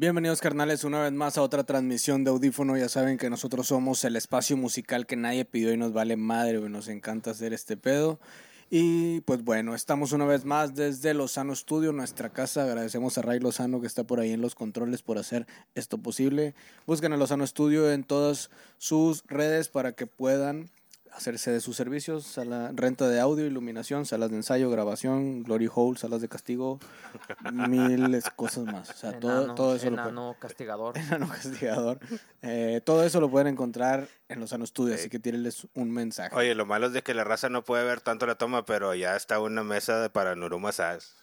Bienvenidos 0.00 0.40
carnales 0.40 0.84
una 0.84 1.02
vez 1.02 1.10
más 1.10 1.38
a 1.38 1.42
otra 1.42 1.64
transmisión 1.64 2.22
de 2.22 2.30
audífono. 2.30 2.76
Ya 2.76 2.88
saben 2.88 3.18
que 3.18 3.28
nosotros 3.28 3.66
somos 3.66 4.04
el 4.04 4.14
espacio 4.14 4.56
musical 4.56 5.06
que 5.06 5.16
nadie 5.16 5.44
pidió 5.44 5.72
y 5.72 5.76
nos 5.76 5.92
vale 5.92 6.16
madre. 6.16 6.60
Nos 6.68 6.86
encanta 6.86 7.32
hacer 7.32 7.52
este 7.52 7.76
pedo. 7.76 8.20
Y 8.70 9.22
pues 9.22 9.42
bueno, 9.42 9.74
estamos 9.74 10.12
una 10.12 10.24
vez 10.24 10.44
más 10.44 10.76
desde 10.76 11.14
Lozano 11.14 11.52
Studio, 11.52 11.90
nuestra 11.90 12.30
casa. 12.30 12.62
Agradecemos 12.62 13.18
a 13.18 13.22
Ray 13.22 13.40
Lozano 13.40 13.80
que 13.80 13.88
está 13.88 14.04
por 14.04 14.20
ahí 14.20 14.30
en 14.30 14.40
los 14.40 14.54
controles 14.54 15.02
por 15.02 15.18
hacer 15.18 15.48
esto 15.74 15.98
posible. 15.98 16.54
Busquen 16.86 17.12
a 17.12 17.16
Lozano 17.16 17.44
Studio 17.44 17.90
en 17.90 18.04
todas 18.04 18.50
sus 18.76 19.24
redes 19.26 19.68
para 19.68 19.94
que 19.94 20.06
puedan 20.06 20.70
hacerse 21.12 21.50
de 21.50 21.60
sus 21.60 21.76
servicios, 21.76 22.24
sala, 22.24 22.70
renta 22.74 23.08
de 23.08 23.20
audio, 23.20 23.46
iluminación, 23.46 24.06
salas 24.06 24.30
de 24.30 24.36
ensayo, 24.36 24.70
grabación, 24.70 25.42
glory 25.42 25.68
hole, 25.72 25.98
salas 25.98 26.20
de 26.20 26.28
castigo, 26.28 26.78
miles 27.52 28.24
cosas 28.36 28.64
más. 28.64 28.90
O 28.90 28.94
sea, 28.94 29.18
todo, 29.18 29.44
Enano- 29.44 29.54
todo 29.54 29.74
eso 29.76 29.86
lo 29.86 29.92
enano 29.94 30.20
pueden- 30.34 30.40
castigador. 30.40 30.98
enano 30.98 31.28
castigador. 31.28 31.98
Eh, 32.42 32.80
todo 32.84 33.04
eso 33.04 33.20
lo 33.20 33.30
pueden 33.30 33.48
encontrar 33.48 34.08
en 34.28 34.40
Lozano 34.40 34.66
Studio, 34.66 34.94
así 34.94 35.08
que 35.08 35.18
tírenles 35.18 35.66
un 35.74 35.90
mensaje. 35.90 36.34
Oye, 36.34 36.54
lo 36.54 36.66
malo 36.66 36.86
es 36.88 36.92
de 36.92 37.02
que 37.02 37.14
la 37.14 37.24
raza 37.24 37.48
no 37.48 37.64
puede 37.64 37.84
ver 37.84 38.00
tanto 38.00 38.26
la 38.26 38.34
toma, 38.36 38.64
pero 38.64 38.94
ya 38.94 39.16
está 39.16 39.40
una 39.40 39.62
mesa 39.64 40.00
de 40.00 40.10
para 40.10 40.34
Nuruma 40.36 40.72
Sass. 40.72 41.14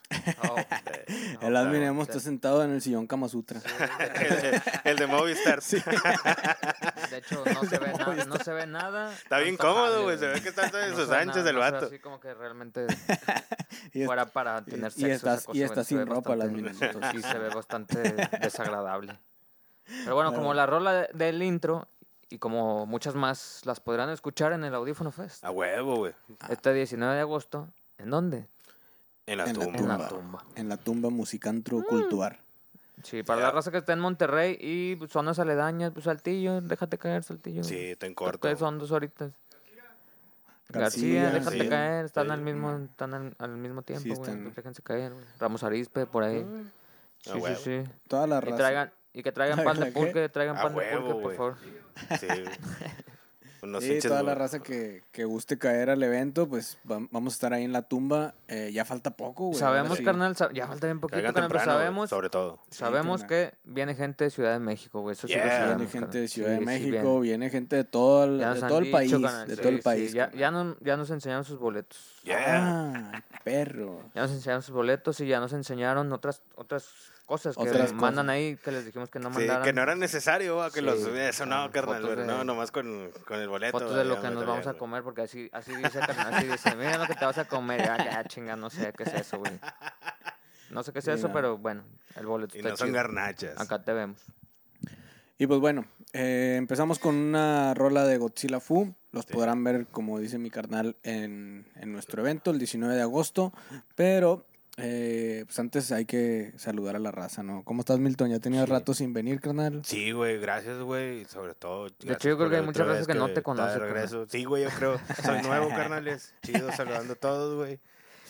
Oh, 0.44 0.55
el 1.48 1.55
admin 1.55 1.72
claro, 1.73 1.86
Emo 1.88 2.04
sí. 2.05 2.09
está 2.12 2.20
sentado 2.22 2.63
en 2.63 2.72
el 2.72 2.82
sillón 2.82 3.08
Kama 3.08 3.27
Sutra. 3.27 3.59
el, 4.16 4.30
de, 4.41 4.62
el 4.84 4.98
de 4.98 5.08
Movistar. 5.08 5.62
De 7.09 7.18
hecho, 7.18 7.44
no 7.54 7.63
se 7.63 7.77
ve 7.80 7.94
nada. 7.94 8.26
No 8.26 8.38
se 8.38 8.54
ve 8.54 8.68
nada. 8.68 9.13
Está 9.13 9.40
bien 9.40 9.58
cómodo, 9.58 10.04
güey. 10.04 10.18
Se 10.18 10.27
ve 10.27 10.41
que 10.41 10.49
está 10.49 10.66
en 10.68 10.91
No 10.91 10.98
sus 10.98 11.10
nada, 11.10 11.22
el 11.49 11.54
no 11.55 11.60
vato. 11.60 11.86
Así 11.88 11.99
como 11.99 12.20
que 12.20 12.34
realmente 12.34 12.86
Y 13.94 14.02
es- 14.02 14.05
fuera 14.05 14.26
para 14.26 14.60
y- 14.60 14.72
tener 14.72 14.91
y 14.96 15.02
sexo. 15.02 15.08
estás- 15.08 15.38
esa 15.40 15.46
cosa, 15.48 15.57
y 15.57 15.63
estás 15.63 15.88
se 15.88 15.96
ve 15.96 16.02
sin 16.04 16.10
ropa, 16.10 16.30
bastante- 16.35 16.55
minutos. 16.62 17.12
Sí, 17.12 17.21
se 17.21 17.37
ve 17.40 17.49
bastante 17.49 18.02
desagradable. 18.41 19.20
Pero 20.04 20.15
bueno, 20.15 20.34
como 20.34 20.54
la 20.54 20.65
rola 20.65 20.93
de- 20.93 21.10
del 21.13 21.41
intro 21.43 21.87
y 22.30 22.40
como 22.40 22.85
muchas 22.85 23.15
más 23.15 23.62
las 23.65 23.80
podrán 23.80 24.10
escuchar 24.10 24.52
en 24.54 24.63
el 24.63 24.74
Audífono 24.76 25.12
Fest. 25.12 25.43
A 25.46 25.52
huevo, 25.52 25.98
güey. 25.98 26.13
Este 26.49 26.74
19 26.74 27.15
de 27.15 27.21
agosto. 27.21 27.70
¿En 27.98 28.10
dónde? 28.10 28.48
En 29.27 29.37
la 29.40 29.45
En 29.45 29.57
la 29.57 29.65
tumba. 29.65 29.79
En 29.79 29.87
la 29.87 30.07
Tumba. 30.07 30.45
en 30.55 30.70
la 30.70 30.77
tumba 30.77 31.09
Musicantro 31.09 31.84
Cultuar. 31.84 32.40
Sí, 33.04 33.23
para 33.23 33.41
Ya. 33.41 33.48
la 33.48 33.51
raza 33.54 33.71
que 33.71 33.77
está 33.77 33.93
en 33.93 33.99
Monterrey 33.99 34.57
y 34.59 34.98
zonas 35.07 35.37
aledañas, 35.40 35.91
pues 35.91 36.05
Saltillo, 36.05 36.62
déjate 36.62 36.98
caer, 36.98 37.23
Saltillo. 37.23 37.63
Sí, 37.63 37.77
está 37.91 38.05
en 38.07 38.13
corto. 38.15 38.55
son 38.55 38.79
dos 38.79 38.91
horitas. 38.91 39.31
García, 40.70 41.21
García, 41.26 41.40
déjate 41.40 41.59
sí, 41.63 41.70
caer, 41.70 42.05
están 42.05 42.26
sí. 42.26 42.31
al 42.31 42.41
mismo, 42.41 42.71
están 42.76 43.13
al, 43.13 43.35
al 43.37 43.57
mismo 43.57 43.84
tiempo, 43.84 44.01
Sí, 44.03 44.09
güey. 44.09 44.21
están- 44.21 44.43
pues, 44.43 44.55
déjense 44.55 44.81
caer, 44.81 45.13
güey. 45.13 45.23
Ramos 45.40 45.63
Arispe, 45.63 46.05
por 46.07 46.23
ahí. 46.23 46.43
Sí, 47.21 47.29
A 47.29 47.34
sí, 47.34 47.40
huevo. 47.40 47.55
sí. 47.59 47.84
Toda 48.07 48.26
la 48.26 48.37
Y 48.37 48.41
raza. 48.41 48.55
traigan, 48.57 48.91
y 49.13 49.21
que 49.23 49.31
traigan 49.31 49.63
pan 49.63 49.79
¿La 49.79 49.85
de 49.85 49.91
pulque, 49.91 50.27
traigan 50.29 50.55
pan 50.55 50.73
de 50.76 50.81
pulque, 50.98 51.13
por 51.21 51.35
favor. 51.35 51.57
Sí, 52.20 52.27
Unos 53.66 53.84
Sí, 53.84 53.99
toda 53.99 54.24
la 54.24 54.34
raza 54.35 54.60
que, 54.63 55.04
que 55.12 55.26
guste 55.26 55.58
caer 55.58 55.90
al 55.90 56.02
evento, 56.02 56.48
pues 56.48 56.77
va- 56.90 57.05
vamos 57.12 57.34
a 57.34 57.35
estar 57.35 57.54
ahí 57.54 57.63
en 57.63 57.74
la 57.74 57.82
tumba. 57.84 58.34
Eh, 58.48 58.71
ya 58.74 58.85
falta 58.85 59.12
poco, 59.12 59.48
güey. 59.48 59.60
Sabemos, 59.60 59.98
sí. 59.98 60.04
carnal, 60.04 60.35
ya 60.54 60.68
falta 60.68 60.88
bien 60.88 60.99
poquito, 60.99 61.18
carnal, 61.18 61.34
pero 61.34 61.48
temprano, 61.48 61.71
sabemos, 61.71 62.10
sobre 62.10 62.30
todo. 62.30 62.60
sabemos 62.70 63.24
que 63.24 63.54
viene 63.66 63.96
gente 63.96 64.24
de 64.25 64.30
Ciudad 64.30 64.53
de 64.53 64.59
México, 64.59 65.02
güey. 65.02 65.13
Eso 65.13 65.28
sí 65.28 65.34
lo 65.34 65.40
Yeah. 65.40 65.50
sabemos, 65.52 65.78
Viene 65.78 65.91
gente 65.91 66.06
carnal. 66.08 66.22
de 66.22 66.28
Ciudad 66.28 66.50
Sí, 66.53 66.59
de 66.59 66.66
México, 66.66 67.02
viene. 67.02 67.19
viene 67.22 67.50
gente 67.50 67.75
de 67.75 67.84
todo 67.84 68.24
el, 68.25 68.38
de 68.40 68.46
todo 68.62 68.78
el 68.78 68.84
dicho, 68.86 68.91
país. 68.96 69.12
carnal, 69.12 69.47
de 69.47 69.56
sí, 69.56 69.62
todo 69.62 69.69
el 69.69 69.75
sí, 69.78 69.81
país. 69.84 70.13
ya, 70.13 70.24
carnal. 70.25 70.40
ya, 70.40 70.52
nos, 70.52 70.78
ya 70.81 70.97
nos 70.97 71.09
enseñaron 71.09 71.44
sus 71.44 71.59
boletos. 71.59 71.97
Yeah. 72.24 72.94
Ah, 73.16 73.24
perro. 73.44 74.02
Ya 74.13 74.22
nos 74.24 74.31
enseñaron 74.31 74.62
sus 74.63 74.74
boletos 74.75 75.19
y 75.19 75.28
ya 75.28 75.40
nos 75.40 75.53
enseñaron 75.53 76.12
otras 76.13 76.41
otras 76.56 76.86
cosas 77.25 77.56
que 77.56 77.62
Otras 77.63 77.91
mandan 77.94 78.25
cosas. 78.28 78.29
ahí 78.29 78.56
que 78.57 78.72
les 78.72 78.85
dijimos 78.85 79.09
que 79.09 79.19
no 79.19 79.30
Sí, 79.31 79.40
mandaran. 79.40 79.63
que 79.63 79.74
no 79.74 79.81
era 79.81 79.96
necesario, 79.96 80.56
va, 80.58 80.69
que 80.69 80.80
Sí, 80.80 80.86
los... 80.86 81.00
Eso 81.08 81.46
no, 81.46 81.56
ah, 81.63 81.72
carnal, 81.72 82.03
de- 82.16 82.25
no, 82.25 82.44
nomás 82.44 82.72
con, 82.72 83.12
con 83.28 83.40
el 83.40 83.47
boleto. 83.50 83.78
Fotos 83.80 83.96
de 83.96 84.06
lo 84.06 84.16
que 84.22 84.28
nos 84.30 84.40
está 84.41 84.46
vamos 84.52 84.68
a 84.68 84.74
comer, 84.75 85.03
porque 85.03 85.22
así, 85.24 85.50
así 85.52 85.75
dice, 85.75 86.00
carnal, 86.00 86.34
así 86.34 86.47
dice, 86.47 86.75
mira 86.75 86.97
lo 86.97 87.08
que 87.08 87.16
te 87.16 87.25
vas 87.25 87.38
a 87.38 87.46
comer, 87.46 87.81
ya, 87.84 87.97
ya, 87.97 88.24
chinga, 88.25 88.56
no 88.56 88.69
sé 88.69 88.94
qué 88.96 89.03
es 89.03 89.14
eso, 89.14 89.40
güey. 89.40 89.59
No 90.69 90.84
sé 90.84 90.91
qué 90.94 91.00
es 91.00 91.08
eso, 91.08 91.31
pero 91.31 91.58
bueno, 91.58 91.84
el 92.16 92.25
boleto. 92.25 92.56
Y 92.56 92.59
está 92.59 92.69
no 92.72 92.78
son 92.78 92.88
chido. 92.88 92.96
garnachas. 92.97 93.59
Acá 93.59 93.84
te 93.84 93.94
vemos. 93.94 94.19
Y 95.38 95.47
pues 95.47 95.59
bueno, 95.59 95.85
eh, 96.14 96.56
empezamos 96.58 96.97
con 97.00 97.16
una 97.16 97.74
rola 97.74 98.06
de 98.06 98.18
Godzilla 98.18 98.59
Fu. 98.59 98.94
Los 99.12 99.25
Sí. 99.25 99.34
podrán 99.34 99.64
ver, 99.64 99.88
como 99.88 100.19
dice 100.19 100.38
mi 100.38 100.50
carnal, 100.50 100.96
en, 101.03 101.66
en 101.75 101.91
nuestro 101.91 102.22
evento 102.22 102.52
el 102.52 102.59
19 102.59 102.96
de 102.96 103.02
agosto. 103.02 103.53
Pero 103.96 104.46
eh, 104.78 105.44
pues 105.46 105.58
antes 105.59 105.91
hay 105.91 106.06
que 106.06 106.53
saludar 106.58 106.96
a 106.96 107.00
la 107.00 107.12
raza, 107.12 107.44
¿no? 107.44 107.63
¿Cómo 107.63 107.80
estás, 107.81 108.00
Milton? 108.00 108.30
Ya 108.30 108.40
tenías 108.40 108.66
Sí. 108.66 108.72
rato 108.72 108.94
sin 108.94 109.13
venir, 109.13 109.40
carnal. 109.40 109.81
Sí, 109.86 110.12
güey, 110.12 110.38
gracias, 110.40 110.80
güey. 110.80 111.25
Sobre 111.25 111.53
todo. 111.56 111.88
gracias 112.00 112.13
hecho, 112.13 112.30
yo 112.30 112.38
creo 112.38 112.50
que 112.50 112.56
hay 112.58 112.62
muchas 112.63 112.85
veces 112.88 113.08
vez 113.08 113.08
que 113.08 113.19
no 113.19 113.25
te 113.28 113.31
está 113.34 113.41
conoce, 113.44 113.74
de 113.74 113.80
regreso. 113.80 114.25
Sí, 114.30 114.44
güey, 114.44 114.64
yo 114.64 114.69
creo. 114.69 115.00
Soy 115.24 115.41
nuevo, 115.41 115.69
carnales. 115.69 116.34
Chido, 116.44 116.72
saludando 116.74 117.14
a 117.14 117.16
todos, 117.16 117.56
güey. 117.56 117.80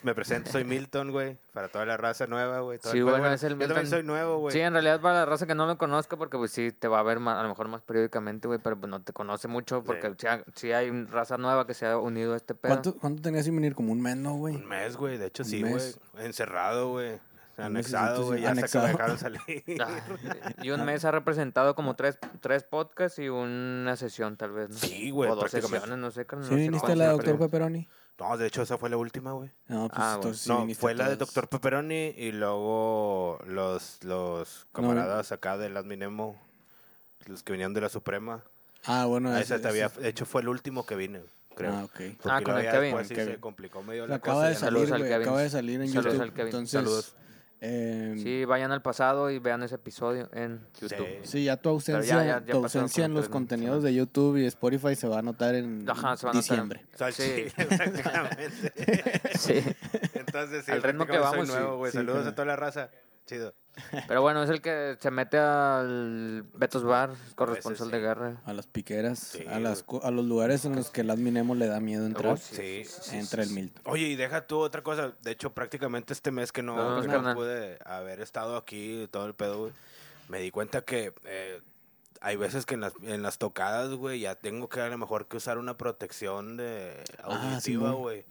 Me 0.05 0.13
presento, 0.13 0.51
soy 0.51 0.63
Milton, 0.63 1.11
güey. 1.11 1.35
Para 1.51 1.67
toda 1.67 1.83
la 1.85 1.97
raza 1.97 2.27
nueva, 2.27 2.59
güey. 2.59 2.77
Sí, 2.81 2.99
el- 2.99 3.03
bueno, 3.05 3.31
es 3.31 3.41
el 3.43 3.53
Yo 3.53 3.59
también 3.59 3.77
Milton. 3.83 3.89
soy 3.99 4.03
nuevo, 4.03 4.37
güey. 4.37 4.53
Sí, 4.53 4.59
en 4.59 4.73
realidad 4.73 5.01
para 5.01 5.15
la 5.15 5.25
raza 5.25 5.47
que 5.47 5.55
no 5.55 5.65
lo 5.65 5.77
conozca, 5.79 6.15
porque 6.15 6.37
pues 6.37 6.51
sí 6.51 6.71
te 6.71 6.87
va 6.87 6.99
a 6.99 7.03
ver 7.03 7.19
más- 7.19 7.37
a 7.39 7.41
lo 7.43 7.49
mejor 7.49 7.67
más 7.69 7.81
periódicamente, 7.81 8.47
güey, 8.47 8.59
pero 8.63 8.79
pues 8.79 8.87
no 8.89 9.01
te 9.01 9.13
conoce 9.13 9.47
mucho, 9.47 9.83
porque 9.83 10.13
sí, 10.17 10.27
sí 10.53 10.71
hay 10.71 10.91
raza 11.05 11.37
nueva 11.39 11.65
que 11.65 11.73
se 11.73 11.87
ha 11.87 11.97
unido 11.97 12.33
a 12.33 12.37
este 12.37 12.53
pedo. 12.53 12.71
¿Cuánto, 12.73 12.95
¿Cuánto 12.97 13.23
tenías 13.23 13.45
sin 13.45 13.55
venir? 13.55 13.73
Como 13.73 13.91
un 13.91 14.01
mes, 14.01 14.15
¿no, 14.15 14.35
güey? 14.35 14.55
Un 14.55 14.67
mes, 14.67 14.95
güey. 14.95 15.17
De 15.17 15.25
hecho, 15.25 15.41
Un 15.41 15.49
sí, 15.49 15.61
güey. 15.63 15.81
Encerrado, 16.19 16.89
güey. 16.91 17.19
Anexado, 17.57 18.25
güey. 18.25 18.41
Ya 18.41 18.51
hasta 18.51 18.67
que 18.67 18.77
me 18.77 18.83
anexado. 18.83 18.87
dejaron 18.87 19.17
salir. 19.17 19.63
Ah, 19.81 20.01
y 20.61 20.69
un 20.71 20.85
mes 20.85 21.03
ha 21.05 21.11
representado 21.11 21.73
como 21.73 21.95
tres, 21.95 22.19
tres 22.41 22.63
podcasts 22.63 23.17
y 23.17 23.29
una 23.29 23.95
sesión, 23.95 24.35
tal 24.37 24.51
vez, 24.51 24.69
¿no? 24.69 24.75
Sí, 24.75 25.09
güey, 25.09 25.29
O 25.31 25.35
dos 25.35 25.49
sesiones, 25.49 25.97
no 25.97 26.11
sé, 26.11 26.25
carnal, 26.25 26.47
¿Sí 26.47 26.53
no 26.53 26.57
sé 26.59 26.63
viniste 26.67 26.91
a 26.91 26.95
la 26.95 27.07
Doctor. 27.11 27.39
Pepperoni? 27.39 27.87
No, 28.19 28.37
de 28.37 28.47
hecho, 28.47 28.61
esa 28.61 28.77
fue 28.77 28.89
la 28.89 28.97
última, 28.97 29.33
güey. 29.33 29.51
No, 29.67 29.89
pues 29.89 29.99
Ah, 30.01 30.13
entonces 30.15 30.41
sí 30.43 30.49
no, 30.49 30.67
fue 30.75 30.93
la 30.95 31.09
de. 31.09 31.17
Doctor 31.17 31.49
Pepperoni 31.49 32.13
y 32.15 32.31
luego 32.31 33.39
los, 33.45 34.01
los 34.03 34.67
camaradas 34.73 35.31
acá 35.33 35.57
del 35.57 35.75
Adminemo, 35.75 36.39
los 37.25 37.43
que 37.43 37.51
venían 37.51 37.73
de 37.73 37.81
la 37.81 37.89
Suprema. 37.89 38.43
Ah, 38.85 39.05
bueno. 39.05 39.29
Ah, 39.31 39.41
ese- 39.41 39.55
ese 39.55 39.63
te 39.63 39.67
había, 39.67 39.87
ese- 39.87 39.99
de 39.99 40.09
hecho, 40.09 40.25
fue 40.25 40.41
el 40.41 40.47
último 40.47 40.85
que 40.85 40.95
vine, 40.95 41.23
creo. 41.55 41.73
Ah, 41.73 41.83
ok. 41.83 41.91
Porque 41.91 42.13
Ah, 42.25 42.41
con 42.41 42.57
el 42.57 42.63
Kevin. 42.71 42.81
después 42.83 43.07
sí 43.09 43.15
Kevin. 43.15 43.33
se 43.33 43.39
complicó 43.41 43.83
medio 43.83 44.07
la 44.07 44.15
Acaba 44.15 44.37
cosa. 44.37 44.49
de 44.49 44.55
salir, 44.55 44.93
al 44.93 44.99
güey. 44.99 45.11
Kevin. 45.11 45.21
Acaba 45.27 45.41
de 45.41 45.49
salir 45.49 45.81
en 45.81 45.87
Saludos 45.89 46.05
YouTube. 46.13 46.21
al 46.21 46.33
Kevin. 46.33 46.45
Entonces, 46.47 46.71
Saludos. 46.71 47.15
Eh, 47.67 48.13
Sí, 48.21 48.45
vayan 48.45 48.71
al 48.71 48.81
pasado 48.81 49.31
y 49.31 49.39
vean 49.39 49.63
ese 49.63 49.75
episodio 49.75 50.29
en 50.33 50.59
YouTube. 50.79 51.07
Sí. 51.23 51.27
Sí, 51.29 51.43
ya 51.45 51.57
tu 51.57 51.69
ausencia, 51.69 52.17
ya- 52.23 52.39
ya- 52.39 52.45
ya 52.45 52.51
tu 52.51 52.57
ausencia 52.57 53.05
en 53.05 53.13
los 53.13 53.27
contenidos 53.29 53.81
de 53.83 53.93
YouTube 53.93 54.37
y 54.37 54.45
Spotify 54.45 54.95
se 54.95 55.07
va 55.07 55.19
a 55.19 55.21
notar 55.21 55.55
en 55.55 55.83
Ajá, 55.89 56.15
se 56.15 56.25
va 56.27 56.31
a 56.31 56.33
notar. 56.35 56.41
diciembre. 56.41 56.85
Sí. 57.11 57.49
sí, 57.55 57.65
prácticamente. 57.77 58.73
Sí. 59.37 59.63
Entonces, 60.13 60.65
sí, 60.65 60.71
Al 60.71 60.83
ritmo 60.83 61.05
que 61.05 61.17
vamos, 61.17 61.47
nuevo, 61.47 61.71
sí. 61.73 61.77
güey. 61.77 61.91
Sí, 61.91 61.97
Saludos 61.97 62.15
claro. 62.17 62.29
a 62.31 62.35
toda 62.35 62.45
la 62.45 62.55
raza. 62.55 62.89
Chido. 63.25 63.53
Pero 64.07 64.21
bueno, 64.21 64.41
es 64.43 64.49
el 64.49 64.61
que 64.61 64.97
se 65.01 65.11
mete 65.11 65.37
al 65.37 66.45
Betos 66.53 66.83
Bar, 66.83 67.11
es 67.27 67.33
corresponsal 67.33 67.87
sí. 67.87 67.91
de 67.91 67.99
guerra. 67.99 68.41
A 68.45 68.53
las 68.53 68.67
piqueras, 68.67 69.19
Sí, 69.19 69.43
a, 69.49 69.59
las, 69.59 69.83
a 70.01 70.11
los 70.11 70.25
lugares 70.25 70.63
en 70.63 70.75
los 70.77 70.89
que 70.91 71.01
el 71.01 71.09
adminemo 71.09 71.55
le 71.55 71.67
da 71.67 71.81
miedo 71.81 72.05
entrar, 72.05 72.33
Oh, 72.33 72.37
sí, 72.37 72.85
Sí. 72.85 73.17
entra 73.17 73.43
el 73.43 73.49
Milton. 73.49 73.81
Oye, 73.85 74.07
y 74.07 74.15
deja 74.15 74.47
tú 74.47 74.59
otra 74.59 74.81
cosa. 74.81 75.13
De 75.21 75.31
hecho, 75.31 75.53
prácticamente 75.53 76.13
este 76.13 76.31
mes 76.31 76.53
que 76.53 76.63
no, 76.63 76.75
No, 76.75 77.01
que 77.01 77.07
no 77.09 77.33
pude 77.35 77.77
haber 77.83 78.21
estado 78.21 78.55
aquí, 78.55 79.09
todo 79.11 79.25
el 79.25 79.33
pedo, 79.33 79.57
güey, 79.59 79.73
me 80.29 80.39
di 80.39 80.51
cuenta 80.51 80.83
que 80.83 81.13
eh, 81.25 81.59
hay 82.21 82.37
veces 82.37 82.65
que 82.65 82.75
en 82.75 82.81
las, 82.81 82.93
en 83.01 83.21
las 83.23 83.37
tocadas, 83.39 83.89
güey, 83.89 84.21
ya 84.21 84.35
tengo 84.35 84.69
que 84.69 84.79
a 84.79 84.87
lo 84.87 84.97
mejor 84.97 85.27
que 85.27 85.35
usar 85.35 85.57
una 85.57 85.75
protección 85.77 86.55
de 86.55 87.03
Ah, 87.21 87.51
auditiva, 87.51 87.91
güey. 87.91 88.23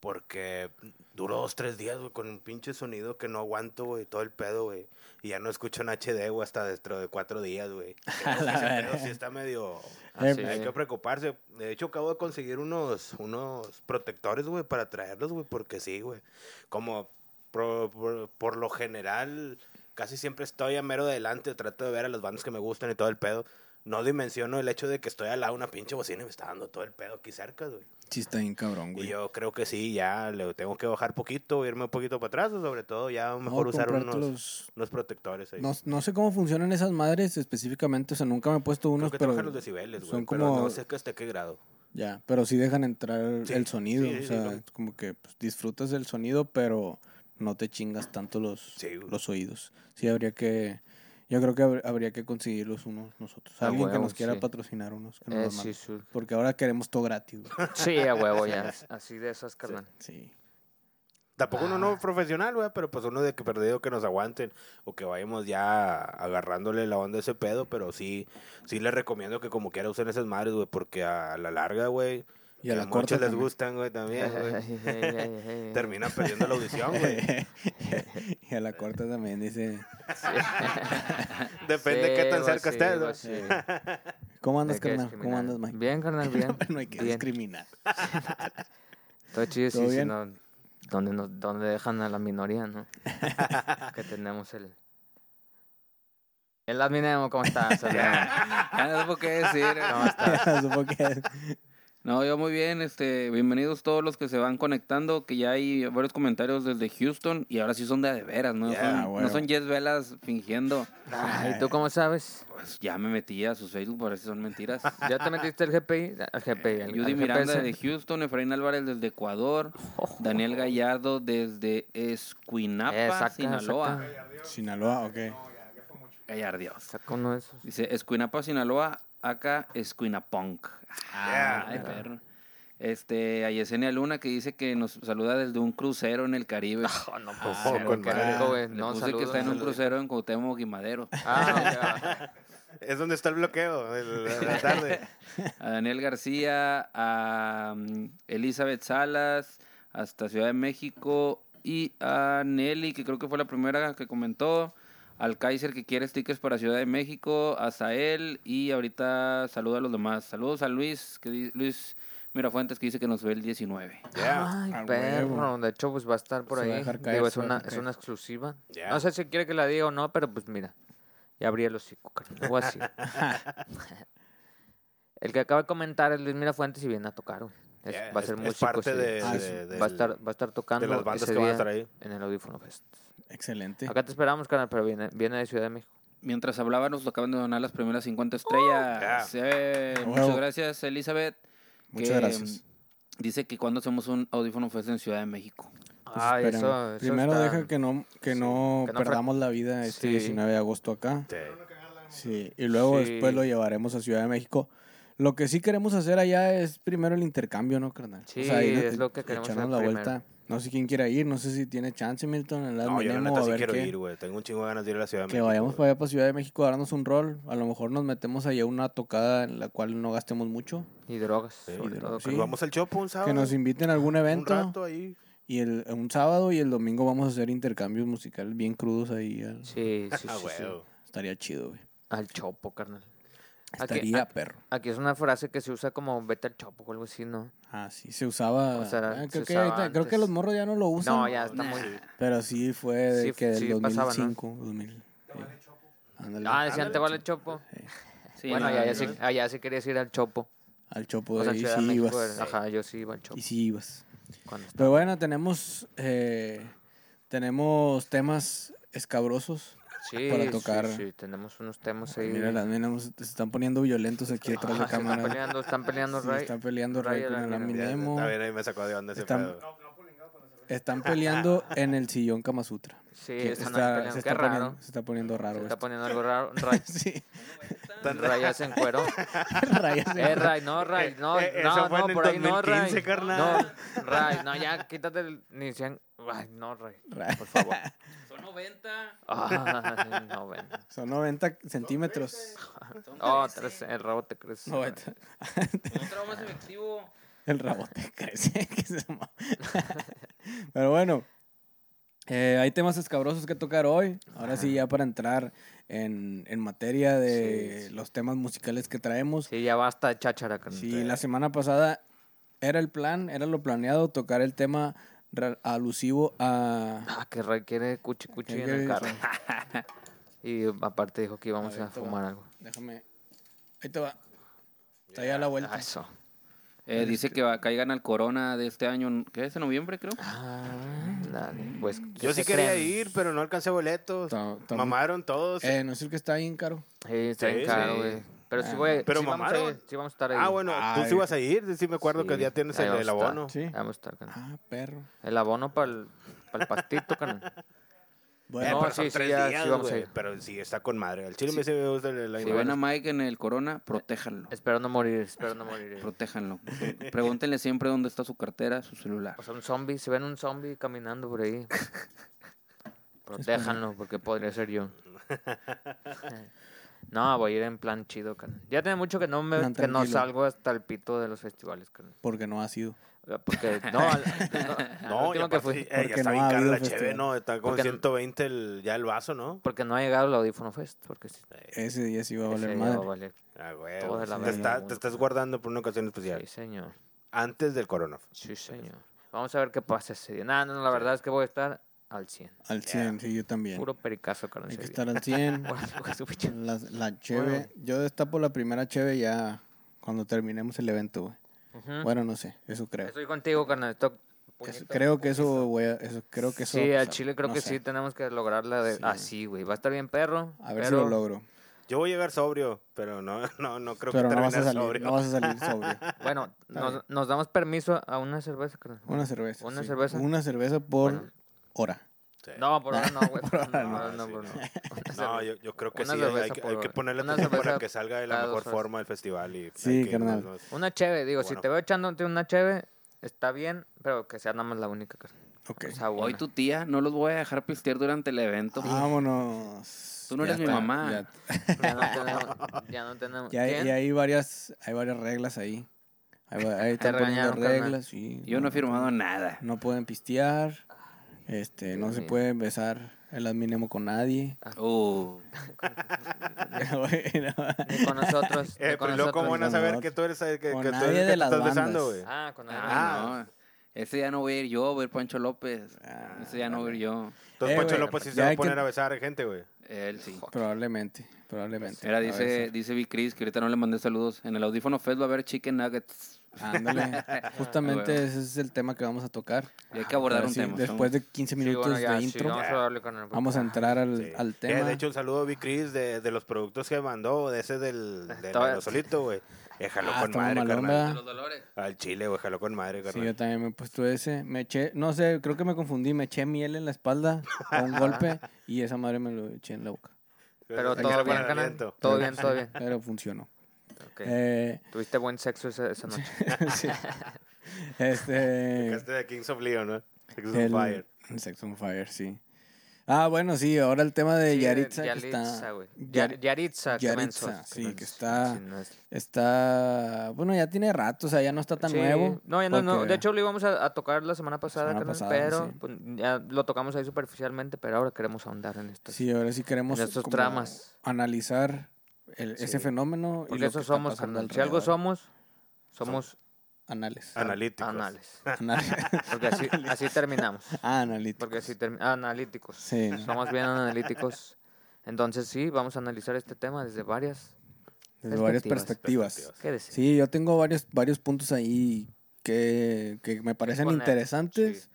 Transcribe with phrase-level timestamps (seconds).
[0.00, 0.70] Porque
[1.14, 4.30] duró dos, tres días, güey, con un pinche sonido que no aguanto, güey, todo el
[4.30, 4.86] pedo, güey.
[5.22, 7.96] Y ya no escucho en HD, güey, hasta dentro de cuatro días, güey.
[8.24, 8.98] Verga.
[8.98, 9.80] sí está medio...
[10.14, 10.24] Ah.
[10.24, 11.36] Hay que preocuparse.
[11.58, 16.20] De hecho, acabo de conseguir unos, unos protectores, güey, para traerlos, güey, porque sí, güey.
[16.68, 17.08] Como
[17.50, 19.58] por, por lo general,
[19.94, 22.90] casi siempre estoy a mero adelante, trato de ver a las bandas que me gustan
[22.90, 23.44] y todo el pedo.
[23.86, 26.30] No dimensiono el hecho de que estoy al lado de una pinche bocina y me
[26.30, 27.82] está dando todo el pedo aquí cerca, güey.
[28.10, 29.08] Sí está bien cabrón, Y güey.
[29.08, 32.52] yo creo que sí, ya le tengo que bajar poquito, irme un poquito para atrás,
[32.52, 35.60] o sobre todo ya mejor No, usar unos, los- unos protectores ahí.
[35.60, 38.94] No, no sé cómo funcionan esas madres específicamente, o sea, nunca me he puesto Creo
[38.96, 41.58] unos, que pero los decibeles, güey, son pero como- no sé que hasta qué grado.
[41.94, 45.90] ya, pero sí dejan entrar Sí, el sonido, sí, o sea, como que pues, disfrutas
[45.90, 46.98] del sonido, pero
[47.38, 48.76] no te chingas tanto los,
[49.08, 49.72] los oídos.
[49.94, 50.80] Sí habría que
[51.28, 53.60] Yo creo que hab- habría que conseguirlos unos nosotros.
[53.60, 54.38] A Alguien que nos quiera sí.
[54.40, 55.18] patrocinar unos.
[55.20, 55.98] Que nos Eh, sí, sí.
[56.12, 57.42] Porque ahora queremos todo gratis.
[57.42, 57.68] güey.
[57.74, 58.72] Sí, a huevo, ya.
[58.88, 59.86] Así de esas, carnal.
[59.98, 60.32] Sí.
[61.36, 61.78] Tampoco uno Ah.
[61.78, 64.52] no profesional, güey, pero pues uno de que perdido que nos aguanten
[64.84, 68.26] o que vayamos ya agarrándole la onda a ese pedo, pero sí,
[68.64, 72.24] sí les recomiendo que como quiera usen esas madres, güey, porque a la larga, güey,
[72.62, 73.40] Y a que la muchos les también.
[73.40, 75.72] gustan, güey, también, güey.
[75.72, 77.46] Terminan perdiendo la audición, güey.
[78.50, 79.78] y a la corta también dice.
[81.68, 83.14] Depende de qué tan Sí, cerca sí, estés, güey, ¿no?
[83.14, 83.30] sí.
[84.40, 85.10] ¿Cómo andas, carnal?
[85.20, 85.76] ¿Cómo andas, Mike?
[85.76, 86.56] Bien, carnal, bien.
[86.68, 87.18] no hay que bien.
[87.18, 87.66] discriminar.
[89.34, 90.08] Todo chido, ¿Todo sí, sí, bien?
[90.08, 90.32] no,
[90.90, 92.86] donde, nos, donde dejan a la minoría, ¿no?
[93.94, 94.74] que tenemos el...
[96.66, 97.80] El adminemo, ¿cómo estás?
[97.82, 99.66] Ya no supo qué decir.
[99.92, 100.62] ¿Cómo estás?
[100.62, 101.22] Supongo que-
[102.06, 105.86] No, yo muy bien, este, bienvenidos todos los que se van conectando, que ya hay
[105.86, 108.72] varios comentarios desde Houston y ahora sí son de de veras, ¿no?
[108.72, 109.26] Son, bueno.
[109.26, 110.86] no son Jess Velas fingiendo.
[111.10, 112.46] Ay, ¿tú cómo sabes?
[112.52, 114.84] Pues ya me metí a sus Facebook, por eso son mentiras.
[115.10, 116.14] ¿Ya te metiste el GPI?
[116.32, 117.62] Al GPI, al, Judy al Miranda GPS.
[117.62, 119.72] de Houston, Efraín Álvarez desde Ecuador,
[120.20, 123.88] Daniel Gallardo desde Escuinapa, Eh, Sinaloa.
[123.98, 124.44] saca.
[124.44, 125.16] Sinaloa, ok.
[126.28, 126.84] Gallardios.
[126.84, 127.60] Saca uno de esos.
[127.64, 130.66] Dice Escuinapa, Sinaloa, acá Escuinapunk.
[131.12, 132.20] Ah, Ay, perro.
[132.78, 136.86] Este, a Yesenia Luna que dice que nos saluda desde un crucero en el Caribe.
[137.06, 138.02] Oh, no, pues, Ah, con.
[138.02, 141.08] Le No, puse que está en un crucero en Cuauhtémoc y Madero.
[141.24, 142.30] Ah,
[142.80, 145.00] Es donde está el bloqueo, de la tarde.
[145.60, 149.58] A Daniel García, a mm, Elizabeth Salas,
[149.92, 154.74] hasta Ciudad de México, y a Nelly, que creo que fue la primera que comentó,
[155.18, 159.80] al Kaiser que quiere stickers para Ciudad de México, a Sael, y ahorita saluda a
[159.80, 160.24] los demás.
[160.24, 161.96] Saludos a Luis, que di- Luis
[162.34, 164.00] Mirafuentes, que dice que nos ve el 19.
[164.14, 164.62] Ya.
[164.64, 165.26] Ay, perro.
[165.28, 165.58] huevo.
[165.58, 166.84] De hecho, pues va a estar por Se ahí.
[167.12, 168.56] Digo, es una, es una exclusiva.
[168.90, 170.74] No sé si quiere que la diga o no, pero pues mira.
[171.40, 172.12] Ya abrí el hocico.
[172.42, 172.78] Algo así.
[175.20, 177.54] el que acaba de comentar es Luis Mirafuentes y viene a tocar, güey.
[177.84, 178.66] Es- va a ser es músico.
[178.66, 178.98] parte sí.
[178.98, 181.44] de- Ah, va, a estar, va a estar tocando de las bandas ese que van
[181.44, 181.88] a día estar ahí.
[182.00, 182.84] en el Audífono Fest.
[183.30, 183.86] Excelente.
[183.88, 185.92] Acá te esperamos, carnal, pero viene, viene de Ciudad de México.
[186.22, 189.30] Mientras hablaba, nos acaban de donar las primeras 50 estrellas.
[189.34, 191.36] Eh, A muchas gracias, Elizabeth.
[191.90, 192.64] Muchas que, gracias.
[193.18, 195.70] Dice que cuando hacemos un audífono fest en Ciudad de México.
[196.04, 196.54] Pues espérame.
[196.56, 199.48] eso, eso Primero está- deja que no, que sí, no que no fra- perdamos la
[199.48, 200.08] vida este Sí.
[200.08, 201.24] 19 de agosto acá.
[201.28, 201.36] Sí.
[202.08, 203.10] Sí, y luego Sí.
[203.12, 204.68] después lo llevaremos a Ciudad de México.
[205.18, 208.22] Lo que sí queremos hacer allá es primero el intercambio, ¿no, carnal?
[208.26, 210.04] Sí, ahí es lo que queremos echarnos hacer la primero.
[210.04, 210.35] vuelta.
[210.48, 213.42] No sé quién quiera ir, no sé si tiene chance, Milton, No, yo la neta
[213.44, 213.86] sí quiero qué.
[213.86, 214.16] ir, güey.
[214.16, 215.46] Tengo un chingo de ganas de ir a la Ciudad de Que México.
[215.46, 215.76] vayamos güey.
[215.78, 217.40] para allá, para Ciudad de México, a darnos un rol.
[217.48, 220.84] A lo mejor nos metemos allá a una tocada en la cual no gastemos mucho.
[221.08, 222.22] Y drogas, Sí, y drogas.
[222.22, 222.38] Pues Sí.
[222.38, 223.28] Vamos al Chopo un sábado.
[223.28, 224.54] Que nos inviten a algún un evento.
[224.54, 225.16] rato ahí.
[225.48, 229.42] Y el, un sábado y el domingo vamos a hacer intercambios musicales bien crudos ahí.
[229.42, 230.62] al- Sí, sí, Ah, sí, sí.
[230.64, 230.80] güey.
[231.04, 231.80] Estaría chido, güey.
[232.08, 233.02] Al chopo, carnal.
[233.78, 234.58] Aquí, Estaría a- perro.
[234.70, 237.50] aquí es una frase que se usa como vete al chopo o algo así, ¿no?
[237.72, 238.78] Ah, sí, se usaba.
[238.78, 240.20] O sea, se creo, que usaba ahorita- creo que antes.
[240.20, 241.14] los morros ya no lo usan.
[241.14, 241.80] No, ya está muy...
[242.18, 244.24] Pero sí fue de Sí, que del sí pasaba, ¿no?
[244.24, 244.90] 2005, 2000.
[245.32, 245.38] sí.
[246.18, 246.48] Ándale.
[246.50, 247.60] Ah, decían, te vale el chopo.
[248.36, 249.14] Sí, bueno, no, allá, no, sí, no.
[249.26, 250.48] allá sí querías ir al chopo.
[250.88, 252.38] Al Chopo O de sea, ahí sí México, ibas.
[252.40, 253.36] Ajá, yo sí iba al chopo.
[253.38, 254.04] Y sí ibas.
[254.76, 256.64] Pero bueno, tenemos eh,
[257.28, 259.75] tenemos temas escabrosos.
[260.10, 260.86] Sí, para sí, tocar.
[260.88, 262.28] Sí, tenemos unos temas ahí.
[262.28, 265.22] Mira, las minas se están poniendo violentos aquí detrás Ah, de están cámara.
[265.22, 266.40] peleando, están peleando, Sí, Ray.
[266.42, 268.10] están peleando Ray Ray con y el la.
[268.16, 269.85] Está bien, ahí me sacó de onda ese Están- pedo.
[270.68, 272.98] Están peleando en el sillón Kama Sutra.
[273.12, 274.12] Sí, están está- peleando.
[274.12, 274.48] se, Qué está raro.
[274.54, 275.54] poniendo, se está poniendo raro.
[275.58, 275.78] Se está esto.
[275.78, 276.52] poniendo algo raro.
[276.54, 277.24] Ray, sí.
[278.02, 279.04] Ray ya se encueró.
[279.80, 282.38] Ray se- Eh, Ray, no, Ray, no, Eh, eh, no, fue no, en por ahí
[282.38, 282.80] no, Ray.
[282.92, 283.38] 2015, carnal.
[283.96, 285.44] No, Ray, no, ya, quítate el...
[285.50, 285.98] Ni sean...
[286.32, 287.36] Ay, no, Ray, Ray.
[287.36, 287.74] por favor.
[288.28, 289.18] Son 90.
[289.28, 290.66] Ay, no, ven.
[290.88, 292.36] Son 90 centímetros.
[293.20, 294.66] Oh, tres, el rabo te crees.
[294.68, 295.02] 90.
[296.00, 297.08] Un trago más efectivo.
[297.46, 298.68] El rabo te crece.
[300.72, 301.24] Pero bueno,
[302.26, 304.18] eh, hay temas escabrosos que tocar hoy.
[304.34, 305.52] Ahora sí, ya para entrar
[305.88, 307.94] en, en materia de Sí, sí.
[307.94, 309.46] los temas musicales que traemos.
[309.46, 310.60] Sí, ya basta de cháchara.
[310.70, 312.00] Sí, la semana pasada
[312.60, 314.96] era el plan, era lo planeado, tocar el tema
[315.62, 317.04] alusivo a...
[317.08, 319.06] Ah, que Ray quiere cuchi cuchi ¿Qué en el carro.
[320.42, 322.42] y aparte dijo que íbamos A ver, fumar algo.
[322.60, 323.02] Déjame...
[323.82, 324.16] Ahí te va.
[325.08, 325.70] Está ya a la vuelta.
[325.72, 326.06] Ah, eso.
[326.88, 329.56] Eh, dice que va, caigan al Corona de este año, ¿qué es?
[329.56, 330.12] ¿En noviembre, creo?
[330.20, 330.62] Ah,
[331.32, 332.00] dale, pues.
[332.14, 332.88] Yo sí ¿qué quería creen?
[332.88, 334.32] ir, pero no alcancé boletos.
[334.70, 335.64] Mamaron todos.
[335.64, 336.84] Eh, no es el que está bien caro.
[337.06, 337.98] Sí, está bien Sí, caro, sí.
[337.98, 338.22] güey.
[338.48, 338.76] Pero sí, Ah.
[338.76, 339.02] güey.
[339.04, 339.68] Pero sí vamos a mamaron.
[339.70, 340.38] ir, sí vamos a estar ahí.
[340.40, 341.08] ah, bueno, tú Ay.
[341.08, 341.76] sí vas a ir.
[341.76, 343.48] Sí me acuerdo Sí, que ya tienes el, abono.
[343.48, 343.64] Sí.
[343.72, 344.36] Vamos a estar, carnal.
[344.38, 345.02] Ah, perro.
[345.24, 346.06] El abono para el,
[346.68, 347.52] pastito, carnal.
[348.48, 350.08] Bueno, Eh, No, pero son sí, tres ya, días, sí vamos a güey, ir.
[350.14, 351.26] Pero sí, está con madre.
[351.26, 351.70] El chile Sí.
[351.72, 352.56] me gusta el- la Si imagen.
[352.68, 354.48] ven a Mike en el corona, protéjanlo.
[354.50, 355.98] Espero no morir, espero no morir.
[356.00, 356.60] Protéjanlo.
[357.10, 359.34] Pregúntenle siempre dónde está su cartera, su celular.
[359.38, 361.66] O sea, un zombie, si ven un zombie caminando por ahí,
[363.24, 364.88] protéjanlo, porque podría ser yo.
[367.10, 368.60] No, voy a ir en plan chido, carnal.
[368.68, 371.88] Ya tiene mucho que no me que no salgo hasta el pito de los festivales,
[371.90, 372.14] carnal.
[372.20, 372.96] Porque no ha sido.
[373.44, 374.24] Porque, no, al-
[375.02, 376.60] no, No, al y último que fui, eh, ya Porque está no bien ha cara
[376.64, 377.14] la cheve.
[377.14, 377.34] ¿no?
[377.34, 379.58] Está como Porque- 120 el, ya el vaso, ¿no?
[379.62, 381.40] porque no ha llegado el Audífono Fest, porque sí,
[381.72, 383.06] Ese día sí va a valer ya va a madre.
[383.06, 383.34] valer.
[383.58, 383.98] Ah, güey.
[384.00, 386.40] Te, verga, está- te estás guardando por una ocasión especial.
[386.40, 386.92] Sí, señor.
[387.32, 388.18] Antes del corona.
[388.30, 388.94] Sí, señor.
[389.32, 390.44] Vamos a ver qué pasa ese día.
[390.44, 392.50] Nada, no, la verdad es que voy a estar al 100.
[392.68, 393.76] Al 100, sí, yo también.
[393.76, 394.70] Puro pericazo, carnal.
[394.70, 395.62] Hay que estar al 100.
[395.68, 397.70] Bueno, hijo de su pinche- La, la cheve.
[397.74, 399.60] Yo destapo la primera cheve ya
[400.00, 401.34] cuando terminemos el evento, güey.
[401.78, 402.02] Ujú.
[402.02, 403.08] Bueno, no sé, eso creo.
[403.08, 403.96] Estoy contigo, carnal.
[404.60, 407.08] Eso- creo que eso a, eso creo que eso Sí, al.
[407.10, 407.68] Chile creo No que sé.
[407.70, 409.00] sí tenemos que lograrla de Sí.
[409.04, 409.64] así, güey.
[409.64, 410.54] Va a estar bien perro.
[410.62, 411.42] A ver si pero- lo logro.
[411.88, 414.58] Yo voy a llegar sobrio, pero no, no, no creo Pero que no vas, a
[414.58, 415.04] termine salir, sobrio.
[415.06, 415.98] no vas a salir sobrio.
[416.22, 419.00] Bueno, nos, nos damos permiso a una cerveza, carnal.
[419.06, 419.64] Una cerveza.
[419.66, 419.86] Una sí.
[419.88, 420.16] cerveza.
[420.18, 421.30] Una cerveza por Bueno.
[421.74, 422.00] hora.
[422.46, 422.52] Sí.
[422.58, 423.42] No, por ahora no, güey.
[423.50, 424.32] Por ahora no, no, no, sí.
[424.32, 425.22] por no.
[425.22, 426.92] No, yo, yo creo que Una sí, hay- que- por hay que hora.
[426.94, 428.70] ponerle Una atención para que salga de la mejor horas.
[428.72, 429.54] forma el festival.
[429.56, 430.44] Y Sí, carnal.
[430.70, 432.84] Una cheve, digo, si te veo echándote una cheve,
[433.20, 435.42] está bien, pero que sea nada más la única, carnal.
[435.68, 435.86] Ok.
[435.90, 438.80] O sea, Hoy tu tía no los voy a dejar pistear durante el evento.
[438.82, 440.26] Vámonos.
[440.28, 441.10] Tú no Ya eres mi está, mamá.
[441.10, 442.44] Ya, Ya no tenemos.
[442.88, 443.52] Ya no tenemos.
[443.52, 445.86] ya hay, varias, hay varias reglas ahí.
[446.48, 448.42] Ahí, ahí están poniendo reglas, sí.
[448.46, 449.58] Yo no he firmado nada.
[449.60, 450.84] No pueden pistear.
[451.48, 454.56] Este, no se puede besar el adminemo con nadie.
[454.78, 455.38] Uh,
[456.92, 457.54] Bueno,
[457.88, 458.76] Ni con nosotros.
[458.80, 460.82] ni Eh, con pero luego, ¿cómo van a saber que tú eres el que, Con
[460.82, 461.74] que tú nadie eres el de que las estás bandas.
[461.86, 462.22] besando, güey?
[462.26, 462.78] Ah, con nadie.
[462.82, 463.52] ah, no.
[463.94, 465.96] Ese ya no voy a ir yo, voy a ir Pancho López.
[466.04, 467.32] Ah, Ese ya no voy a ir yo.
[467.52, 469.44] Entonces, Eh, Pancho güey, López sí se va a hay que- poner a besar gente,
[469.44, 469.62] güey.
[469.88, 470.38] Él sí.
[470.52, 472.00] probablemente, probablemente.
[472.04, 474.40] Mira, A dice, dice Vic Chris que ahorita no le mandé saludos.
[474.44, 476.42] En el audífono Fest va a haber chicken nuggets.
[476.60, 477.24] Ándale.
[477.58, 478.26] Justamente Huevo.
[478.26, 479.64] ese es el tema que vamos a tocar.
[479.94, 480.76] Y hay que abordar un sí, tema.
[480.76, 483.26] después de 15 Sí, minutos bueno, ya, de sí, intro, vamos a darle con el-
[483.26, 484.32] vamos a entrar al, Sí.
[484.36, 484.80] al Eh, tema.
[484.88, 487.78] de hecho, un saludo a Vic Chris de, de los productos que mandó, de ese
[487.78, 489.40] del, del aerosolito, güey.
[489.78, 491.22] Eh, jaló Ah, con madre, carnal.
[491.76, 493.24] Al chile, güey, jaló con madre, Sí, carnal.
[493.26, 494.42] yo también me he puesto ese.
[494.42, 496.14] Me eché, no sé, creo que me confundí.
[496.14, 499.74] Me eché miel en la espalda a un golpe y esa madre me lo eché
[499.74, 500.10] en la boca.
[500.66, 501.94] Pero que todo con bien, aliento.
[502.00, 502.70] Todo bien, todo bien.
[502.72, 503.48] Pero funcionó.
[504.12, 504.20] Ok.
[504.20, 506.24] Eh, Tuviste buen sexo esa, esa noche.
[506.76, 506.88] sí.
[507.98, 508.32] Este.
[508.32, 509.94] De Kings of Leon, ¿no?
[509.96, 511.06] Of El, Fire.
[511.36, 512.38] Sex on Fire, sí.
[513.08, 515.02] Ah, bueno, sí, ahora el tema de Sí, Yaritza.
[515.02, 515.88] que Yaritza, está, güey.
[515.96, 518.58] Yar- Yar- Yaritza, Yaritza, qué sí, que está-
[519.10, 520.32] está.
[520.34, 521.96] Bueno, ya tiene rato, o sea, ya no está tan Sí.
[521.96, 522.40] nuevo.
[522.44, 523.04] No, ya no, no.
[523.04, 525.72] De hecho, lo íbamos a, a tocar la semana pasada, Semana pasada, pero sí.
[525.78, 529.12] pues, ya lo tocamos ahí superficialmente, pero ahora queremos ahondar en esto.
[529.12, 530.96] Sí, ahora sí queremos En estos como tramas.
[531.04, 531.88] analizar
[532.36, 532.64] el- Sí.
[532.64, 533.44] ese fenómeno.
[533.46, 534.50] y Porque lo eso somos, carnal.
[534.50, 535.28] Si algo somos,
[535.92, 536.36] somos
[536.88, 537.36] Anales.
[537.36, 537.88] Analíticos.
[537.88, 538.40] anales.
[538.60, 538.94] Anales.
[539.30, 540.64] Porque así, así terminamos.
[540.82, 541.40] Ah, analíticos.
[541.40, 542.76] Porque así termi- analíticos.
[542.76, 543.18] Sí, ¿no?
[543.24, 544.56] Somos bien analíticos.
[545.04, 547.56] Entonces sí, vamos a analizar este tema desde varias.
[548.22, 549.34] desde varias perspectivas.
[549.34, 549.60] perspectivas.
[549.62, 549.94] ¿Qué decir?
[549.94, 552.08] Sí, yo tengo varios, varios puntos ahí
[552.44, 554.88] que, que me parecen Poner, interesantes.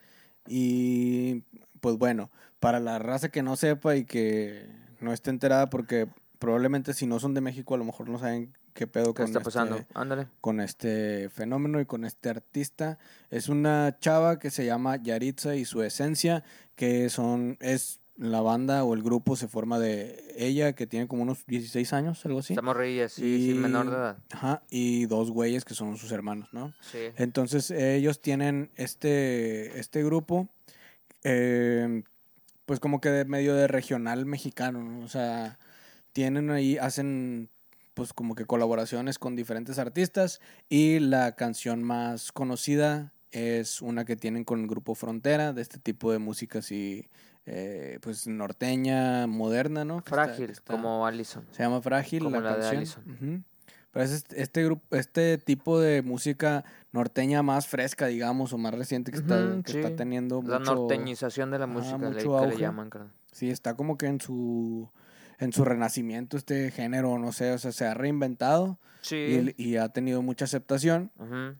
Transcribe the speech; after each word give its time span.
Y 0.48 1.42
pues 1.82 1.98
bueno, 1.98 2.30
para 2.60 2.80
la 2.80 3.00
raza 3.00 3.30
que 3.30 3.44
no 3.44 3.56
sepa 3.56 3.96
y 3.96 4.06
que 4.06 4.70
no 5.00 5.14
esté 5.14 5.30
enterada, 5.30 5.70
porque 5.70 6.08
probablemente 6.42 6.94
si 6.96 7.06
no 7.06 7.20
son 7.20 7.34
de 7.36 7.40
México, 7.42 7.76
a 7.76 7.78
lo 7.78 7.86
mejor 7.86 8.10
no 8.10 8.18
saben 8.18 8.58
qué 8.74 8.88
pedo 8.88 9.14
¿Qué 9.14 9.22
con, 9.22 9.26
está 9.28 9.40
pasando? 9.42 9.78
este, 9.78 9.94
Ándale. 9.94 10.28
con 10.42 10.60
este 10.60 11.30
fenómeno 11.30 11.80
y 11.80 11.86
con 11.86 12.04
este 12.04 12.30
artista. 12.30 12.98
Es 13.30 13.48
una 13.48 13.98
chava 14.00 14.40
que 14.40 14.50
se 14.50 14.66
llama 14.66 14.96
Yaritza 14.98 15.56
y 15.56 15.66
su 15.66 15.84
esencia, 15.84 16.44
que 16.76 17.10
son, 17.10 17.58
es 17.62 18.00
la 18.18 18.42
banda 18.42 18.84
o 18.84 18.94
el 18.96 19.04
grupo 19.04 19.36
se 19.36 19.48
forma 19.48 19.78
de 19.80 20.34
ella, 20.36 20.74
que 20.74 20.88
tiene 20.88 21.08
como 21.08 21.22
unos 21.24 21.46
16 21.46 21.94
años, 21.94 22.26
algo 22.26 22.40
así. 22.40 22.54
Estamos 22.54 22.76
reíes, 22.76 23.14
sí, 23.14 23.22
sí, 23.22 23.52
Y- 23.52 23.54
menor 23.54 23.90
de 23.90 23.96
edad. 23.96 24.18
Ajá, 24.32 24.64
y 24.72 25.06
dos 25.06 25.30
güeyes 25.32 25.64
que 25.64 25.74
son 25.76 25.96
sus 25.98 26.12
hermanos, 26.12 26.50
¿no? 26.54 26.74
Sí. 26.82 27.00
Entonces 27.18 27.70
ellos 27.72 28.20
tienen 28.22 28.72
este, 28.78 29.80
este 29.80 30.04
grupo, 30.04 30.50
eh, 31.24 32.04
pues 32.66 32.80
como 32.80 33.02
que 33.02 33.10
de 33.10 33.26
medio 33.26 33.54
de 33.56 33.68
regional 33.68 34.26
mexicano, 34.26 34.84
¿no? 34.84 35.04
O 35.04 35.08
sea, 35.08 35.60
tienen 36.14 36.50
ahí, 36.52 36.78
hacen 36.78 37.50
pues 37.94 38.14
como 38.14 38.36
que 38.36 38.46
colaboraciones 38.46 39.20
con 39.20 39.36
diferentes 39.36 39.78
artistas 39.78 40.40
y 40.70 41.00
la 41.00 41.34
canción 41.36 41.84
más 41.84 42.32
conocida 42.32 43.14
es 43.32 43.82
una 43.82 44.06
que 44.06 44.16
tienen 44.16 44.44
con 44.44 44.62
el 44.62 44.68
grupo 44.68 44.96
Frontera, 44.96 45.54
de 45.54 45.62
este 45.62 45.78
tipo 45.78 46.12
de 46.12 46.20
música 46.20 46.60
así, 46.60 47.08
eh, 47.46 48.00
pues 48.02 48.28
norteña, 48.28 49.28
moderna, 49.28 49.84
¿no? 49.86 50.00
Está- 50.00 50.12
Frágil, 50.12 50.50
está- 50.50 50.74
como 50.74 51.06
Allison. 51.06 51.46
se 51.52 51.64
llama 51.64 51.82
Frágil 51.82 52.24
Como 52.24 52.40
la, 52.40 52.52
la 52.52 52.56
de 52.56 52.62
canción. 52.62 52.78
Allison. 52.78 53.04
Ujú. 53.12 53.44
Pero 53.92 54.06
es 54.06 54.12
este, 54.12 54.42
este 54.42 54.64
grupo, 54.64 54.96
este 54.96 55.38
tipo 55.38 55.78
de 55.80 56.02
música 56.02 56.64
norteña 56.94 57.44
más 57.44 57.68
fresca, 57.68 58.08
digamos, 58.08 58.54
o 58.54 58.58
más 58.58 58.74
reciente 58.74 59.12
que 59.12 59.18
está, 59.18 59.62
que 59.66 59.72
sí. 59.74 59.80
está 59.80 59.96
teniendo 59.98 60.42
La 60.44 60.60
mucho, 60.60 60.76
norteñización 60.76 61.52
de 61.52 61.60
la 61.60 61.68
música, 61.68 61.98
mucho 61.98 62.40
que 62.40 62.48
le 62.48 62.58
llaman, 62.58 62.90
carnal. 62.90 63.12
sí, 63.34 63.50
está 63.50 63.76
como 63.76 63.98
que 63.98 64.06
en 64.08 64.22
su 64.22 64.90
en 65.42 65.52
su 65.52 65.66
renacimiento 65.66 66.38
este 66.38 66.72
género, 66.72 67.20
no 67.20 67.34
sé, 67.34 67.52
o 67.52 67.58
sea, 67.58 67.74
se 67.74 67.86
ha 67.86 67.94
reinventado 67.94 68.80
Sí. 69.02 69.54
y, 69.58 69.62
y 69.72 69.76
ha 69.78 69.90
tenido 69.90 70.22
mucha 70.22 70.46
aceptación. 70.46 71.12
Ujú. 71.18 71.58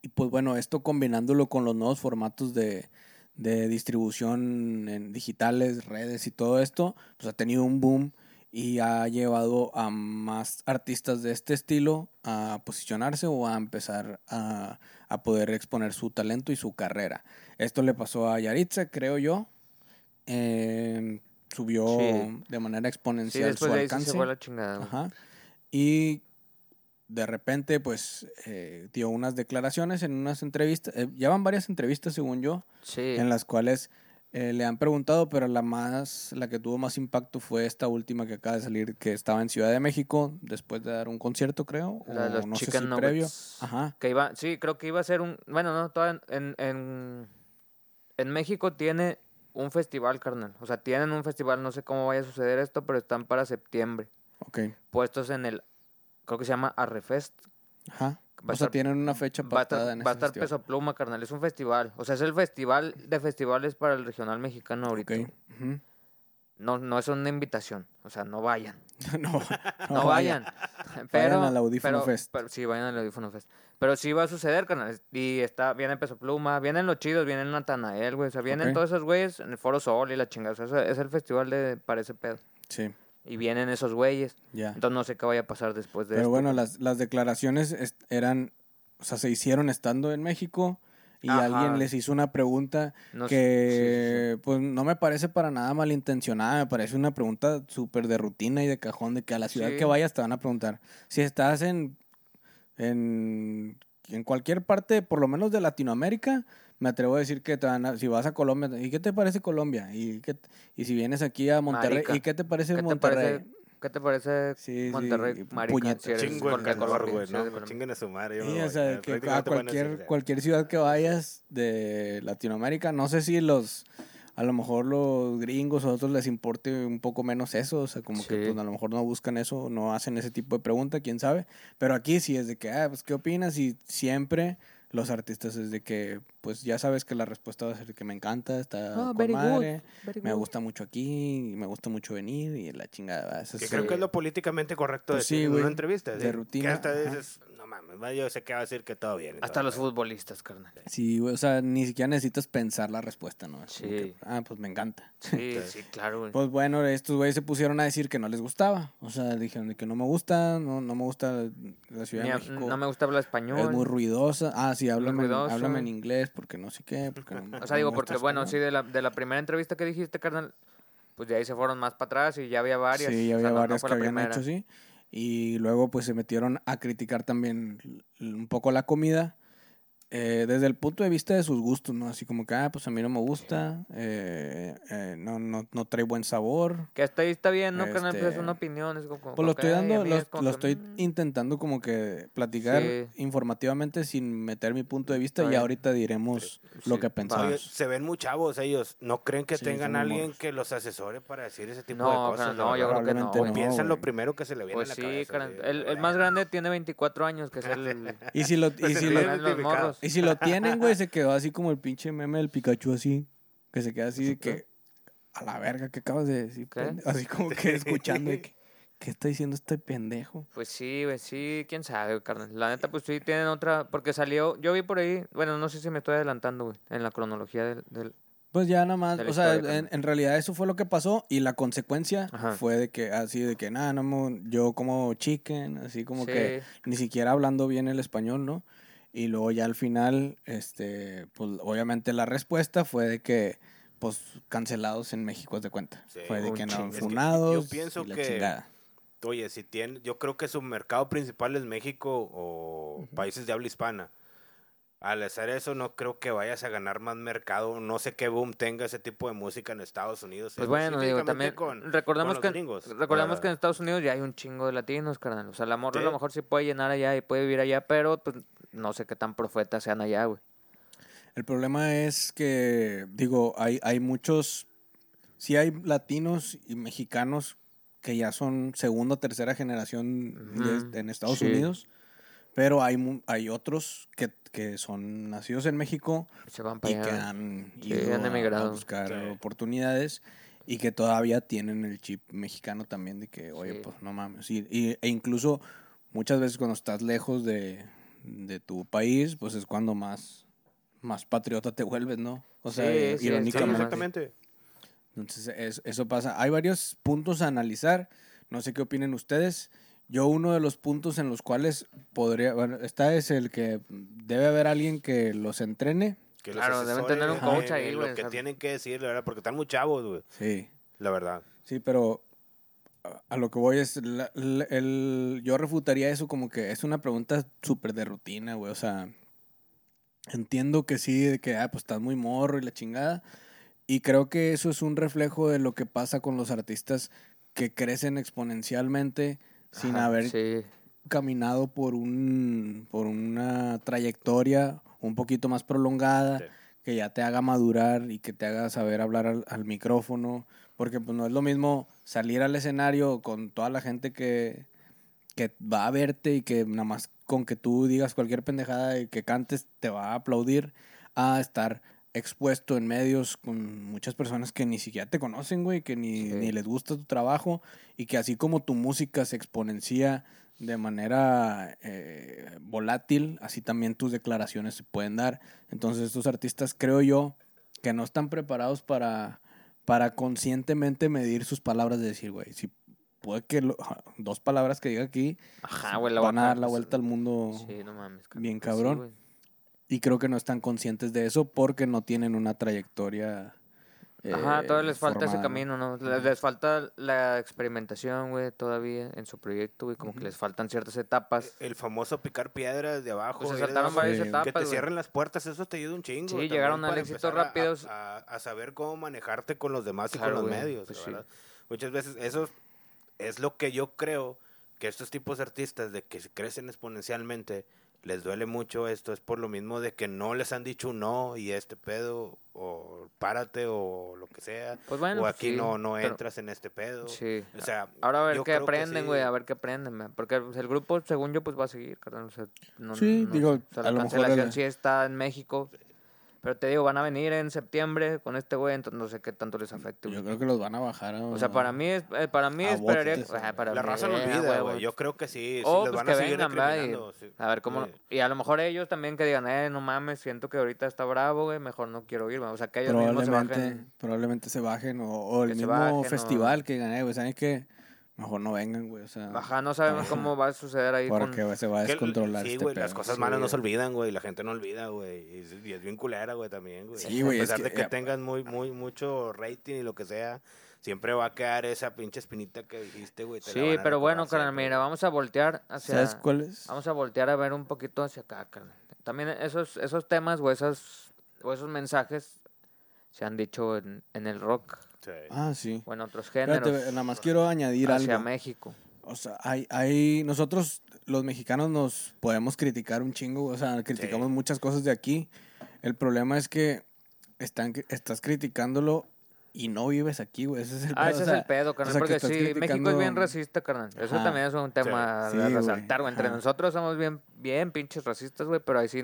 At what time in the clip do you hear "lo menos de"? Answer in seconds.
105.20-105.60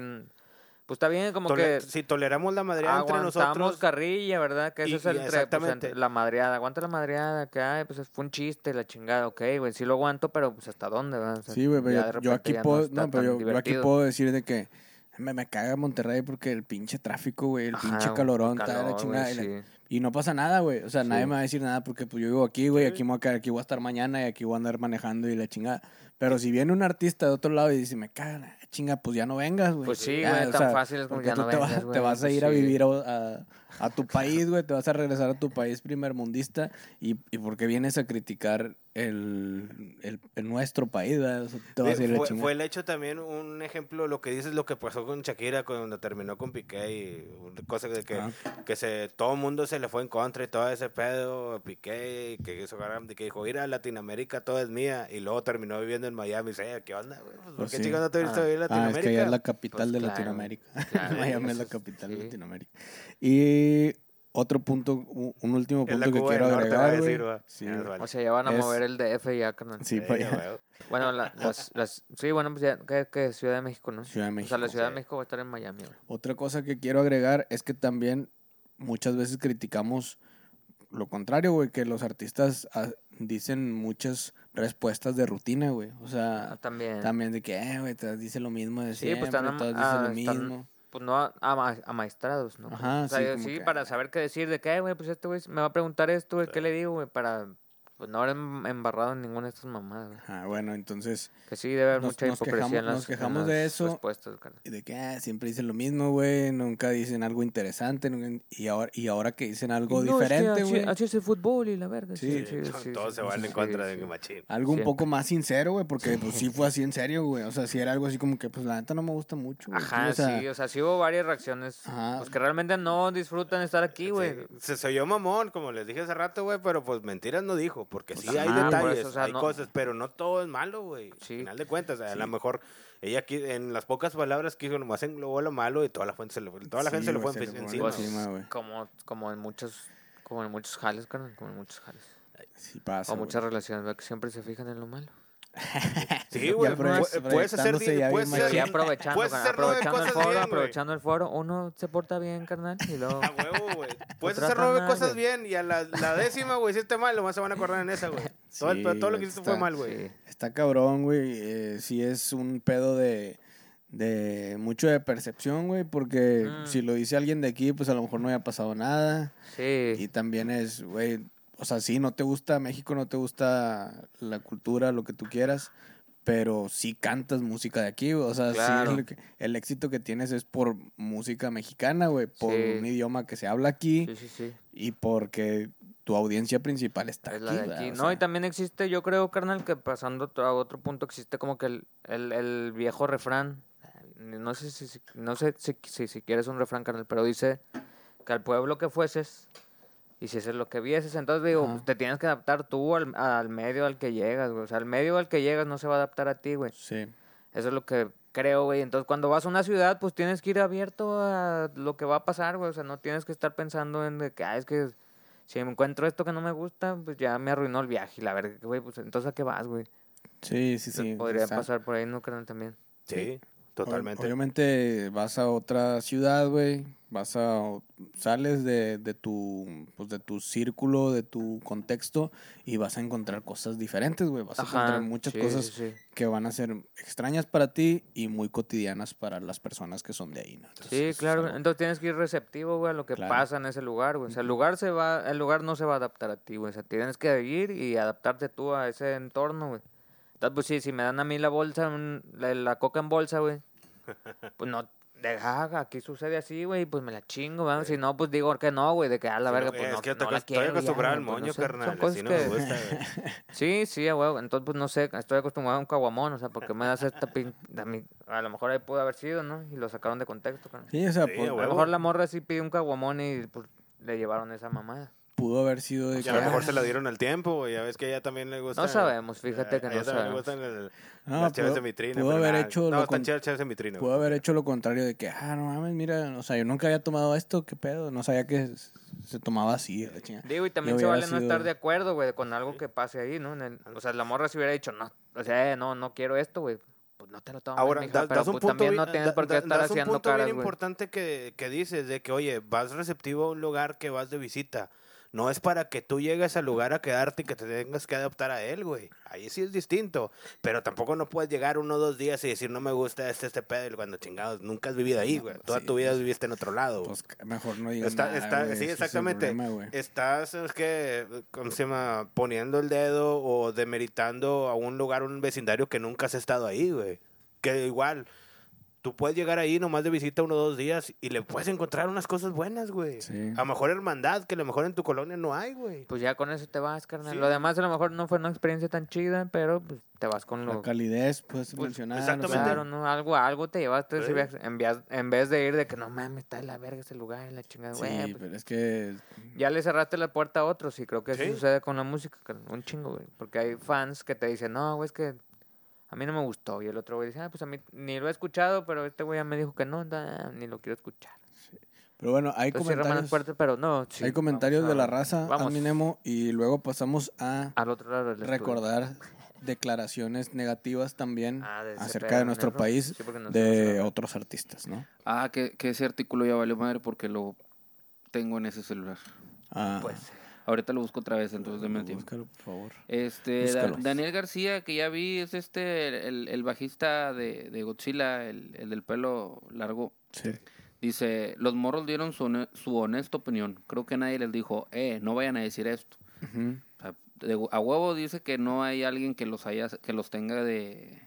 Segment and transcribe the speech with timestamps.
[0.91, 3.77] pues está bien como Tole- que si toleramos la madreada entre aguantamos nosotros.
[3.79, 4.75] carrilla, ¿verdad?
[4.75, 5.87] Que eso Y- es el pues, exactamente.
[5.87, 6.57] entre la madreada.
[6.57, 9.95] Aguanta la madreada, que ay, pues fue un chiste, la chingada, ok, güey, sí lo
[9.95, 11.39] aguanto, pero pues hasta dónde, ¿verdad?
[11.39, 14.33] O sea, Sí, güey, pero yo- aquí puedo, no, pero yo, yo aquí puedo decir
[14.33, 14.69] de que
[15.17, 18.75] me, me caga Monterrey porque el pinche tráfico, güey, el Ajá, pinche calorón, de la
[18.75, 19.31] calor, chingada.
[19.31, 19.51] y la- sí.
[19.91, 20.83] Y no pasa nada, güey.
[20.83, 21.09] O sea, Sí.
[21.09, 22.87] nadie me va a decir nada porque pues yo vivo aquí, güey.
[22.87, 22.93] Sí.
[22.93, 24.79] Aquí me voy a quedar, aquí voy a estar mañana y aquí voy a andar
[24.79, 25.83] manejando y la chingada.
[26.21, 29.25] Pero si viene un artista de otro lado y dice, me cagan, chinga, pues ya
[29.25, 29.87] no vengas, güey.
[29.87, 31.85] Pues sí, güey, o tan sea, fácil es como porque ya tú no te, vengas,
[31.85, 32.55] vas, te vas a pues ir a sí.
[32.57, 33.47] vivir a, a-
[33.79, 34.63] a tu país, güey.
[34.63, 39.97] Te vas a regresar a tu país primermundista y, y porque vienes a criticar el,
[40.03, 41.45] el, el nuestro país, ¿verdad?
[41.45, 44.09] O sea, te vas a ir a la fue, fue el hecho también un ejemplo,
[44.09, 47.89] lo que dices, lo que pasó con Shakira cuando terminó con Piqué y una cosa
[47.89, 48.31] de que, Ah.
[48.67, 52.37] que se, todo el mundo se le fue en contra y todo ese pedo, Piqué,
[52.39, 52.77] y que, hizo,
[53.17, 56.83] que dijo, ir a Latinoamérica todo es mía, y luego terminó viviendo en Miami, "Eh,
[56.85, 57.33] ¿qué onda, güey?
[57.37, 57.91] Pues, ¿Por Pues qué sí.
[57.91, 58.43] no te viniste Ah.
[58.43, 59.03] a vivir a Ah, es Latinoamérica?
[59.03, 60.65] que allá es la capital Pues de claro, Latinoamérica.
[60.91, 62.25] claro, Miami es la pues, capital de.
[62.25, 62.71] Latinoamérica.
[63.21, 63.93] Y
[64.33, 67.23] otro punto, un último punto que quiero agregar, decir.
[67.47, 68.03] Sí, vale.
[68.03, 69.85] O sea, ya van a Es- mover el DF ya, carnal.
[69.85, 70.31] Sí, Sí, para allá.
[70.31, 70.59] güey.
[70.89, 74.05] Bueno, la- las, las, sí, bueno, pues ya, que, que Ciudad de México, ¿no?
[74.05, 74.49] Ciudad de O México.
[74.51, 74.91] sea, la Ciudad sí.
[74.91, 75.97] de México va a estar en Miami, güey.
[76.07, 78.31] Otra cosa que quiero agregar es que también
[78.79, 80.19] muchas veces criticamos
[80.91, 85.91] lo contrario, güey, que los artistas ah, dicen muchas respuestas de rutina, güey.
[86.01, 87.01] O Ah, sea, también.
[87.01, 89.75] también de que, eh, güey, todas dicen lo mismo de Sí, siempre, pues están, todas
[89.77, 90.69] ah, dicen lo están, mismo.
[90.91, 92.69] pues no a- ama- amaestrados, ¿no?
[92.69, 95.09] Ajá, o sea, sí, sí, que- para saber qué decir, de que, "Ay, güey, pues
[95.09, 97.07] este güey me va a preguntar esto, güey, ¿qué le digo, güey?
[97.07, 97.47] Para
[98.01, 100.09] pues no haber em- embarrado en ninguna de estas mamadas.
[100.09, 100.21] güey.
[100.27, 103.11] Ah, bueno, entonces, Que sí, debe haber Nos- mucha nos hipocresía en quejamos- las, nos
[103.11, 103.87] en quejamos de eso.
[103.89, 104.61] respuestas, carnal.
[104.65, 108.91] de que ah, siempre dicen lo mismo, güey, nunca dicen algo interesante, nunca- y ahora,
[108.95, 110.85] y ahora que dicen algo No, es que diferente, así- güey.
[110.87, 112.17] así es el fútbol y la verga.
[112.17, 112.47] Sí.
[112.47, 114.01] Sí, sí, sí, Todos se sí, van sí, en contra sí, de sí.
[114.03, 114.45] mi machín.
[114.49, 117.43] Algo un poco más sincero, güey, porque pues sí fue así en serio, güey.
[117.45, 119.71] O sea, sí era algo así como que, pues la neta no me gusta mucho.
[119.71, 119.83] güey.
[119.83, 121.87] Ajá, o sea, sí, o sea, sí hubo varias reacciones.
[121.87, 122.19] Ajá.
[122.19, 124.37] Pues que realmente no disfrutan estar aquí, güey.
[124.59, 127.85] Se, se oyó mamón, como les dije hace rato, güey, pero pues mentiras no dijo,
[127.91, 130.49] porque sí hay ajá, detalles, eso, o sea, hay no- cosas, pero no todo es
[130.49, 131.11] malo, güey.
[131.21, 131.35] Sí.
[131.35, 132.61] Al final de cuentas, a lo mejor
[133.03, 136.15] ella aquí, en las pocas palabras que dijo, nomás englobó lo malo y toda la,
[136.15, 137.91] fuente se le, toda la Sí, gente se le fue fue encima.
[138.31, 139.85] Pues, como, como en muchos,
[140.23, 142.03] como en muchos jales, carnal, como en muchos jales.
[142.55, 143.13] Sí pasa.
[143.13, 143.97] o muchas relaciones, ¿verdad?
[143.97, 145.09] que siempre se fijan en lo malo.
[146.31, 150.43] Sí, güey, puedes hacer, puedes bien hacer, aprovechando, puedes hacer aprovechando el cosas foro, bien,
[150.43, 153.21] aprovechando el foro, uno se porta bien, carnal, y luego...
[153.23, 153.91] A huevo, güey.
[154.21, 157.41] Puedes hacer nueve cosas bien y a la, la décima, güey, hiciste mal, nomás se
[157.41, 158.23] van a acordar en esa, güey.
[158.59, 159.97] Todo, el- Sí, todo lo que hiciste está- fue mal, güey.
[160.09, 160.13] Sí.
[160.29, 161.33] Está cabrón, güey.
[161.41, 163.39] Eh, sí es un pedo de,
[163.89, 166.67] de mucho de percepción, güey, porque Mm.
[166.67, 169.33] si lo dice alguien de aquí, pues a lo mejor no haya pasado nada.
[169.57, 169.95] Sí.
[169.99, 171.27] Y también es, güey,
[171.61, 175.27] o sea, sí, no te gusta México, no te gusta la cultura, lo que tú
[175.27, 175.71] quieras,
[176.25, 178.29] pero sí cantas música de aquí, güey.
[178.29, 178.97] O sea, Claro.
[178.97, 182.77] sí, el, éxito que tienes es por música mexicana, güey, por Sí.
[182.79, 184.53] un idioma que se habla aquí Sí, sí, sí.
[184.73, 185.71] y porque
[186.05, 187.79] tu audiencia principal está Es aquí, la de ¿verdad?
[187.79, 187.91] aquí.
[187.91, 191.39] O No, sea, y también existe, yo creo, carnal, que pasando a otro punto existe
[191.39, 193.63] como que el, el, el viejo refrán.
[194.17, 197.61] No sé si, si- no sé si, si, si quieres un refrán, carnal, pero dice
[198.27, 199.49] que al pueblo que fueses
[200.21, 201.15] hicieses lo que vieses.
[201.15, 201.73] Entonces digo, Ajá.
[201.73, 204.65] pues, te tienes que adaptar tú al, al medio al que llegas, güey.
[204.65, 206.73] O sea, el medio al que llegas no se va a adaptar a ti, güey.
[206.75, 207.07] Sí.
[207.53, 208.81] Eso es lo que creo, güey.
[208.83, 212.17] Entonces, cuando vas a una ciudad, pues tienes que ir abierto a lo que va
[212.17, 212.71] a pasar, güey.
[212.71, 214.89] O sea, no tienes que estar pensando en de que, ah, es que
[215.47, 218.21] si me encuentro esto que no me gusta, pues ya me arruinó el viaje.
[218.21, 219.85] Y la verdad, güey, pues entonces a qué vas, güey.
[220.43, 221.15] Sí, sí, Entonces, sí.
[221.17, 222.47] Podría está- pasar por ahí, ¿no, carnal?
[222.47, 222.77] También.
[223.05, 223.41] Sí,
[223.75, 224.23] totalmente.
[224.23, 226.87] Obviamente vas a otra ciudad, güey.
[227.13, 227.81] Vas a
[228.17, 232.31] sales de, de tu pues de tu círculo, de tu contexto
[232.65, 234.45] y vas a encontrar cosas diferentes, güey.
[234.45, 238.29] Vas a encontrar muchas sí, cosas Sí, que van a ser extrañas para ti y
[238.29, 240.69] muy cotidianas para las personas que son de ahí, ¿no?
[240.69, 241.49] Entonces, Sí, claro.
[241.49, 243.35] Entonces tienes que ir receptivo, güey, a lo que Claro.
[243.35, 244.31] pasa en ese lugar, güey.
[244.31, 246.57] O sea, el lugar se va, el lugar no se va a adaptar a ti,
[246.59, 246.71] güey.
[246.71, 249.81] O sea, tienes que ir y adaptarte tú a ese entorno, güey.
[250.41, 253.11] Entonces, pues sí, si me dan a mí la bolsa, un- la, la coca en
[253.11, 253.61] bolsa, güey,
[254.57, 254.89] pues no,
[255.21, 257.85] deja, aquí sucede así, güey, pues me la chingo, ¿verdad?
[257.85, 259.93] Si no, pues digo que no, güey, de que a la Sí, verga, pues es
[259.93, 261.67] no, que no la estoy quiero ya, acostumbrado al güey, pues, no moño, sé, son
[261.67, 261.99] carnal.
[262.11, 263.33] Así no que- me gusta, güey.
[263.53, 264.39] Sí, sí, huevo.
[264.39, 267.27] Entonces, pues no sé, estoy acostumbrado a un caguamón, o sea, porque me das esta
[267.27, 267.55] pin...
[267.77, 269.63] a, mí- a lo mejor ahí pudo haber sido, ¿no?
[269.71, 270.89] Y lo sacaron de contexto, carnal.
[270.91, 273.47] Sí, o sea, Sí, a A lo mejor la morra sí pidió un caguamón y
[273.47, 273.69] pues,
[274.01, 275.13] le llevaron esa mamada.
[275.41, 277.55] Pudo haber sido de Y que a lo mejor ah, se la dieron al tiempo,
[277.57, 277.75] güey.
[277.75, 278.81] Ya ves que a ella también le gusta.
[278.83, 280.35] No sabemos, fíjate a que no también le sabemos.
[280.35, 280.91] gustan el-
[281.27, 282.21] No, las chaves pudo- de vitrina.
[282.23, 285.05] pudo haber nada, hecho No, lo están con- de vitrina, pudo haber hecho lo contrario
[285.05, 288.11] de que, ah, no mames, mira, o sea, yo nunca había tomado esto, qué pedo,
[288.11, 288.71] no sabía que
[289.27, 290.49] se tomaba así, la chingada.
[290.49, 292.89] Digo, y también Y se vale no sido- estar de acuerdo, güey, con algo que
[292.89, 293.53] pase ahí, ¿no?
[293.53, 296.15] En el- o sea, la morra si hubiera dicho, no, o sea, eh, no, no
[296.15, 296.79] quiero esto, güey.
[297.19, 298.97] Pues no te lo tomes, Ahora, mija, das, pero das un pues punto también bien,
[299.05, 300.65] no tienes da- por qué da- estar das un haciendo punto caras, bien güey.
[300.65, 304.39] importante que, que dices, de que, oye, vas receptivo a un lugar que vas de
[304.39, 304.89] visita.
[305.33, 308.17] No es para que tú llegues al lugar a quedarte y que te tengas que
[308.17, 309.11] adaptar a él, güey.
[309.27, 310.33] Ahí sí es distinto.
[310.61, 313.47] Pero tampoco no puedes llegar uno o dos días y decir, no me gusta este,
[313.47, 315.57] este pedo, y cuando chingados, nunca has vivido ahí, güey.
[315.65, 317.05] Toda sí, tu vida pues, viviste en otro lado.
[317.05, 319.47] Pues mejor no digas Está, nada, está, sí, es exactamente.
[319.53, 319.89] problema.
[319.93, 322.29] Estás, es que, ¿cómo se llama?
[322.35, 326.91] Poniendo el dedo o demeritando a un lugar, un vecindario que nunca has estado ahí,
[326.91, 327.21] güey.
[327.61, 328.27] Que igual,
[329.03, 332.09] tú puedes llegar ahí nomás de visita uno o dos días y le puedes encontrar
[332.09, 333.23] unas cosas buenas, güey.
[333.23, 333.53] Sí.
[333.57, 336.05] A lo mejor hermandad, que a lo mejor en tu colonia no hay, güey.
[336.07, 337.33] Pues ya con eso te vas, carnal.
[337.33, 337.39] Sí.
[337.39, 340.45] Lo demás a lo mejor no fue una experiencia tan chida, pero pues te vas
[340.45, 340.83] con La lo...
[340.83, 342.19] calidez, puedes Pues, mencionar.
[342.19, 342.63] exactamente.
[342.63, 343.07] Claro, ¿no?
[343.07, 344.33] Algo, algo te llevaste Sí.
[344.63, 347.15] en, vez- en vez de ir de que no mames, está de la verga ese
[347.15, 348.33] lugar, en la chingada, Sí, güey.
[348.33, 349.15] pues, pero es que
[349.57, 352.39] ya le cerraste la puerta a otros y creo que eso sucede con la música,
[352.43, 353.25] carnal, un chingo, güey.
[353.39, 355.35] Porque hay fans que te dicen, no, güey, es que
[356.11, 356.83] a mí no me gustó.
[356.83, 359.23] Y el otro güey dice, ah, pues a mí ni lo he escuchado, pero este
[359.23, 361.33] güey ya me dijo que no, da, ni lo quiero escuchar.
[362.19, 364.05] Pero bueno, hay Entonces comentarios, puertas, pero no.
[364.11, 368.11] sí, hay comentarios vamos de la raza, vamos Adminemo, y luego pasamos a Al otro
[368.11, 368.51] lado del estudio.
[368.51, 369.09] recordar
[369.63, 375.07] declaraciones negativas también Ah, de acerca de nuestro país Sí, de otros artistas, ¿no?
[375.25, 377.57] Ah, que, que ese artículo ya valió madre porque lo
[378.31, 379.17] tengo en ese celular.
[379.71, 380.17] Ah, Pues,
[380.71, 382.23] Ahorita lo busco otra vez, entonces denme tiempo.
[382.23, 382.93] búscalo, por favor.
[383.09, 383.97] Este, Da-.
[383.99, 388.89] Daniel García, que ya vi, es este, el, el bajista de, de Godzilla, el, el
[388.91, 390.13] del pelo largo.
[390.33, 390.51] Sí.
[391.01, 393.81] Dice, los morros dieron su, hone- su honesta opinión.
[393.87, 396.17] Creo que nadie les dijo, eh, no vayan a decir esto.
[396.43, 396.77] Ujú.
[396.99, 400.31] O sea, de- a huevo dice que no hay alguien que los haya, que los
[400.31, 401.21] tenga de,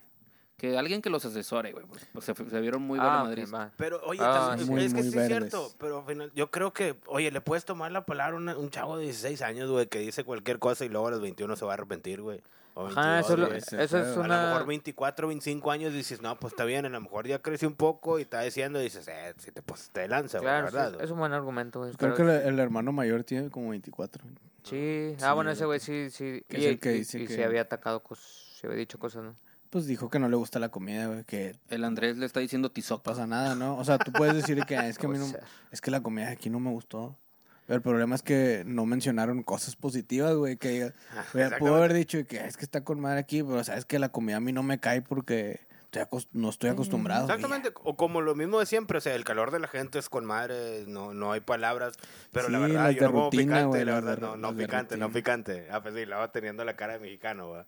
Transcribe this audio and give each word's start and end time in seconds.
que 0.71 0.77
alguien 0.77 1.01
que 1.01 1.09
los 1.09 1.25
asesore, 1.25 1.73
güey. 1.73 1.85
Pues, 1.85 2.07
pues, 2.13 2.23
se, 2.23 2.33
se 2.33 2.61
vieron 2.61 2.81
muy 2.83 2.97
Ah, 3.01 3.23
Madrid. 3.25 3.45
va. 3.53 3.69
Pero, 3.75 3.99
oye, 4.05 4.21
Ah, 4.23 4.47
también- 4.51 4.69
muy, 4.69 4.85
es 4.85 4.93
que 4.93 5.03
sí 5.03 5.17
es 5.17 5.27
cierto, 5.27 5.69
pero 5.77 5.99
al 5.99 6.05
final, 6.05 6.31
yo 6.35 6.51
creo 6.51 6.71
que, 6.71 6.95
oye, 7.07 7.31
le 7.31 7.41
puedes 7.41 7.65
tomar 7.65 7.91
la 7.91 8.05
palabra 8.05 8.37
a 8.37 8.39
una- 8.39 8.57
un 8.57 8.69
chavo 8.69 8.95
de 8.97 9.03
16 9.03 9.41
años, 9.41 9.69
güey, 9.69 9.87
que 9.87 9.99
dice 9.99 10.23
cualquier 10.23 10.59
cosa 10.59 10.85
y 10.85 10.89
luego 10.89 11.07
a 11.07 11.11
los 11.11 11.21
21 11.21 11.57
se 11.57 11.65
va 11.65 11.71
a 11.71 11.73
arrepentir, 11.73 12.21
güey. 12.21 12.41
O 12.75 12.87
Ajá, 12.87 13.15
22, 13.15 13.19
eso, 13.25 13.33
es 13.33 13.39
lo- 13.39 13.45
güey. 13.47 13.57
ese 13.57 13.83
eso 13.83 13.97
es 13.97 14.03
pedo. 14.05 14.13
A 14.13 14.17
lo 14.19 14.23
una... 14.23 14.47
mejor 14.51 14.65
24, 14.67 15.27
25 15.27 15.69
años 15.69 15.91
dices, 15.91 16.21
no, 16.21 16.39
pues 16.39 16.53
está 16.53 16.63
bien, 16.63 16.85
a 16.85 16.89
lo 16.89 17.01
mejor 17.01 17.27
ya 17.27 17.39
creció 17.39 17.67
un 17.67 17.75
poco 17.75 18.17
y 18.17 18.21
está 18.21 18.39
diciendo, 18.39 18.79
dices, 18.79 19.05
eh, 19.09 19.33
si 19.39 19.51
te, 19.51 19.61
pues, 19.61 19.89
te 19.91 20.07
lanza, 20.07 20.37
güey, 20.39 20.47
Claro, 20.49 20.71
la 20.71 20.83
verdad. 20.91 21.01
es 21.03 21.11
un 21.11 21.19
buen 21.19 21.33
argumento, 21.33 21.79
güey. 21.81 21.91
Creo 21.91 22.15
pero- 22.15 22.29
que 22.29 22.37
el, 22.37 22.53
el 22.53 22.59
hermano 22.59 22.93
mayor 22.93 23.25
tiene 23.25 23.49
como 23.49 23.71
24. 23.71 24.23
Sí, 24.63 25.13
Sí, 25.17 25.23
ah, 25.25 25.33
bueno, 25.33 25.51
ese 25.51 25.65
güey 25.65 25.81
sí, 25.81 26.09
sí. 26.09 26.41
Que 26.47 26.57
y 26.57 26.61
es 26.61 26.71
el 26.71 26.79
que 26.79 26.93
y- 26.93 26.99
dice 26.99 27.19
y 27.19 27.27
que- 27.27 27.35
sí 27.35 27.43
había 27.43 27.59
atacado 27.63 28.01
cosas, 28.01 28.25
sí 28.55 28.65
había 28.65 28.77
dicho 28.77 28.97
cosas, 28.97 29.23
¿no? 29.25 29.35
Pues 29.73 29.87
dijo 29.87 30.07
que 30.11 30.19
no 30.19 30.29
le 30.29 30.35
gusta 30.35 30.59
la 30.59 30.69
comida, 30.69 31.07
güey, 31.07 31.23
que 31.23 31.55
El 31.67 31.83
Andrés 31.83 32.15
le 32.17 32.27
está 32.27 32.39
diciendo 32.39 32.67
no 32.67 32.71
tizoc. 32.71 33.01
pasa 33.01 33.25
nada, 33.25 33.55
¿no? 33.55 33.75
O 33.77 33.83
sea, 33.83 33.97
tú 33.97 34.11
puedes 34.11 34.35
decir 34.35 34.63
que 34.65 34.77
"Ah, 34.77 34.87
es 34.87 34.99
que 34.99 35.07
a 35.07 35.09
mí 35.09 35.17
no, 35.19 35.25
O 35.25 35.27
sea, 35.29 35.39
es 35.71 35.81
que 35.81 35.89
la 35.89 36.01
comida 36.03 36.27
de 36.27 36.33
aquí 36.33 36.51
no 36.51 36.59
me 36.59 36.69
gustó. 36.69 37.17
Pero 37.65 37.77
el 37.77 37.81
problema 37.81 38.13
es 38.13 38.21
que 38.21 38.61
no 38.67 38.85
mencionaron 38.85 39.41
cosas 39.41 39.75
positivas, 39.75 40.35
güey, 40.35 40.57
que 40.57 40.69
diga- 40.69 40.93
Ah, 41.17 41.25
güey, 41.33 41.49
pudo 41.57 41.75
haber 41.75 41.93
dicho 41.93 42.23
que 42.27 42.39
"Ah, 42.39 42.45
es 42.45 42.55
que 42.55 42.65
está 42.65 42.83
con 42.83 42.99
madre 42.99 43.19
aquí, 43.19 43.41
pero 43.41 43.63
sabes 43.63 43.85
que 43.85 43.97
la 43.97 44.09
comida 44.09 44.35
a 44.37 44.39
mí 44.41 44.51
no 44.53 44.61
me 44.61 44.79
cae 44.79 45.01
porque 45.01 45.61
estoy 45.85 46.03
acos- 46.03 46.27
no 46.33 46.49
estoy 46.49 46.69
acostumbrado. 46.69 47.25
güey". 47.25 47.35
Exactamente, 47.35 47.73
o 47.83 47.97
como 47.97 48.21
lo 48.21 48.35
mismo 48.35 48.59
de 48.59 48.67
siempre, 48.67 48.99
o 48.99 49.01
sea, 49.01 49.15
el 49.15 49.23
calor 49.23 49.49
de 49.49 49.59
la 49.59 49.67
gente 49.69 49.97
es 49.97 50.07
con 50.07 50.23
madre, 50.23 50.83
no, 50.87 51.15
no 51.15 51.31
hay 51.31 51.39
palabras, 51.39 51.95
pero 52.31 52.47
la 52.49 52.59
Sí, 52.59 52.61
verdad, 52.63 52.83
las 52.83 52.95
yo 52.95 52.99
de 52.99 53.05
no 53.07 53.11
como 53.11 53.23
rutina, 53.25 53.43
picante, 53.43 53.67
güey, 53.69 53.85
la 53.85 53.91
las 53.93 54.01
de 54.03 54.09
verdad, 54.11 54.17
ru- 54.27 54.31
no, 54.31 54.37
no 54.37 54.47
las 54.49 54.57
de 54.57 54.63
picante, 54.65 54.97
no 54.97 55.05
rutina. 55.07 55.19
picante. 55.19 55.67
Ah, 55.71 55.81
pues 55.81 55.95
sí, 55.95 56.05
luego 56.05 56.29
teniendo 56.29 56.63
la 56.63 56.75
cara 56.75 56.93
de 56.93 56.99
mexicano, 56.99 57.47
güey. 57.49 57.63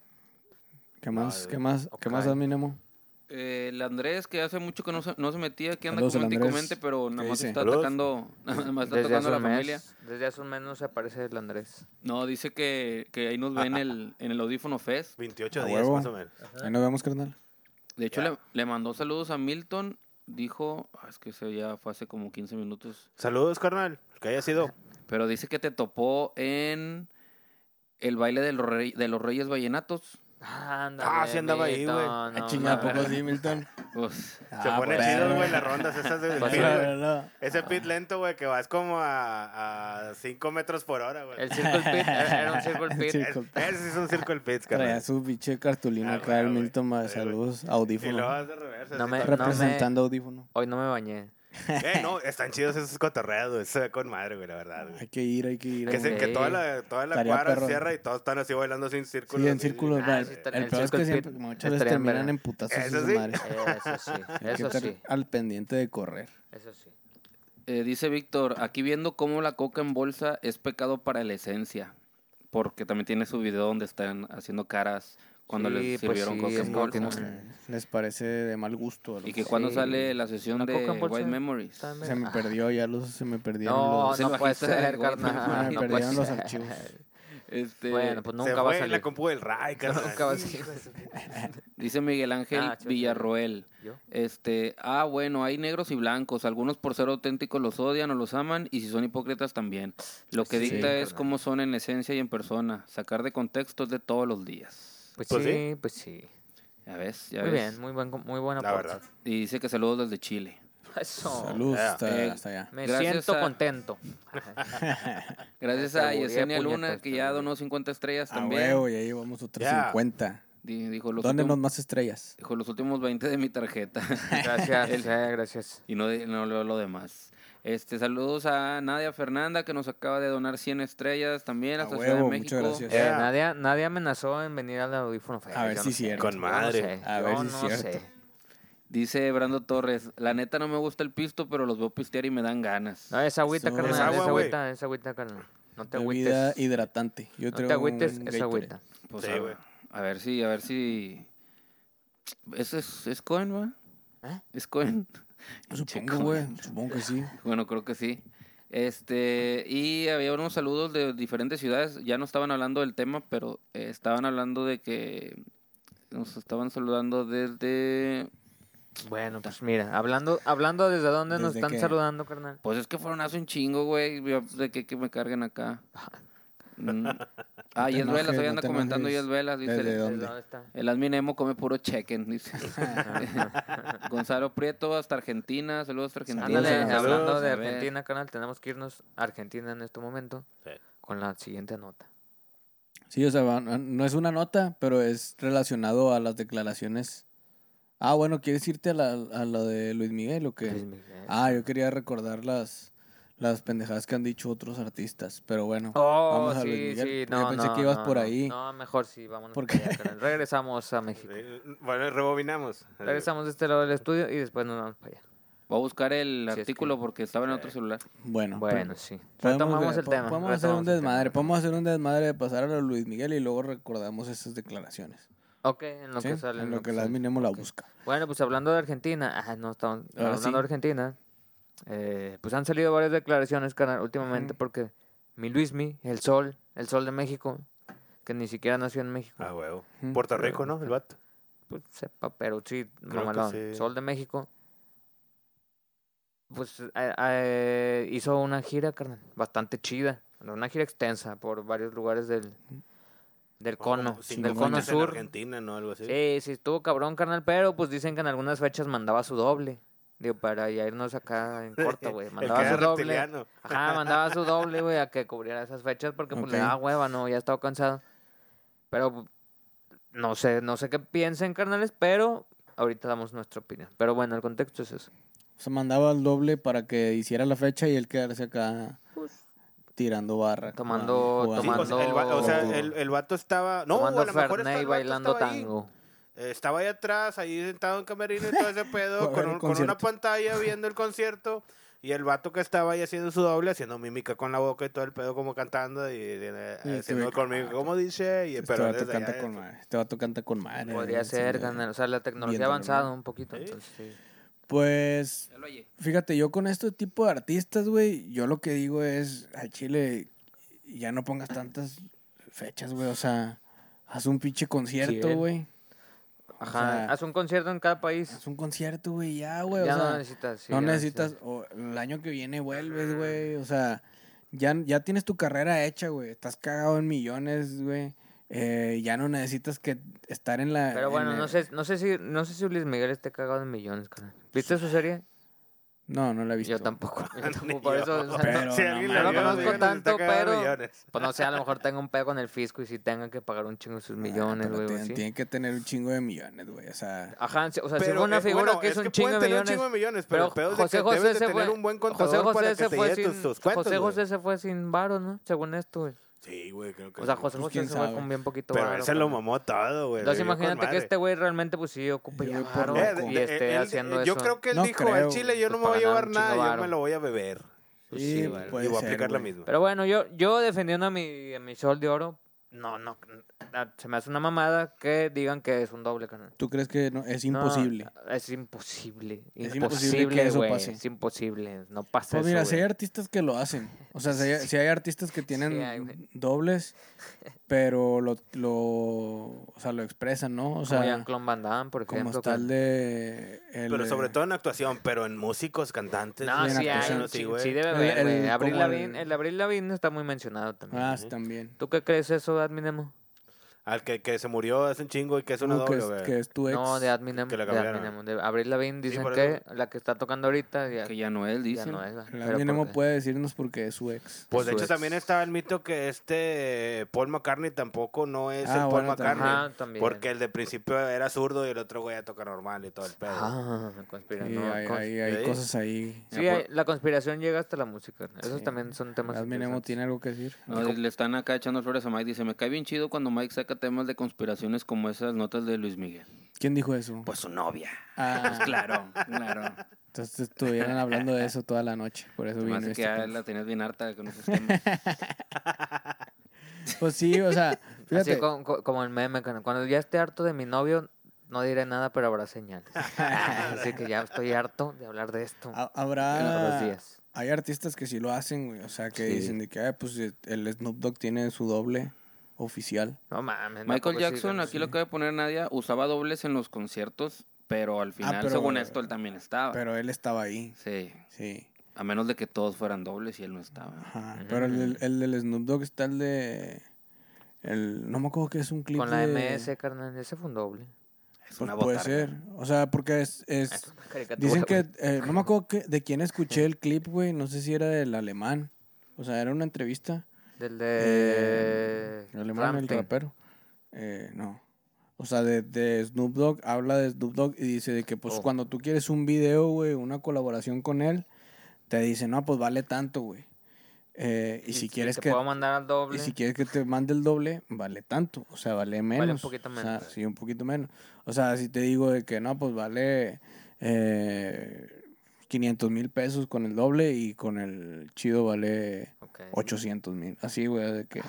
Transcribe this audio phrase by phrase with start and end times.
[1.06, 1.44] ¿Qué más?
[1.44, 1.90] No, ¿Qué más?
[2.02, 2.76] ¿Qué más Nemo?
[3.30, 6.16] Eh, el Andrés, que hace mucho que no se, no se metía, que anda Saludos
[6.16, 6.52] al comente y Andrés.
[6.54, 7.48] comente, pero nada ¿Qué más dice?
[7.50, 7.78] está Saludos.
[7.78, 9.82] atacando, nada más está atacando a la familia.
[10.08, 11.86] desde hace un mes no se aparece el Andrés.
[12.02, 15.16] No, dice que, que ahí nos ven el, en el Audífono Fest.
[15.20, 15.96] 28 A días huevo.
[15.98, 16.34] más o menos.
[16.64, 17.38] Ahí nos vemos, carnal.
[17.98, 20.00] De hecho, le, le mandó saludos a Milton.
[20.26, 23.12] Dijo, ah, es que eso ya fue hace como 15 minutos.
[23.16, 24.74] Saludos, carnal, que haya sido.
[25.08, 27.08] Pero dice que te topó en
[28.00, 30.20] el baile de los, rey- de los Reyes Vallenatos.
[30.42, 31.98] Ándale, Ah, sí andaba ahí, güey.
[32.08, 33.08] Ah, no chinga, ¿a poco mames.
[33.10, 33.68] sí, Milton?
[33.94, 36.62] Pues, Se Ah, ponen pues, chidos, güey, las rondas esas de Pues pit.
[36.62, 37.30] No.
[37.42, 41.42] Ese pit lento, güey, que vas como a 5 metros por hora, güey.
[41.42, 43.12] El Circle Pit, era un Circle Pit.
[43.12, 45.02] Circle Es- Ese es un circle pit, Traía carnal.
[45.02, 47.08] su pinche cartulina Ah, acá, el Milton, güey.
[47.10, 48.28] saludos, Y luego audífono.
[48.28, 48.96] vas de reversa.
[48.98, 50.48] No así me- Representando audífono.
[50.54, 51.30] Hoy no me bañé.
[51.68, 53.68] Eh, no, están chidos esos cotorreos.
[53.68, 55.00] Se ve con madre, güey, la verdad, güey.
[55.02, 55.90] Hay que ir, hay que ir.
[55.90, 57.68] Que, se- que toda la, toda la Estaría cuadra se perro.
[57.68, 59.44] cierra y todos están así bailando sin círculos.
[59.44, 59.68] Sí, en así.
[59.68, 60.02] círculos.
[60.06, 62.30] Ah, sí, el el peor es que siempre, muchas veces terminan verga.
[62.32, 63.16] en putazos Eso esas sí.
[63.16, 63.42] madres.
[63.44, 66.30] Eso sí, Hay que eso estar sí, al pendiente de correr.
[66.52, 66.90] eso sí.
[67.68, 71.94] eh, dice Víctor, aquí viendo cómo la coca en bolsa es pecado para la esencia.
[72.52, 76.42] Porque también tiene su video donde están haciendo caras cuando Sí, les pues sirvieron sí,
[76.72, 77.10] coca que no-
[77.68, 79.18] Les parece de mal gusto.
[79.18, 81.76] a los- Y que cuando sale la sesión La de White Memories.
[82.04, 82.32] Se me Ah.
[82.32, 84.20] perdió, ya los, se me perdieron No, los...
[84.20, 85.36] el no puede ser, carnal.
[85.36, 86.40] No Me puede perdieron los ser.
[86.42, 86.68] archivos.
[87.48, 88.92] Este, Bueno, pues Se nunca va a salir.
[88.92, 90.04] la compu del Ray, carnal.
[90.18, 90.66] Nunca va a salir.
[91.78, 93.66] Dice Miguel Ángel Ah, sí, Villarroel.
[93.84, 93.94] ¿Yo?
[94.10, 96.44] Este, ah, bueno, hay negros y blancos.
[96.44, 99.94] Algunos por ser auténticos los odian o los aman y si son hipócritas también.
[100.32, 101.18] Lo que Sí, dicta es carnal.
[101.18, 102.84] cómo son en esencia y en persona.
[102.88, 104.95] Sacar de contexto es de todos los días.
[105.16, 106.24] Pues, Pues sí, pues sí.
[106.86, 107.72] Ya ves, ya Muy ves.
[107.72, 109.02] bien, muy buen, muy buena La verdad.
[109.24, 110.58] Y dice que saludos desde Chile.
[111.00, 111.46] Eso.
[111.46, 112.70] Saludos hasta, Eh, hasta allá.
[112.72, 113.98] Me Gracias siento a- contento.
[115.60, 118.62] Gracias a Yesenia Luna, que ya donó 50 estrellas A también.
[118.64, 119.86] huevo, y ahí vamos otras Ya.
[119.88, 120.42] 50.
[120.64, 122.36] Di- Dijo los, últimos, más estrellas.
[122.38, 124.02] dijo los últimos 20 de mi tarjeta.
[124.44, 125.82] Gracias, El- eh, gracias.
[125.88, 127.32] y no, no leo lo demás.
[127.68, 131.96] Este, saludos a Nadia Fernanda que nos acaba de donar 100 estrellas también A hasta
[131.98, 132.56] Ciudad de México.
[132.58, 132.94] muchas gracias.
[132.94, 133.18] Eh, Yeah.
[133.18, 136.22] nadie, nadie amenazó en venir al audífono A ver si no es cierto.
[136.22, 136.82] Con madre.
[136.82, 137.92] No sé, A yo ver si es no cierto.
[138.00, 138.02] sé.
[138.90, 142.30] Dice Brando Torres, la neta no me gusta el pisto, pero los veo pistear y
[142.30, 143.12] me dan ganas.
[143.12, 143.76] No, es agüita, Eso.
[143.78, 143.92] carnal.
[143.94, 144.44] Es Es agua, güey.
[144.44, 145.44] agüita, es agüita, carnal.
[145.76, 146.64] No te Bebida agüites.
[146.64, 147.30] hidratante.
[147.40, 148.44] Yo No te agüites, es Gatorade.
[148.44, 148.80] agüita.
[149.10, 149.56] Pues Sí, a, güey.
[149.90, 151.26] a ver si, a ver si...
[152.56, 153.74] ¿Eso es, es Cohen, va?
[154.30, 154.40] ¿Eh?
[154.54, 155.08] ¿Es Cohen?
[155.74, 156.46] Supongo, güey.
[156.62, 157.24] Supongo que sí.
[157.44, 158.22] Bueno, creo que sí.
[158.70, 162.04] Este, y había unos saludos de diferentes ciudades.
[162.04, 165.44] Ya no estaban hablando del tema, pero eh, estaban hablando de que
[166.12, 168.28] nos estaban saludando desde.
[169.10, 171.80] Bueno, pues mira, hablando, hablando desde dónde nos ¿Desde están qué?
[171.80, 172.60] saludando, carnal.
[172.62, 174.22] Pues es que fueron hace un chingo, güey.
[174.22, 175.82] De que, que me carguen acá.
[176.78, 177.08] Mm.
[177.76, 179.60] Ah, y es Velas, no anda comentando y es Velas.
[179.60, 180.28] Dice, ¿Desde el, dónde?
[180.74, 182.30] El admin emo come puro chequen.
[182.30, 182.52] Dice.
[184.10, 185.84] Gonzalo Prieto hasta Argentina.
[185.86, 186.46] Saludos hasta Argentina.
[186.46, 187.52] Ándale, Saludos, hablando de.
[187.52, 190.72] Argentina, canal, tenemos que irnos a Argentina en este momento Sí.
[191.02, 192.10] con la siguiente nota.
[193.08, 197.26] Sí, o sea, va- no es una nota, pero es relacionado a las declaraciones.
[198.00, 200.72] Ah, bueno, ¿quieres irte a la, a la de Luis Miguel o qué?
[200.72, 201.26] Luis Miguel.
[201.28, 202.92] Ah, yo quería recordar las,
[203.38, 205.92] las pendejadas que han dicho otros artistas, pero bueno.
[205.96, 208.04] Oh, vamos a sí, Luis Miguel, sí, porque no, yo pensé no, que ibas no,
[208.06, 208.48] por ahí.
[208.48, 210.20] No, mejor sí, vámonos ¿Por para allá, carnal.
[210.22, 211.34] Regresamos a México.
[211.82, 212.86] Bueno, rebobinamos.
[213.00, 215.22] Regresamos de este lado del estudio y después nos vamos para allá.
[215.68, 218.00] Voy a buscar el Si es artículo que- porque estaba en otro celular.
[218.24, 219.20] Bueno, Bueno, pero sí.
[219.42, 220.30] Retomamos ver- el tema.
[220.30, 221.32] Podemos hacer un desmadre.
[221.32, 225.28] Podemos hacer un desmadre de pasar a Luis Miguel y luego recordamos esas declaraciones.
[225.64, 226.28] Ok, en lo ¿sí?
[226.30, 226.62] que sale.
[226.62, 227.08] en lo que la sale.
[227.08, 227.84] Adminemo la busca.
[228.06, 230.54] Bueno, pues hablando de Argentina, ah, no estamos Ahora hablando sí.
[230.54, 231.16] de Argentina,
[231.88, 234.92] eh, pues han salido varias declaraciones, carnal, últimamente porque
[235.36, 237.60] mi Luismi, el sol, el sol de México,
[238.24, 239.36] que ni siquiera nació en México.
[239.40, 239.84] Ah, huevo.
[240.14, 240.82] Puerto Rico, ¿no?
[240.82, 241.16] El vato.
[241.68, 243.52] Pues sepa, pero sí, mamalón.
[243.52, 243.76] sí.
[243.76, 244.48] Sol de México.
[246.54, 250.22] Pues eh, eh, hizo una gira, carnal, bastante chida.
[250.42, 252.54] Una gira extensa por varios lugares del,
[253.60, 255.10] del cono, del no cono fuentes en sur.
[255.10, 255.76] Argentina, ¿no?
[255.76, 256.06] Algo así.
[256.06, 259.80] Sí, sí, estuvo cabrón, carnal, pero pues dicen que en algunas fechas mandaba su doble.
[260.18, 262.28] Digo, para ya irnos acá en corta, güey.
[262.28, 263.18] El Mandaba su doble.
[263.64, 266.64] Ajá, mandaba su doble, güey, a que cubriera esas fechas porque pues le Ok.
[266.64, 267.28] daba hueva, ¿no?
[267.28, 268.02] Ya estaba cansado.
[268.90, 269.26] Pero
[270.14, 272.46] no sé, no sé qué piensen, carnales, pero
[272.78, 273.90] ahorita damos nuestra opinión.
[273.98, 275.12] Pero bueno, el contexto es eso.
[275.58, 279.00] Se mandaba al doble para que hiciera la fecha y él quedarse acá
[279.96, 280.72] tirando barra.
[280.74, 281.86] Tomando- jugando.
[281.86, 283.86] Sí, o sea, el, o sea, Tomando- el, el vato estaba.
[283.86, 285.66] No, Tomando a lo mejor Fernet está- y el vato bailando estaba ahí.
[286.36, 289.82] Eh, Estaba ahí atrás, ahí sentado en camerino y todo ese pedo, con, un- con
[289.82, 291.64] una pantalla viendo el concierto.
[292.02, 294.90] Y el vato que estaba ahí haciendo su doble, haciendo mímica con la boca y
[294.90, 298.48] todo el pedo como cantando y, eh, Sí, haciendo sí, conmigo, como dice?
[298.50, 299.78] Y, Este pero vato desde canta allá, con madre.
[299.82, 300.94] Este vato canta con madre.
[300.94, 301.58] Podría ser.
[301.66, 303.56] O sea, la tecnología ha avanzado un poquito.
[303.58, 303.64] Sí.
[303.64, 304.12] Entonces, sí.
[304.68, 305.50] Pues,
[306.00, 310.28] fíjate, yo con este tipo de artistas, güey, yo lo que digo es, al chile,
[310.86, 311.98] ya no pongas tantas
[312.52, 313.08] fechas, güey.
[313.08, 313.60] O sea,
[314.08, 315.66] haz un pinche concierto, güey.
[316.68, 316.80] Ajá.
[316.80, 318.34] sea, Haz un concierto en cada país.
[318.34, 319.84] Haz un concierto, güey, ya, güey.
[319.84, 320.60] o ya sea, no necesitas.
[320.62, 323.56] sí, no ya necesitas, o el año que viene vuelves, güey.
[323.56, 324.02] O sea,
[324.52, 326.30] ya, ya tienes tu carrera hecha, güey.
[326.30, 328.16] Estás cagado en millones, güey.
[328.50, 329.98] Eh, ya no necesitas que
[330.28, 330.92] estar en la.
[330.94, 333.64] Pero bueno, en no sé, no sé si, no sé si Luis Miguel esté cagado
[333.64, 334.34] en millones, carnal.
[334.54, 335.24] ¿Viste su serie?
[336.08, 336.72] No, no la he visto.
[336.78, 337.24] Yo tampoco.
[337.36, 339.80] Yo tampoco, Ni por eso, o sea, Pero si no alguien la No vio, conozco
[339.80, 341.06] tanto, pero- millones.
[341.12, 343.30] Pues no sé, a lo mejor tenga un pedo con el fisco y si tengan
[343.32, 344.88] que pagar un chingo de sus Ah, millones, güey.
[345.14, 346.88] tienen, que tener un chingo de millones, güey.
[346.90, 349.12] O sea, Ajá, o sea, si una eh, figura bueno, que es es un que
[349.12, 349.70] chingo de un millones.
[349.70, 351.66] chingo de millones, pero el pedo es de José que José debes de se tener
[351.66, 353.84] fue, un buen José contador José para que se te fue sin, tus- tus cuentos,
[353.86, 354.12] José güey.
[354.14, 355.40] José se fue sin varos, ¿no?
[355.44, 356.14] Según esto, güey.
[356.46, 357.36] Sí, güey, creo que O sea.
[357.36, 360.10] José pues, José se fue con bien poquito Pero varo, él se lo mamó todo,
[360.10, 360.20] güey.
[360.20, 363.76] Entonces imagínate que este güey realmente pues sí ocupe ya varo Eh, y de- esté
[363.76, 364.42] él- haciendo Yo eso.
[364.44, 366.28] creo que él No dijo, creo, al chile yo no pues, me voy a llevar
[366.30, 367.62] nada, yo me lo voy a beber.
[368.10, 369.66] Pues Sí, sí, puede y voy a aplicar la misma.
[369.66, 372.38] Pero bueno, yo, yo defendiendo a mi, a mi sol de oro,
[372.76, 373.18] no, no,
[373.98, 376.52] se me hace una mamada que digan que es un doble canal.
[376.58, 378.08] ¿tú crees que no, es imposible?
[378.30, 379.44] es imposible.
[379.56, 380.92] Es imposible, imposible que eso pase.
[380.92, 381.86] Es imposible.
[381.90, 383.90] No pasa Pues eso, mira, si hay artistas que lo hacen.
[384.14, 386.96] O sea, si hay, si hay artistas que tienen Sí hay, dobles,
[387.68, 390.70] pero lo, lo, o sea, lo expresan, ¿no?
[390.70, 392.42] O Como sea, Jean-Claude Van Damme, por como ejemplo.
[392.42, 393.62] que- el de...
[393.74, 396.46] el Pero sobre todo en actuación, pero en músicos, cantantes.
[396.48, 398.38] No, Sí, en sí, hay, actuación, sí, sí debe haber, güey.
[398.44, 401.02] el- Abril como el- Lavigne, el Abril Lavigne está muy mencionado también.
[401.04, 401.18] Ah, ¿eh?
[401.18, 401.72] sí, también.
[401.78, 403.14] ¿Tú qué crees eso, Adminemo?
[403.86, 405.98] Al que, que se murió hace un chingo y que es una Uh, que, doble,
[406.00, 406.24] es, güey.
[406.24, 406.76] que es tu ex.
[406.76, 407.48] No, de Adminemo.
[407.50, 407.78] que la de.
[407.78, 408.24] Adminemo.
[408.24, 409.74] De Abril Lavigne dicen por que eso.
[409.76, 411.92] la que está tocando ahorita ya, Que ya no él, ya dicen.
[411.92, 412.16] no es.
[412.18, 412.94] Adminemo ¿por qué?
[412.94, 414.48] puede decirnos porque es su ex.
[414.50, 414.88] Pues de hecho ex.
[414.90, 419.08] también estaba el mito que este Paul McCartney tampoco no es Ah, el Paul bueno,
[419.10, 419.48] McCartney.
[419.48, 420.02] Ajá, también.
[420.02, 423.06] Porque el de principio era zurdo y el otro güey ya toca normal y todo
[423.06, 423.32] el pedo.
[423.36, 425.44] Ah, conspira- Sí, no, hay, cons- hay- hay Sí.
[425.44, 426.26] cosas ahí.
[426.32, 428.28] Sí, hay- la conspiración llega hasta la música.
[428.42, 428.64] Esos Sí.
[428.64, 429.38] también son temas.
[429.38, 429.86] Adminemo interesantes.
[429.86, 430.56] tiene algo que decir.
[430.66, 432.26] No, le están acá echando flores a Mike.
[432.26, 435.78] Dice, me cae bien chido cuando Mike saca temas de conspiraciones como esas notas de
[435.78, 436.26] Luis Miguel.
[436.60, 437.22] ¿Quién dijo eso?
[437.26, 437.90] Pues su novia.
[438.18, 439.74] Ah, Claro, claro.
[440.08, 442.28] entonces estuvieron hablando de eso toda la noche.
[442.38, 444.82] Por eso vino este que ya la tenías bien harta con esos temas.
[447.00, 448.32] Pues sí, o sea, fíjate.
[448.34, 451.10] Así co- co- como el meme, cuando ya esté harto de mi novio,
[451.50, 452.90] no diré nada, pero habrá señales.
[453.18, 456.80] Así que ya estoy harto de hablar de esto Habrá.
[456.82, 457.20] días.
[457.34, 458.82] Hay artistas que sí lo hacen, güey.
[458.82, 459.34] O sea, que Sí.
[459.36, 462.14] dicen de que, pues el Snoop Dogg tiene su doble
[462.58, 463.20] oficial.
[463.30, 463.86] No mames.
[463.88, 468.14] Michael Jackson, aquí lo acaba de poner Nadia, usaba dobles en los conciertos, pero al
[468.14, 469.72] final, pero- según esto, él también estaba.
[469.74, 470.74] Pero él estaba ahí.
[470.84, 471.68] Sí, Sí.
[471.96, 474.00] a menos de que todos fueran dobles y él no estaba.
[474.02, 474.38] Ajá.
[474.48, 476.82] Pero el, del- el del Snoop Dogg está el de.
[477.64, 480.48] El, no me acuerdo que es un clip Con la de- MS, carnal, ese fue
[480.50, 480.84] un doble.
[481.50, 482.30] Es Pues una puede ser.
[482.58, 483.44] O sea, porque es.
[483.48, 484.86] es- Es una caricatura, dicen que.
[485.00, 487.34] eh, no me acuerdo que, de quién escuché el clip, güey.
[487.34, 488.70] No sé si era del alemán.
[489.18, 490.26] O sea, era una entrevista.
[490.60, 492.28] Del Eh, de...
[492.34, 493.34] el alemán, el rapero.
[493.92, 494.62] Eh, no.
[495.18, 498.36] O sea, de, de Snoop Dogg, habla de Snoop Dogg y dice de que, pues,
[498.36, 498.42] Oh.
[498.42, 501.26] cuando tú quieres un video, güey, una colaboración con él,
[501.88, 503.46] te dice, no, pues vale tanto, güey.
[504.18, 505.30] Eh, y, si quieres te que.
[505.30, 506.18] puedo mandar al doble.
[506.18, 508.46] Y si quieres que te mande el doble, vale tanto.
[508.50, 509.44] O sea, vale menos.
[509.44, 510.04] un poquito O sea, menos.
[510.12, 510.90] sí, un poquito menos.
[511.26, 513.40] O sea, si te digo de que no, pues vale
[513.82, 514.88] eh,
[515.48, 519.42] 500 mil pesos con el doble y con el chido vale Ok.
[519.52, 520.38] 800 mil.
[520.42, 521.22] Así, güey, de que...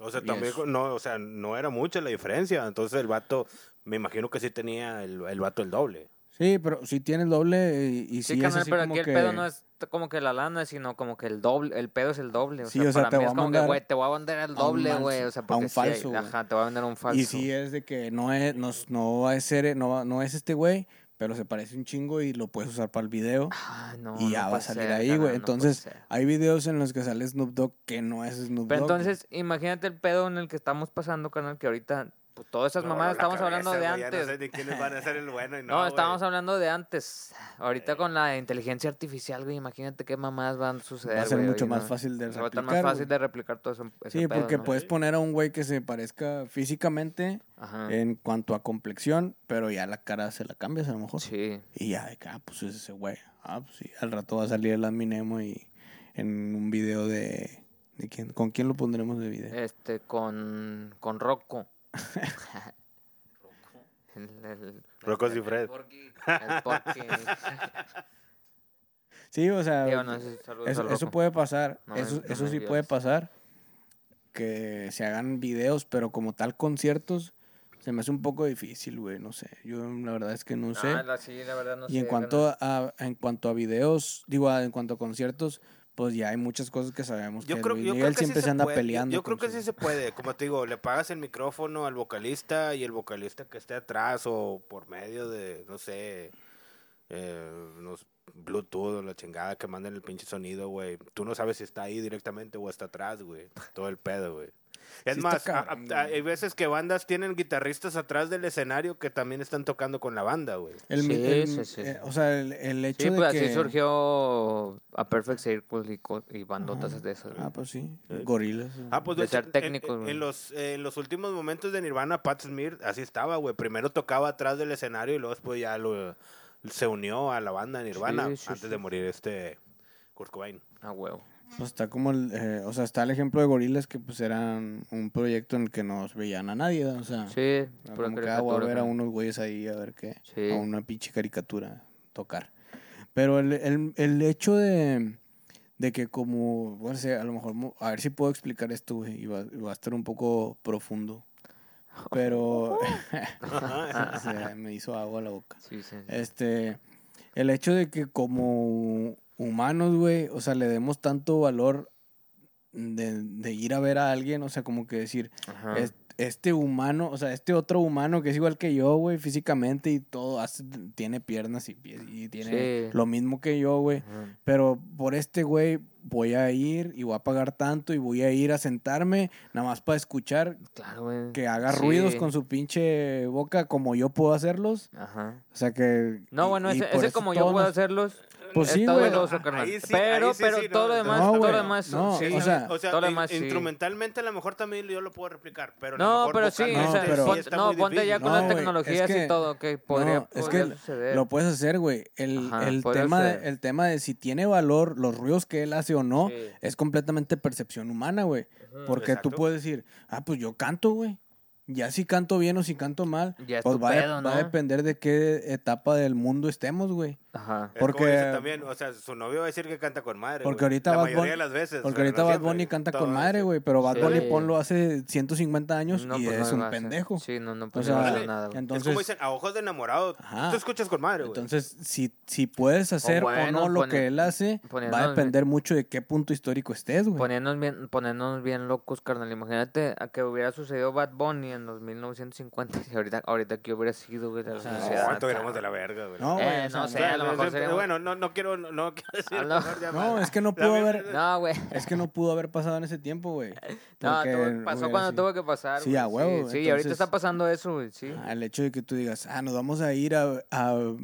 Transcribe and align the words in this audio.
O 0.00 0.10
sea, 0.10 0.20
también, 0.22 0.52
no, 0.66 0.94
o 0.94 0.98
sea, 0.98 1.18
no 1.18 1.56
era 1.56 1.70
mucha 1.70 2.00
la 2.00 2.10
diferencia. 2.10 2.66
Entonces 2.66 2.98
el 3.00 3.06
vato, 3.06 3.46
me 3.84 3.96
imagino 3.96 4.30
que 4.30 4.40
sí 4.40 4.50
tenía 4.50 5.04
el, 5.04 5.22
el 5.28 5.40
vato 5.40 5.62
el 5.62 5.70
doble. 5.70 6.08
Sí, 6.30 6.58
pero 6.58 6.84
si 6.86 6.98
tienes 6.98 7.28
doble 7.28 7.88
y, 8.08 8.16
y 8.18 8.22
Sí, 8.22 8.34
sí, 8.34 8.44
es 8.44 8.56
así 8.56 8.70
pero 8.70 8.82
como 8.82 8.94
aquí 8.94 9.00
el 9.00 9.04
que... 9.04 9.12
pedo 9.12 9.32
no 9.32 9.46
es 9.46 9.62
como 9.90 10.08
que 10.08 10.20
la 10.20 10.32
lana, 10.32 10.64
sino 10.64 10.96
como 10.96 11.16
que 11.16 11.26
el 11.26 11.40
doble, 11.42 11.78
el 11.78 11.88
pedo 11.88 12.10
es 12.12 12.18
el 12.18 12.32
doble. 12.32 12.64
O 12.64 12.70
Sí, 12.70 12.80
sea, 12.80 12.88
o 12.88 12.92
sea, 12.92 13.02
para 13.02 13.10
te 13.10 13.18
mí 13.18 13.24
es 13.24 13.30
a 13.30 13.34
como 13.34 13.50
que, 13.52 13.60
güey, 13.60 13.86
te 13.86 13.94
voy 13.94 14.06
a 14.06 14.16
vender 14.16 14.38
el 14.38 14.44
a 14.44 14.48
un 14.50 14.56
doble, 14.56 14.94
güey. 14.94 15.22
O 15.24 15.30
sea, 15.30 15.42
a 15.42 15.46
porque 15.46 15.64
un 15.64 15.68
sí 15.68 15.80
hay- 15.80 15.90
falso, 15.90 16.16
ajá, 16.16 16.48
te 16.48 16.54
voy 16.54 16.62
a 16.62 16.64
vender 16.66 16.84
un 16.84 16.96
falso. 16.96 17.20
Y 17.20 17.24
si 17.24 17.50
es 17.52 17.70
de 17.70 17.84
que 17.84 18.10
no 18.10 18.32
es, 18.32 18.56
no, 18.56 18.70
no 18.88 19.20
va 19.20 19.32
a 19.32 19.40
ser, 19.40 19.76
no, 19.76 19.88
va- 19.90 20.04
no 20.04 20.22
es 20.22 20.34
este 20.34 20.54
güey, 20.54 20.86
pero 21.22 21.36
se 21.36 21.44
parece 21.44 21.76
un 21.76 21.84
chingo 21.84 22.20
y 22.20 22.32
lo 22.32 22.48
puedes 22.48 22.72
usar 22.72 22.90
para 22.90 23.04
el 23.04 23.08
video. 23.08 23.48
Ay, 23.52 23.96
no, 23.98 24.16
y 24.18 24.24
no 24.24 24.30
ya 24.30 24.48
va 24.48 24.56
a 24.56 24.60
salir 24.60 24.82
ser, 24.82 24.92
ahí, 24.92 25.16
güey. 25.16 25.28
no 25.30 25.36
Entonces, 25.36 25.88
hay 26.08 26.24
videos 26.24 26.66
en 26.66 26.80
los 26.80 26.92
que 26.92 27.04
sale 27.04 27.24
Snoop 27.24 27.54
Dogg 27.54 27.74
que 27.86 28.02
no 28.02 28.24
es 28.24 28.34
Snoop 28.38 28.66
Pero 28.66 28.80
Dogg. 28.80 28.88
güey. 28.88 29.00
entonces, 29.02 29.28
imagínate 29.30 29.86
el 29.86 29.96
pedo 29.96 30.26
en 30.26 30.36
el 30.36 30.48
que 30.48 30.56
estamos 30.56 30.90
pasando, 30.90 31.30
canal, 31.30 31.58
que 31.58 31.68
ahorita, 31.68 32.12
pues, 32.34 32.48
todas 32.48 32.72
esas 32.72 32.82
Me 32.84 32.90
mamadas 32.90 33.12
estamos 33.14 33.40
hablando 33.40 33.72
de 33.72 33.86
antes. 33.86 34.10
Ya 34.12 34.20
no 34.20 34.26
sé 34.26 34.38
ni 34.38 34.48
quiénes 34.48 34.78
van 34.78 34.96
a 34.96 35.02
ser 35.02 35.16
el 35.16 35.30
bueno 35.30 35.58
y 35.58 35.62
no, 35.64 35.74
No, 35.74 35.86
estábamos 35.86 36.22
hablando 36.22 36.58
de 36.58 36.68
antes. 36.68 37.34
Ahorita 37.58 37.96
con 37.96 38.14
la 38.14 38.36
inteligencia 38.36 38.90
artificial, 38.90 39.44
güey, 39.44 39.56
imagínate 39.56 40.04
qué 40.04 40.16
mamadas 40.16 40.56
van 40.56 40.76
a 40.76 40.80
suceder. 40.80 41.18
Va 41.18 41.22
a 41.22 41.26
ser 41.26 41.38
güey, 41.38 41.50
mucho 41.50 41.66
más 41.66 41.82
¿no? 41.82 41.88
fácil 41.88 42.18
de 42.18 42.32
Se 42.32 42.38
va 42.38 42.46
a 42.46 42.48
estar 42.48 42.62
replicar, 42.64 42.82
más 42.84 42.92
fácil 42.92 43.06
güey. 43.06 43.08
de 43.08 43.18
replicar 43.18 43.58
todo 43.58 43.74
eso. 43.74 43.90
ese 44.04 44.18
Sí, 44.20 44.26
pedo, 44.28 44.40
porque 44.40 44.58
¿no? 44.58 44.64
puedes 44.64 44.84
poner 44.84 45.14
a 45.14 45.18
un 45.18 45.32
güey 45.32 45.52
que 45.52 45.64
se 45.64 45.80
parezca 45.80 46.46
físicamente 46.48 47.40
Ajá. 47.56 47.92
en 47.92 48.14
cuanto 48.16 48.54
a 48.54 48.62
complexión, 48.62 49.36
pero 49.46 49.70
ya 49.70 49.86
la 49.86 49.98
cara 49.98 50.30
se 50.30 50.44
la 50.44 50.54
cambias 50.54 50.88
a 50.88 50.92
lo 50.92 50.98
mejor. 50.98 51.20
Sí. 51.20 51.60
Y 51.74 51.90
ya, 51.90 52.06
de 52.06 52.18
ah, 52.26 52.40
pues 52.44 52.62
es 52.62 52.76
ese 52.76 52.92
güey. 52.92 53.16
Ah, 53.42 53.60
pues 53.60 53.76
sí, 53.76 53.90
al 54.00 54.12
rato 54.12 54.36
va 54.36 54.44
a 54.44 54.48
salir 54.48 54.72
el 54.72 54.84
Adminemo 54.84 55.40
y 55.40 55.66
en 56.14 56.54
un 56.54 56.70
video 56.70 57.06
de... 57.08 57.62
¿de 57.98 58.08
quién? 58.08 58.32
¿Con 58.32 58.50
quién 58.50 58.68
lo 58.68 58.74
pondremos 58.74 59.18
de 59.18 59.28
video? 59.28 59.54
Este, 59.54 60.00
con, 60.00 60.94
con 61.00 61.20
Rocco. 61.20 61.66
Rocco 65.00 65.26
y 65.26 65.40
Fred. 65.40 65.62
el 65.62 65.68
Porky. 66.62 66.92
Sí, 69.30 69.48
o 69.48 69.62
sea, 69.62 69.86
Digo, 69.86 70.02
no, 70.04 70.14
eso, 70.14 71.10
puede 71.10 71.30
pasar. 71.30 71.80
No 71.86 71.96
eso 71.96 72.16
no 72.16 72.32
eso 72.32 72.48
sí 72.48 72.60
puede 72.60 72.84
pasar. 72.84 73.30
Que 74.32 74.90
se 74.92 75.06
hagan 75.06 75.40
videos, 75.40 75.86
pero 75.86 76.10
como 76.10 76.34
tal 76.34 76.56
conciertos, 76.56 77.32
se 77.78 77.92
me 77.92 78.00
hace 78.00 78.10
un 78.10 78.20
poco 78.20 78.44
difícil, 78.44 79.00
güey. 79.00 79.18
No 79.18 79.32
sé. 79.32 79.48
Yo 79.64 79.84
la 79.84 80.12
verdad 80.12 80.32
es 80.32 80.44
que 80.44 80.56
no 80.56 80.74
sé. 80.74 80.88
Ah, 80.88 81.02
la, 81.02 81.16
sí, 81.16 81.42
la 81.44 81.54
verdad 81.54 81.76
no 81.78 81.86
y 81.88 81.92
sé, 81.92 81.98
en 82.00 82.06
cuanto 82.06 82.54
a, 82.60 82.94
en 82.98 83.14
cuanto 83.14 83.48
a 83.48 83.54
videos, 83.54 84.24
digo, 84.26 84.54
en 84.54 84.70
cuanto 84.70 84.94
a 84.94 84.98
conciertos, 84.98 85.62
pues 85.94 86.14
ya 86.14 86.30
hay 86.30 86.36
muchas 86.36 86.70
cosas 86.70 86.92
que 86.92 87.04
sabemos 87.04 87.44
Yo 87.46 87.56
que 87.56 87.62
creo, 87.62 87.74
Luis 87.74 87.86
yo 87.86 87.94
Miguel 87.94 88.06
creo 88.08 88.14
que 88.14 88.18
siempre 88.24 88.40
sí 88.40 88.44
se 88.44 88.50
anda 88.50 88.64
puede. 88.64 88.76
peleando. 88.76 89.12
Yo 89.14 89.22
creo 89.22 89.36
que 89.36 89.46
su- 89.48 89.52
sí 89.56 89.62
se 89.62 89.72
puede. 89.72 90.12
Como 90.12 90.34
te 90.34 90.46
digo, 90.46 90.64
le 90.66 90.78
pagas 90.78 91.10
el 91.10 91.18
micrófono 91.18 91.86
al 91.86 91.94
vocalista 91.94 92.74
y 92.74 92.84
el 92.84 92.92
vocalista 92.92 93.44
que 93.44 93.58
esté 93.58 93.74
atrás 93.74 94.22
o 94.26 94.62
por 94.68 94.88
medio 94.88 95.28
de, 95.28 95.64
no 95.68 95.76
sé, 95.78 96.30
eh, 97.10 97.50
unos 97.78 98.06
Bluetooth 98.34 98.94
o 98.98 99.02
la 99.02 99.14
chingada 99.14 99.56
que 99.56 99.66
manden 99.66 99.94
el 99.94 100.02
pinche 100.02 100.24
sonido, 100.26 100.68
güey. 100.68 100.96
Tú 101.12 101.24
no 101.24 101.34
sabes 101.34 101.58
si 101.58 101.64
está 101.64 101.82
ahí 101.82 102.00
directamente 102.00 102.56
o 102.56 102.70
está 102.70 102.86
atrás, 102.86 103.22
güey. 103.22 103.48
Todo 103.74 103.88
el 103.88 103.98
pedo, 103.98 104.34
güey. 104.34 104.48
Es 105.04 105.14
Sí 105.16 105.20
más, 105.20 105.42
cabrón, 105.42 105.92
a- 105.92 106.00
hay 106.02 106.20
veces 106.20 106.54
que 106.54 106.66
bandas 106.66 107.06
tienen 107.06 107.34
guitarristas 107.34 107.96
atrás 107.96 108.30
del 108.30 108.44
escenario 108.44 108.98
que 108.98 109.10
también 109.10 109.40
están 109.40 109.64
tocando 109.64 110.00
con 110.00 110.14
la 110.14 110.22
banda, 110.22 110.56
güey. 110.56 110.74
El, 110.88 111.02
Sí, 111.02 111.12
el- 111.12 111.48
sí, 111.48 111.64
sí. 111.64 111.80
eh, 111.82 112.00
o 112.02 112.12
sea, 112.12 112.38
el, 112.40 112.52
el 112.52 112.84
hecho 112.84 113.04
Sí, 113.04 113.10
de 113.10 113.16
pues 113.16 113.32
que... 113.32 113.38
así 113.46 113.54
surgió 113.54 114.80
a 114.94 115.08
Perfect 115.08 115.40
Circle 115.40 116.00
y, 116.30 116.44
bandotas 116.44 117.02
de 117.02 117.10
esas. 117.12 117.32
güey. 117.32 117.44
Ah, 117.46 117.50
pues 117.50 117.70
sí. 117.70 117.88
Gorilas. 118.24 118.70
Ah, 118.90 119.02
pues 119.04 119.16
De 119.16 119.22
de 119.24 119.28
ser 119.28 119.46
técnicos, 119.50 119.90
en, 119.90 119.98
güey. 120.00 120.10
en 120.10 120.20
los, 120.20 120.50
eh, 120.52 120.74
en 120.74 120.82
los 120.82 120.96
últimos 120.96 121.32
momentos 121.32 121.72
de 121.72 121.80
Nirvana, 121.82 122.22
Pat 122.22 122.42
Smear 122.42 122.78
así 122.84 123.00
estaba, 123.02 123.36
güey. 123.36 123.54
Primero 123.54 123.90
tocaba 123.90 124.28
atrás 124.28 124.58
del 124.58 124.72
escenario 124.72 125.14
y 125.14 125.18
luego 125.18 125.34
después 125.34 125.60
ya 125.60 125.78
lo, 125.78 126.16
se 126.70 126.86
unió 126.86 127.32
a 127.32 127.40
la 127.40 127.50
banda 127.50 127.82
Nirvana 127.82 128.28
Sí, 128.30 128.36
sí, 128.36 128.44
antes 128.48 128.62
sí. 128.62 128.68
de 128.68 128.78
morir 128.78 129.04
este 129.06 129.58
Kurt 130.14 130.30
Cobain. 130.30 130.60
A 130.80 130.92
huevo. 130.92 131.24
Pues 131.58 131.68
está 131.70 131.88
como 131.88 132.10
el, 132.10 132.30
eh, 132.34 132.62
o 132.64 132.72
sea, 132.72 132.84
está 132.84 133.02
el 133.02 133.10
ejemplo 133.10 133.40
de 133.40 133.46
Gorilas 133.46 133.86
que 133.86 133.98
pues 133.98 134.20
eran 134.20 134.84
un 134.90 135.10
proyecto 135.10 135.56
en 135.56 135.62
el 135.62 135.70
que 135.70 135.82
no 135.82 136.08
veían 136.14 136.48
a 136.50 136.54
nadie, 136.54 136.86
o 136.86 137.04
sea, 137.04 137.28
Sí, 137.28 137.66
como 137.94 138.16
que 138.16 138.28
ah, 138.30 138.40
voy 138.40 138.56
a 138.56 138.66
ver 138.66 138.78
a 138.78 138.80
¿no? 138.82 138.86
unos 138.86 139.08
güeyes 139.10 139.38
ahí 139.38 139.68
a 139.68 139.74
ver 139.76 139.92
qué, 139.94 140.16
Sí. 140.34 140.50
a 140.50 140.54
una 140.56 140.82
pinche 140.82 141.12
caricatura 141.12 141.84
tocar. 142.12 142.50
Pero 143.14 143.38
el, 143.38 143.52
el, 143.52 143.92
el 143.96 144.22
hecho 144.22 144.56
de, 144.56 145.16
de 145.76 145.92
que 145.92 146.06
como, 146.06 146.76
bueno, 146.76 146.96
sé, 146.96 147.16
a 147.16 147.24
lo 147.24 147.32
mejor, 147.34 147.54
a 147.80 147.90
ver 147.90 148.00
si 148.00 148.08
puedo 148.10 148.30
explicar 148.30 148.72
esto, 148.72 148.94
güey, 148.96 149.22
y 149.22 149.26
va, 149.26 149.44
va 149.44 149.70
a 149.70 149.74
estar 149.74 149.92
un 149.92 150.04
poco 150.04 150.56
profundo. 150.62 151.24
Pero 152.10 152.78
se 154.22 154.54
me 154.54 154.72
hizo 154.72 154.96
agua 154.96 155.20
la 155.20 155.30
boca. 155.30 155.58
Sí, 155.60 155.82
sí. 155.82 155.96
Este, 156.08 156.78
el 157.34 157.50
hecho 157.50 157.74
de 157.74 157.90
que 157.90 158.06
como 158.06 159.16
humanos, 159.42 159.96
güey, 159.96 160.28
o 160.28 160.40
sea, 160.40 160.54
le 160.54 160.66
demos 160.68 161.00
tanto 161.00 161.40
valor 161.40 161.90
de, 162.72 163.22
de 163.22 163.52
ir 163.52 163.74
a 163.74 163.80
ver 163.80 163.98
a 163.98 164.12
alguien, 164.12 164.42
o 164.42 164.48
sea, 164.48 164.62
como 164.62 164.86
que 164.86 164.96
decir, 164.96 165.30
este 166.18 166.52
humano, 166.52 167.08
o 167.10 167.16
sea, 167.18 167.32
este 167.32 167.52
otro 167.54 167.80
humano 167.80 168.22
que 168.22 168.30
es 168.30 168.36
igual 168.36 168.56
que 168.58 168.74
yo, 168.74 168.96
güey, 168.96 169.18
físicamente 169.18 169.90
y 169.90 170.00
todo, 170.00 170.40
hace- 170.40 170.64
tiene 170.94 171.20
piernas 171.20 171.68
y 171.68 171.74
pies 171.74 172.02
y 172.08 172.28
tiene 172.28 172.50
Sí. 172.90 172.90
lo 172.96 173.06
mismo 173.06 173.40
que 173.40 173.58
yo, 173.58 173.80
güey. 173.80 174.02
Pero 174.44 174.78
por 174.96 175.14
este 175.14 175.42
güey 175.42 175.80
voy 176.04 176.34
a 176.34 176.50
ir 176.50 176.92
y 176.96 177.02
voy 177.04 177.14
a 177.14 177.20
pagar 177.20 177.52
tanto 177.52 177.94
y 177.94 177.98
voy 177.98 178.22
a 178.22 178.30
ir 178.32 178.52
a 178.52 178.58
sentarme 178.58 179.30
nada 179.54 179.68
más 179.68 179.80
para 179.80 179.96
escuchar 179.96 180.58
Claro, 180.74 181.30
que 181.32 181.46
haga 181.48 181.72
Sí. 181.72 181.80
ruidos 181.80 182.14
con 182.16 182.30
su 182.32 182.46
pinche 182.46 183.26
boca 183.26 183.66
como 183.66 183.94
yo 183.94 184.08
puedo 184.10 184.34
hacerlos. 184.34 184.90
Ajá. 184.96 185.42
O 185.52 185.56
sea 185.56 185.72
que... 185.72 186.22
No, 186.30 186.48
bueno, 186.48 186.74
y 186.74 186.82
ese, 186.92 187.10
como 187.12 187.32
yo 187.34 187.42
puedo 187.50 187.60
nos- 187.66 187.70
hacerlos. 187.70 188.14
Pues 188.54 188.70
sí, 188.70 188.80
está 188.80 188.92
güey. 188.94 189.10
dudoso, 189.10 189.36
Ahí 189.36 189.42
carnal. 189.42 189.66
sí- 189.68 189.78
pero, 189.90 190.28
ahí 190.28 190.34
sí, 190.34 190.42
pero 190.42 190.60
sí, 190.60 190.68
todo 190.68 190.82
no, 190.82 190.88
lo 190.88 190.94
no, 190.94 191.02
demás, 191.04 191.18
no, 191.20 191.26
todo 191.30 191.38
güey, 191.38 191.50
lo 191.52 191.56
demás. 191.58 191.90
no, 191.90 192.18
sí. 192.18 192.24
o 192.26 192.40
sea, 192.40 192.66
o 192.70 192.78
sea, 192.78 192.90
todo 192.90 193.00
lo 193.00 193.06
demás 193.08 193.30
sí. 193.30 193.36
instrumentalmente 193.36 194.20
a 194.20 194.22
lo 194.22 194.32
mejor 194.32 194.54
también 194.54 194.86
yo 194.86 195.00
lo 195.00 195.10
puedo 195.12 195.30
replicar, 195.30 195.74
pero 195.80 195.98
No, 195.98 196.26
mejor 196.26 196.34
pero 196.34 196.50
sí, 196.50 196.62
o 196.62 196.66
sea, 196.92 197.02
No, 197.02 197.08
pero- 197.10 197.24
pon- 197.26 197.38
está 197.38 197.56
no, 197.56 197.66
muy 197.68 197.76
ponte 197.76 198.06
ya 198.06 198.20
con 198.20 198.32
No, 198.32 198.40
las 198.40 198.48
tecnologías 198.54 199.10
es 199.10 199.16
que- 199.16 199.24
y 199.24 199.28
todo, 199.28 199.58
que 199.58 199.78
podría, 199.78 200.14
no, 200.14 200.28
es 200.32 200.42
podría 200.44 200.64
que 200.64 200.70
suceder. 200.76 201.16
lo 201.16 201.26
puedes 201.26 201.52
hacer, 201.52 201.78
güey. 201.78 202.04
El, 202.16 202.38
Ajá, 202.52 202.68
el 202.68 202.82
tema 202.82 203.22
de, 203.22 203.48
el 203.48 203.60
tema 203.60 203.86
de 203.86 203.98
si 203.98 204.14
tiene 204.14 204.46
valor 204.46 204.98
los 204.98 205.16
ruidos 205.16 205.46
que 205.46 205.62
él 205.62 205.72
hace 205.72 205.94
o 205.94 206.02
no 206.02 206.28
Sí. 206.28 206.34
es 206.60 206.76
completamente 206.76 207.36
percepción 207.36 207.90
humana, 207.90 208.24
güey. 208.24 208.46
Porque 208.86 209.16
tú 209.16 209.30
puedes 209.30 209.62
decir, 209.62 209.84
ah, 210.08 210.24
pues 210.24 210.38
yo 210.38 210.56
canto, 210.56 210.90
güey. 210.92 211.18
Ya 211.66 211.90
si 211.92 212.04
canto 212.04 212.38
bien 212.38 212.56
o 212.56 212.64
si 212.64 212.74
canto 212.74 213.06
mal, 213.06 213.36
Ya 213.46 213.58
es 213.58 213.62
pues 213.62 213.76
va, 213.80 213.90
a- 213.90 213.92
pedo, 213.92 214.12
va 214.14 214.18
a 214.18 214.20
¿no? 214.22 214.36
depender 214.36 214.82
de 214.82 214.98
qué 214.98 215.52
etapa 215.52 215.94
del 215.94 216.14
mundo 216.16 216.48
estemos, 216.48 216.90
güey. 216.90 217.18
Ajá. 217.34 217.70
Es 217.74 217.80
Porque- 217.80 218.04
dice 218.06 218.30
también, 218.32 218.62
o 218.62 218.74
sea, 218.74 218.92
su 218.92 219.14
novio 219.14 219.38
va 219.38 219.44
a 219.44 219.46
decir 219.46 219.66
que 219.66 219.78
canta 219.78 220.02
con 220.02 220.18
madre. 220.18 220.44
Porque 220.44 220.64
ahorita 220.66 220.90
la 220.90 220.96
Bad 220.98 221.02
mayoría 221.04 221.22
Bunny- 221.22 221.30
de 221.30 221.36
las 221.38 221.50
veces. 221.52 221.80
Porque 221.82 222.00
ahorita 222.02 222.22
no 222.22 222.28
Bad 222.28 222.40
Bunny 222.40 222.66
canta 222.66 222.92
con 222.92 223.10
madre, 223.12 223.40
güey. 223.42 223.60
Pero 223.60 223.80
Bad 223.80 223.94
Sí. 223.94 224.00
Bunny 224.02 224.20
ponlo 224.22 224.56
hace 224.58 225.02
150 225.08 225.78
años 225.78 226.04
No, 226.04 226.18
y 226.18 226.26
pues 226.26 226.38
no 226.38 226.44
es 226.44 226.52
le 226.52 226.58
un 226.64 226.70
pendejo. 226.70 227.18
Sí, 227.18 227.40
no, 227.40 227.54
no 227.54 227.66
O 227.66 227.70
puede 227.70 227.86
sea, 227.86 228.00
hacer 228.06 228.26
nada, 228.26 228.46
güey. 228.48 228.58
entonces, 228.58 228.82
es 228.86 228.88
como 228.88 228.98
dicen, 228.98 229.16
a 229.20 229.30
ojos 229.30 229.54
de 229.54 229.60
enamorado, 229.60 230.14
Ajá. 230.18 230.50
tú 230.50 230.56
escuchas 230.58 230.88
con 230.90 231.00
madre, 231.00 231.24
güey. 231.24 231.30
entonces 231.30 231.74
si, 231.82 232.14
si 232.26 232.46
puedes 232.46 232.92
hacer 232.92 233.22
o, 233.22 233.26
bueno, 233.28 233.60
no 233.60 233.68
lo 233.70 233.80
pone- 233.80 233.90
que 233.92 234.06
él 234.08 234.20
hace, 234.20 234.60
va 234.92 234.98
a 235.04 235.08
depender 235.08 235.46
mucho 235.46 235.74
de 235.74 235.86
qué 235.86 236.02
punto 236.02 236.34
histórico 236.34 236.72
estés, 236.74 237.06
güey. 237.06 237.16
Ponernos 237.16 237.58
bien, 237.58 237.88
ponernos 237.88 238.42
bien 238.42 238.68
locos, 238.68 239.00
carnal. 239.00 239.32
Imagínate 239.32 239.94
a 239.98 240.08
que 240.08 240.22
hubiera 240.22 240.52
sucedido 240.52 240.92
Bad 240.92 241.12
Bunny 241.14 241.52
en 241.52 241.64
los 241.64 241.80
1950 241.80 242.78
y 242.92 242.94
ahorita, 242.96 243.22
ahorita 243.26 243.56
que 243.58 243.72
hubiera 243.72 243.94
sido, 243.94 244.30
güey, 244.30 244.44
la 244.44 244.60
sea, 244.60 244.72
No, 244.72 244.80
sociedad. 244.80 245.04
¿Cuánto 245.06 245.20
cabrón. 245.20 245.36
iremos 245.36 245.54
de 245.54 245.62
la 245.62 245.70
verga, 245.70 246.06
güey? 246.08 246.20
No, 246.20 246.34
güey, 246.34 246.46
Eh, 246.46 246.66
o 246.66 246.76
no 246.76 246.88
sé, 246.88 246.98
lo 247.24 247.36
mejor 247.36 247.74
Bueno, 247.74 247.98
no, 247.98 248.14
no 248.14 248.32
quiero, 248.32 248.56
no, 248.56 248.72
no 248.72 248.94
quiero 248.94 249.08
decir. 249.12 249.38
Ah, 249.38 249.44
no. 249.44 249.60
mejor 249.92 250.22
es 250.22 250.30
que 250.30 250.40
no 250.40 250.48
La 250.50 250.54
pudo 250.54 250.74
haber, 250.74 251.12
No, 251.12 251.38
güey. 251.40 251.54
es 251.70 251.86
que 251.86 251.96
no 251.96 252.08
pudo 252.08 252.32
haber 252.32 252.50
pasado 252.50 252.76
en 252.76 252.84
ese 252.84 252.98
tiempo, 252.98 253.32
güey. 253.32 253.54
No, 254.00 254.22
tuvo- 254.22 254.64
pasó 254.64 254.90
cuando 254.90 255.10
sido- 255.10 255.22
tuvo 255.22 255.34
que 255.34 255.42
pasar. 255.46 255.80
Sí, 255.80 255.96
a 255.96 256.06
huevo, 256.06 256.48
Sí, 256.48 256.52
sí, 256.52 256.58
y 256.58 256.70
ahorita 256.70 256.88
entonces- 256.88 256.92
está 256.92 257.10
pasando 257.10 257.48
eso, 257.48 257.74
güey, 257.74 257.90
sí. 257.92 258.12
Ah, 258.24 258.32
El 258.32 258.42
hecho 258.42 258.62
de 258.62 258.70
que 258.72 258.82
tú 258.82 258.94
digas, 258.96 259.26
ah, 259.26 259.42
nos 259.42 259.54
vamos 259.54 259.80
a 259.80 259.92
ir 259.94 260.14
a, 260.16 260.42
a- 260.50 260.74
o 260.74 260.98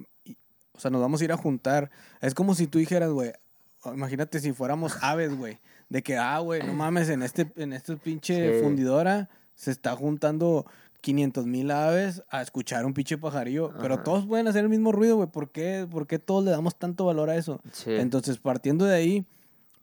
sea, 0.81 0.91
nos 0.91 1.01
vamos 1.01 1.21
a 1.21 1.25
ir 1.25 1.33
a 1.33 1.37
juntar. 1.37 1.91
Es 2.21 2.35
como 2.35 2.55
si 2.55 2.67
tú 2.67 2.79
dijeras, 2.79 3.11
güey, 3.11 3.33
imagínate 3.87 4.41
si 4.41 4.53
fuéramos 4.53 4.97
aves, 5.03 5.37
güey, 5.37 5.61
de 5.89 6.03
que, 6.03 6.17
ah, 6.17 6.39
güey, 6.41 6.63
no 6.63 6.73
mames, 6.73 7.09
en 7.09 7.23
este, 7.23 7.51
en 7.57 7.73
este 7.73 7.97
pinche 7.97 8.59
Sí. 8.59 8.63
fundidora 8.65 9.29
se 9.55 9.71
está 9.71 9.97
juntando 9.97 10.67
500 11.01 11.47
mil 11.47 11.71
aves 11.71 12.23
a 12.29 12.43
escuchar 12.43 12.85
un 12.85 12.95
pinche 12.95 13.19
pajarillo, 13.19 13.73
pero 13.81 14.03
todos 14.03 14.27
pueden 14.27 14.49
hacer 14.49 14.65
el 14.65 14.69
mismo 14.69 14.93
ruido, 14.93 15.17
güey, 15.17 15.29
¿por 15.29 15.51
qué, 15.51 15.87
¿por 15.89 16.07
qué 16.07 16.19
todos 16.19 16.45
le 16.45 16.51
damos 16.51 16.77
tanto 16.77 17.05
valor 17.05 17.31
a 17.31 17.37
eso? 17.37 17.61
Sí. 17.73 17.93
Entonces, 17.93 18.39
partiendo 18.39 18.85
de 18.85 18.95
ahí, 18.95 19.27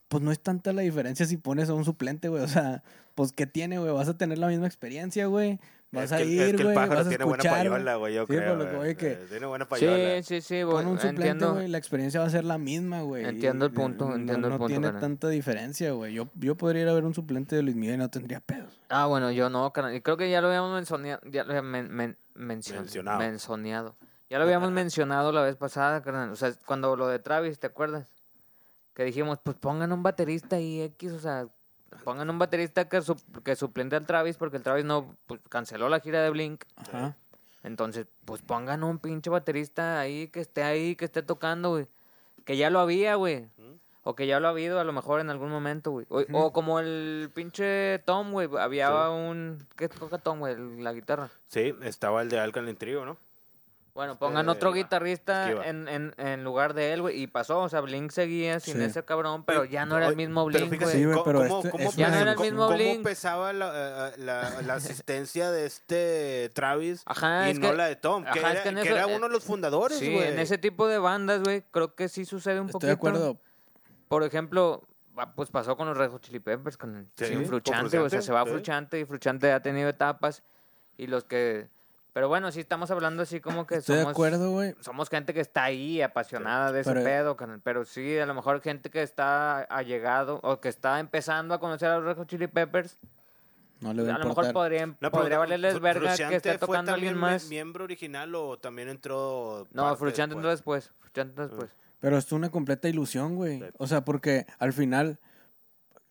pues 0.08 0.22
no 0.22 0.32
es 0.32 0.40
tanta 0.40 0.74
la 0.74 0.82
diferencia 0.82 1.26
si 1.26 1.38
pones 1.38 1.70
a 1.70 1.74
un 1.74 1.86
suplente, 1.86 2.30
güey, 2.30 2.44
o 2.44 2.48
sea, 2.48 2.84
pues 3.16 3.32
¿qué 3.32 3.48
tiene, 3.48 3.80
güey? 3.80 3.92
Vas 3.92 4.10
a 4.10 4.18
tener 4.18 4.38
la 4.38 4.48
misma 4.48 4.68
experiencia, 4.68 5.28
güey. 5.28 5.60
Vas 5.96 6.04
Es 6.06 6.12
a 6.12 6.22
ir, 6.22 6.42
es 6.42 6.52
que 6.52 6.58
el 6.58 6.64
güey, 6.64 6.76
pájaro 6.76 6.96
vas 6.96 7.06
a 7.06 7.10
tiene 7.10 7.24
buena 7.26 7.44
escuchar. 7.44 7.58
güey. 7.68 7.70
payola, 7.72 7.96
güey, 7.96 8.14
yo 8.14 8.22
Sí, 8.22 8.28
creo. 8.28 8.50
por 8.50 8.58
lo 8.58 8.64
que 8.70 8.76
güey. 8.76 8.86
voy 8.88 8.96
que- 8.96 9.16
Tiene 9.30 9.46
buena 9.48 9.68
payola. 9.68 9.96
Sí, 9.96 10.24
sí, 10.24 10.42
sí, 10.42 10.62
güey, 10.64 10.78
un 10.86 10.96
suplente, 10.98 11.08
entiendo. 11.22 11.54
güey, 11.54 11.68
la 11.68 11.78
experiencia 11.78 12.20
va 12.20 12.26
a 12.28 12.30
ser 12.30 12.44
la 12.44 12.58
misma, 12.58 13.02
güey. 13.02 13.26
Entiendo 13.26 13.66
el 13.66 13.72
Y, 13.72 13.76
punto, 13.76 14.10
no- 14.10 14.16
entiendo 14.16 14.48
el 14.48 14.54
no 14.54 14.58
punto, 14.60 14.68
tiene 14.68 14.88
carnal. 14.88 15.02
tanta 15.02 15.30
diferencia, 15.30 15.92
güey. 15.94 16.14
Yo, 16.14 16.28
yo 16.36 16.56
podría 16.56 16.84
ir 16.84 16.90
a 16.90 16.94
ver 16.94 17.06
un 17.06 17.14
suplente 17.14 17.56
de 17.56 17.64
Luis 17.64 17.76
Miguel 17.76 17.96
y 17.96 17.98
no 18.00 18.10
tendría 18.10 18.40
pedos. 18.42 18.80
Ah, 18.90 19.06
bueno, 19.08 19.32
yo 19.32 19.50
no, 19.50 19.72
carnal. 19.74 19.96
Y 19.96 20.02
creo 20.02 20.18
que 20.18 20.30
ya 20.30 20.42
lo 20.42 20.48
habíamos 20.48 20.74
mencionado. 20.74 21.20
Ya 21.32 21.44
lo 21.44 21.52
habíamos 21.52 21.72
men- 21.72 21.90
men- 21.92 22.18
mencion- 22.36 22.76
Mencionado. 22.82 23.20
mencionado. 23.20 23.96
Ya 24.00 24.06
Ya 24.32 24.38
lo 24.40 24.46
habíamos 24.46 24.72
mencionado 24.72 25.32
la 25.32 25.42
vez 25.44 25.56
pasada, 25.56 26.02
carnal. 26.02 26.32
O 26.32 26.36
sea, 26.36 26.52
cuando 26.66 26.96
lo 26.96 27.08
de 27.08 27.20
Travis, 27.20 27.60
¿te 27.60 27.68
acuerdas? 27.68 28.10
Que 28.96 29.04
dijimos, 29.04 29.40
pues 29.44 29.56
pongan 29.58 29.92
un 29.92 30.04
baterista 30.04 30.60
y 30.60 30.82
X, 30.82 31.12
o 31.12 31.20
sea, 31.20 31.48
pongan 32.04 32.30
un 32.30 32.38
baterista 32.40 32.88
que, 32.90 33.02
su- 33.02 33.16
que 33.44 33.56
suplente 33.56 33.96
al 33.96 34.06
Travis, 34.06 34.38
porque 34.38 34.58
el 34.58 34.64
Travis 34.64 34.86
no, 34.86 35.16
pues 35.28 35.40
canceló 35.50 35.90
la 35.90 36.00
gira 36.00 36.22
de 36.22 36.30
Blink. 36.30 36.64
Ajá. 36.78 37.16
Entonces, 37.64 38.06
pues 38.26 38.42
pongan 38.42 38.84
un 38.84 39.00
pinche 39.00 39.30
baterista 39.30 40.00
ahí, 40.00 40.28
que 40.28 40.40
esté 40.42 40.64
ahí, 40.64 40.96
que 40.96 41.06
esté 41.06 41.24
tocando, 41.24 41.70
güey. 41.72 41.88
Que 42.44 42.58
ya 42.58 42.70
lo 42.70 42.80
había, 42.80 43.16
güey. 43.16 43.48
O 44.04 44.14
que 44.14 44.28
ya 44.28 44.40
lo 44.40 44.46
ha 44.48 44.52
habido 44.52 44.80
a 44.80 44.84
lo 44.84 44.94
mejor 44.94 45.20
en 45.20 45.32
algún 45.32 45.50
momento, 45.50 45.90
güey. 45.90 46.06
O, 46.10 46.24
o 46.32 46.54
como 46.54 46.80
el 46.80 47.32
pinche 47.34 47.98
Tom, 48.06 48.32
güey. 48.34 48.48
Había 48.60 48.90
Sí. 48.90 48.94
un... 49.12 49.68
¿Qué 49.76 49.90
toca 49.90 50.20
Tom, 50.20 50.38
güey? 50.40 50.56
La 50.80 50.94
guitarra. 50.94 51.32
Sí, 51.48 51.74
estaba 51.82 52.22
el 52.22 52.30
de 52.30 52.40
Alkaline 52.40 52.76
Trio, 52.78 53.04
¿no? 53.04 53.18
Bueno, 53.96 54.20
pongan 54.20 54.50
otro 54.50 54.70
Esquiva, 54.72 54.84
guitarrista 54.86 55.44
Esquiva. 55.48 55.66
en, 55.68 55.88
en, 55.88 56.14
en 56.18 56.44
lugar 56.44 56.74
de 56.74 56.92
él, 56.92 57.02
güey. 57.02 57.22
Y 57.22 57.28
pasó, 57.28 57.60
o 57.62 57.70
sea, 57.70 57.80
Blink 57.80 58.12
seguía 58.12 58.60
sin 58.60 58.76
Sí. 58.76 58.84
ese 58.84 59.06
cabrón, 59.06 59.46
pero 59.46 59.64
ya 59.64 59.86
no 59.86 59.96
era 59.98 60.08
el 60.08 60.18
mismo 60.18 60.46
pero 60.48 60.60
Blink, 60.68 60.70
fíjate, 60.74 60.86
güey. 60.92 60.98
Sí, 60.98 61.10
¿cómo- 61.12 61.24
pero 61.24 61.40
cómo- 61.40 61.58
este 61.60 61.70
cómo 61.72 61.90
es 61.90 61.96
Ya 61.96 62.10
no 62.10 62.18
era 62.18 62.32
el 62.32 62.36
cómo- 62.36 62.46
mismo 62.46 62.66
cómo 62.66 62.76
Blink. 62.78 63.04
pesaba 63.04 63.54
la, 63.54 64.10
eh, 64.10 64.18
la, 64.18 64.62
la 64.64 64.74
asistencia 64.74 65.50
de 65.50 65.66
este 65.66 66.52
Travis 66.54 67.04
Ajá, 67.06 67.48
y 67.48 67.52
es 67.52 67.60
no 67.60 67.72
que- 67.72 67.78
la 67.78 67.86
de 67.88 67.96
Tom? 67.96 68.24
Que 68.26 68.30
ajá, 68.40 68.40
es 68.50 68.54
era, 68.56 68.64
que 68.64 68.70
en 68.70 68.76
que 68.76 68.82
eso- 68.82 68.96
era 68.98 69.10
eh, 69.10 69.16
uno 69.16 69.28
de 69.28 69.34
los 69.34 69.44
fundadores, 69.46 69.98
Sí, 69.98 70.14
güey. 70.14 70.28
en 70.28 70.40
ese 70.40 70.58
tipo 70.58 70.90
de 70.90 71.00
bandas, 71.00 71.42
güey, 71.42 71.64
creo 71.72 71.96
que 71.96 72.10
sí 72.10 72.26
sucede 72.26 72.60
un 72.60 72.66
Estoy 72.68 72.74
poquito. 72.74 72.88
de 72.88 72.94
acuerdo. 72.94 73.38
Por 74.10 74.24
ejemplo, 74.24 74.84
pues 75.38 75.50
pasó 75.52 75.78
con 75.78 75.88
los 75.88 75.98
Red 75.98 76.10
Hot 76.12 76.22
Chili 76.22 76.42
Peppers, 76.42 76.76
con 76.76 76.98
el 76.98 77.08
Sí, 77.16 77.28
sin 77.28 77.36
con 77.38 77.46
Fruchante, 77.46 77.98
o 78.00 78.10
sea, 78.10 78.22
se 78.22 78.34
va 78.34 78.44
sí. 78.44 78.50
Fruchante 78.50 79.00
y 79.00 79.06
Fruchante 79.06 79.54
ha 79.54 79.62
tenido 79.62 79.88
etapas 79.88 80.44
y 80.98 81.08
los 81.08 81.24
que... 81.24 81.70
Pero 82.16 82.30
bueno, 82.30 82.50
sí 82.50 82.62
estamos 82.62 82.90
hablando 82.92 83.24
así 83.24 83.42
como 83.42 83.68
que 83.68 83.76
Estoy 83.76 83.98
de 83.98 84.02
somos... 84.04 84.14
acuerdo, 84.14 84.52
güey. 84.52 84.74
Somos 84.80 85.10
gente 85.10 85.34
que 85.34 85.42
está 85.42 85.66
ahí, 85.66 86.02
apasionada 86.02 86.72
de 86.72 86.80
ese 86.80 86.90
Pero- 86.94 87.04
pedo, 87.04 87.38
pero 87.62 87.84
sí, 87.84 88.18
a 88.18 88.26
lo 88.26 88.34
mejor 88.34 88.62
gente 88.62 88.90
que 88.90 89.02
está 89.04 89.60
allegado 89.64 90.40
o 90.42 90.62
que 90.62 90.70
está 90.70 91.02
empezando 91.02 91.54
a 91.54 91.60
conocer 91.60 91.90
a 91.90 91.98
los 91.98 92.06
Red 92.06 92.16
Hot 92.16 92.30
Chili 92.30 92.48
Peppers, 92.48 92.96
No 93.82 93.94
le 93.94 94.04
voy 94.04 94.12
a 94.12 94.16
a 94.16 94.20
lo 94.20 94.30
mejor 94.30 94.54
podría, 94.54 94.96
No, 95.02 95.12
podría 95.12 95.40
valerles 95.40 95.78
verga 95.82 96.16
que 96.16 96.36
esté 96.38 96.52
fue 96.52 96.58
tocando 96.60 96.94
también 96.94 97.10
alguien 97.16 97.18
más. 97.18 97.50
miembro 97.50 97.84
original 97.84 98.34
o 98.34 98.58
también 98.60 98.88
entró 98.88 99.68
No, 99.74 99.94
Fruchante 99.98 100.36
entró 100.36 100.50
después? 100.52 100.94
Fruchante 101.02 101.32
entró 101.32 101.48
después. 101.50 101.70
Pero 102.00 102.18
es 102.18 102.32
una 102.32 102.50
completa 102.50 102.88
ilusión, 102.88 103.36
güey. 103.36 103.62
O 103.78 103.88
sea, 103.88 104.06
porque 104.06 104.46
al 104.58 104.72
final 104.72 105.20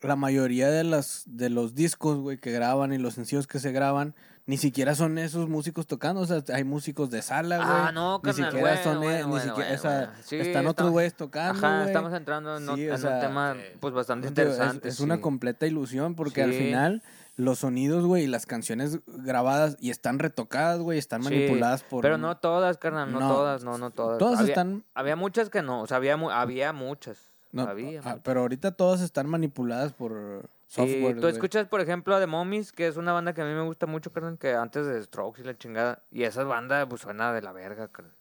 la 0.02 0.16
mayoría 0.16 0.68
de 0.70 0.84
las 0.84 1.22
de 1.24 1.48
los 1.48 1.74
discos, 1.74 2.18
güey, 2.18 2.36
que 2.36 2.52
graban 2.52 2.92
y 2.92 2.98
los 2.98 3.14
sencillos 3.14 3.46
que 3.46 3.58
se 3.58 3.72
graban, 3.72 4.14
ni 4.46 4.58
siquiera 4.58 4.94
son 4.94 5.16
esos 5.18 5.48
músicos 5.48 5.86
tocando, 5.86 6.20
o 6.20 6.26
sea, 6.26 6.42
hay 6.52 6.64
músicos 6.64 7.10
de 7.10 7.22
sala, 7.22 7.56
güey. 7.56 7.68
Ah, 7.70 7.90
no, 7.94 8.16
ni 8.16 8.22
carnal, 8.22 8.50
siquiera 8.52 8.68
bueno, 8.68 8.82
son, 8.82 8.98
bueno, 9.02 9.18
ni 9.26 9.30
bueno, 9.30 9.44
siquiera, 9.54 9.74
o 9.74 9.78
sea. 9.78 10.14
Sí, 10.22 10.36
están 10.36 10.66
otros 10.66 10.90
güeyes 10.90 11.14
tocando, 11.14 11.66
Ajá, 11.66 11.86
estamos 11.86 12.12
entrando 12.12 12.56
en, 12.58 12.64
Sí, 12.64 12.70
ot- 12.70 12.90
o 12.90 12.94
en 12.94 12.98
sea, 12.98 13.10
un 13.14 13.20
tema 13.20 13.56
pues 13.80 13.94
bastante 13.94 14.26
es- 14.26 14.30
interesante. 14.32 14.88
Es, 14.88 15.00
una 15.00 15.20
completa 15.20 15.66
ilusión 15.66 16.14
porque 16.14 16.42
al 16.42 16.52
final 16.52 17.02
los 17.36 17.60
sonidos, 17.60 18.04
güey, 18.04 18.24
y 18.24 18.26
las 18.28 18.46
canciones 18.46 19.00
grabadas 19.06 19.76
y 19.80 19.90
están 19.90 20.18
retocadas, 20.20 20.78
güey, 20.78 20.98
están 20.98 21.22
manipuladas 21.22 21.82
por... 21.82 22.02
Pero 22.02 22.16
no 22.18 22.36
todas, 22.36 22.78
carnal, 22.78 23.10
no, 23.12 23.18
No, 23.20 23.28
todas, 23.28 23.64
no, 23.64 23.76
no 23.78 23.90
todas. 23.90 24.18
Todas 24.18 24.38
había, 24.40 24.52
están... 24.52 24.84
había 24.94 25.16
muchas 25.16 25.50
que 25.50 25.62
no, 25.62 25.80
o 25.82 25.86
sea, 25.88 25.96
había, 25.96 26.14
había 26.14 26.72
muchas. 26.72 27.33
No, 27.54 27.62
había 27.70 28.00
ah, 28.04 28.18
pero 28.22 28.40
ahorita 28.40 28.72
todas 28.72 29.00
están 29.00 29.28
manipuladas 29.28 29.92
por 29.92 30.42
Sí, 30.66 30.74
software, 30.76 31.14
tú 31.16 31.20
güey. 31.22 31.32
escuchas, 31.32 31.68
por 31.68 31.80
ejemplo, 31.80 32.14
a 32.16 32.20
The 32.20 32.26
Mummies, 32.26 32.72
que 32.72 32.86
es 32.88 32.96
una 32.96 33.12
banda 33.12 33.32
que 33.32 33.42
a 33.42 33.44
mí 33.44 33.52
me 33.54 33.62
gusta 33.62 33.86
mucho, 33.86 34.12
carnal, 34.12 34.38
que 34.38 34.54
antes 34.54 34.86
de 34.86 35.00
Strokes 35.02 35.42
y 35.42 35.44
la 35.44 35.56
chingada. 35.56 36.02
Y 36.10 36.24
esa 36.24 36.42
banda, 36.44 36.86
pues, 36.88 37.02
suena 37.02 37.32
de 37.32 37.42
la 37.42 37.52
verga, 37.52 37.88
carnal. 37.88 38.14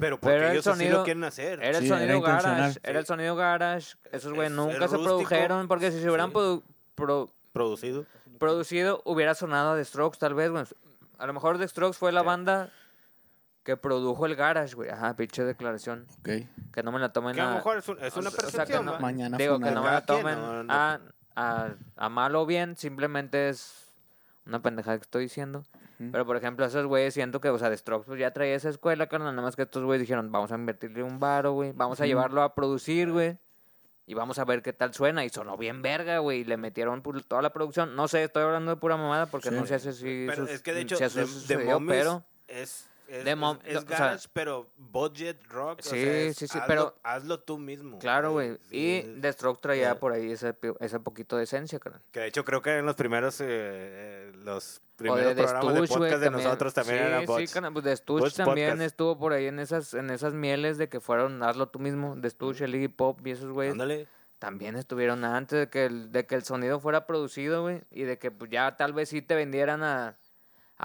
Pero 0.00 0.18
porque 0.18 0.34
Pero 0.34 0.46
el 0.46 0.52
ellos 0.52 0.66
así 0.66 0.78
sonido- 0.80 0.98
lo 0.98 1.04
quieren 1.04 1.22
hacer. 1.22 1.62
Era 1.62 1.78
el 1.78 1.84
Sí, 1.84 1.88
sonido 1.88 2.20
garage, 2.20 2.80
era 2.82 2.98
el 2.98 3.04
Sí. 3.04 3.08
sonido 3.08 3.36
garage. 3.36 3.94
Esos 4.10 4.32
güey 4.34 4.48
Es- 4.48 4.52
nunca 4.52 4.72
se 4.74 4.80
rústico. 4.80 5.02
produjeron, 5.04 5.68
porque 5.68 5.92
si 5.92 6.00
se 6.00 6.08
hubieran 6.08 6.30
Sí. 6.30 6.34
produ- 6.36 6.62
pro- 6.96 7.30
Producido. 7.52 8.04
producido, 8.40 9.00
hubiera 9.04 9.34
sonado 9.34 9.76
The 9.76 9.84
Strokes, 9.84 10.18
tal 10.18 10.34
vez, 10.34 10.50
güey. 10.50 10.64
A 11.18 11.26
lo 11.26 11.32
mejor 11.32 11.58
The 11.58 11.68
Strokes 11.68 11.96
fue 11.98 12.10
la 12.10 12.20
Sí. 12.22 12.26
banda 12.26 12.70
que 13.62 13.76
produjo 13.76 14.26
el 14.26 14.36
garage, 14.36 14.74
güey. 14.74 14.90
Ajá, 14.90 15.14
pinche 15.16 15.44
declaración. 15.44 16.06
Ok. 16.20 16.28
Que 16.72 16.82
no 16.82 16.92
me 16.92 16.98
la 16.98 17.12
tomen 17.12 17.34
Que 17.34 17.40
a 17.40 17.48
lo 17.50 17.54
mejor 17.56 17.78
es, 17.78 17.88
un- 17.88 17.98
es 18.02 18.16
o 18.16 18.20
una 18.20 18.30
sea, 18.30 18.38
o 18.46 18.50
sea, 18.50 18.64
que 18.66 18.72
percepción, 18.72 18.86
no- 18.86 19.36
Digo, 19.38 19.58
que 19.60 19.70
no 19.70 19.82
me 19.82 19.90
la 19.90 20.04
tomen 20.06 20.40
no, 20.40 20.62
no. 20.64 20.72
A, 20.72 21.00
a, 21.36 21.68
a 21.96 22.08
mal 22.08 22.34
o 22.36 22.46
bien, 22.46 22.76
simplemente 22.76 23.48
es 23.50 23.92
una 24.46 24.60
pendejada 24.62 24.96
que 24.98 25.02
estoy 25.02 25.24
diciendo. 25.24 25.64
Pero, 26.12 26.24
por 26.24 26.34
ejemplo, 26.38 26.64
esos 26.64 26.86
güeyes 26.86 27.12
siento 27.12 27.42
que, 27.42 27.50
o 27.50 27.58
sea, 27.58 27.76
Strokes 27.76 28.06
pues, 28.06 28.18
ya 28.18 28.30
traía 28.32 28.54
esa 28.54 28.70
escuela, 28.70 29.06
carnal. 29.06 29.36
Nada 29.36 29.44
más 29.46 29.54
que 29.54 29.62
estos 29.62 29.84
güeyes 29.84 30.00
dijeron, 30.00 30.32
vamos 30.32 30.50
a 30.50 30.54
invertirle 30.54 31.02
un 31.02 31.20
varo, 31.20 31.52
güey. 31.52 31.72
Vamos 31.72 32.00
a 32.00 32.06
llevarlo 32.06 32.42
a 32.42 32.54
producir, 32.54 33.12
güey. 33.12 33.36
Y 34.06 34.14
vamos 34.14 34.38
a 34.38 34.46
ver 34.46 34.62
qué 34.62 34.72
tal 34.72 34.94
suena. 34.94 35.26
Y 35.26 35.28
sonó 35.28 35.58
bien 35.58 35.82
verga, 35.82 36.18
güey. 36.20 36.40
Y 36.40 36.44
le 36.44 36.56
metieron 36.56 37.02
toda 37.28 37.42
la 37.42 37.52
producción. 37.52 37.94
No 37.96 38.08
sé, 38.08 38.24
estoy 38.24 38.42
hablando 38.44 38.70
de 38.74 38.76
pura 38.80 38.96
mamada 38.96 39.26
porque 39.26 39.50
Sí. 39.50 39.54
no 39.54 39.66
sé 39.66 39.78
si 39.78 39.88
así 39.90 40.24
Pero 40.26 40.36
sus- 40.46 40.50
es 40.50 40.62
que 40.62 40.72
de 40.72 40.80
hecho, 40.80 40.96
de, 40.98 41.10
sucedió, 41.10 41.78
Mummies 41.78 41.98
pero... 41.98 42.24
es, 42.48 42.88
es, 43.64 43.76
o 43.76 43.80
sea- 43.80 43.98
garage, 43.98 44.28
pero 44.32 44.70
budget 44.76 45.42
rock. 45.48 45.80
o 45.80 45.82
Sí, 45.82 45.88
sea, 45.90 46.16
es 46.20 46.36
sí, 46.36 46.46
sí, 46.46 46.58
hazlo- 46.58 46.64
pero- 46.66 46.94
Hazlo 47.02 47.40
tú 47.40 47.58
mismo. 47.58 47.98
Claro, 47.98 48.32
güey. 48.32 48.58
Y 48.70 49.02
Strokes 49.32 49.60
traía 49.60 49.92
eh. 49.92 49.94
por 49.96 50.12
ahí 50.12 50.32
ese, 50.32 50.52
poquito 51.02 51.36
de 51.36 51.44
esencia, 51.44 51.78
carnal. 51.78 52.02
Que 52.12 52.20
de 52.20 52.26
hecho 52.28 52.44
creo 52.44 52.62
que 52.62 52.78
en 52.78 52.86
los 52.86 52.94
primeros, 52.96 53.40
eh, 53.40 54.32
los 54.44 54.78
O 54.78 54.96
primeros 54.96 55.34
de 55.36 55.42
programas 55.42 55.74
de 55.74 55.80
podcast 55.88 56.02
de 56.20 56.26
también. 56.26 56.32
nosotros 56.44 56.74
también 56.74 56.98
sí, 56.98 57.04
eran 57.04 57.20
Sí, 57.20 57.26
pues 57.26 57.84
The 57.84 57.96
Stooge 57.96 58.20
Bots 58.20 58.34
también 58.34 58.70
podcast. 58.70 58.86
estuvo 58.86 59.18
por 59.18 59.32
ahí 59.32 59.46
en 59.46 59.58
esas, 59.58 59.94
en 59.94 60.10
esas 60.10 60.34
mieles 60.34 60.78
de 60.78 60.88
que 60.88 61.00
fueron 61.00 61.42
hazlo 61.42 61.68
tú 61.68 61.78
mismo. 61.78 62.16
The 62.20 62.30
Stooge, 62.30 62.64
el 62.64 62.74
Iggy 62.74 62.88
Pop 62.88 63.26
y 63.26 63.30
esos 63.32 63.50
güeyes. 63.52 63.72
Ándale. 63.72 64.06
También 64.38 64.76
estuvieron 64.76 65.22
antes 65.24 65.58
de 65.58 65.68
que 65.68 65.84
el, 65.84 66.12
de 66.12 66.24
que 66.26 66.34
el 66.34 66.44
sonido 66.44 66.80
fuera 66.80 67.06
producido, 67.06 67.60
güey. 67.62 67.82
Y 67.90 68.04
de 68.04 68.18
que 68.18 68.30
pues, 68.30 68.50
ya 68.50 68.74
tal 68.76 68.94
vez 68.94 69.10
sí 69.10 69.20
te 69.20 69.34
vendieran 69.34 69.82
a 69.82 70.16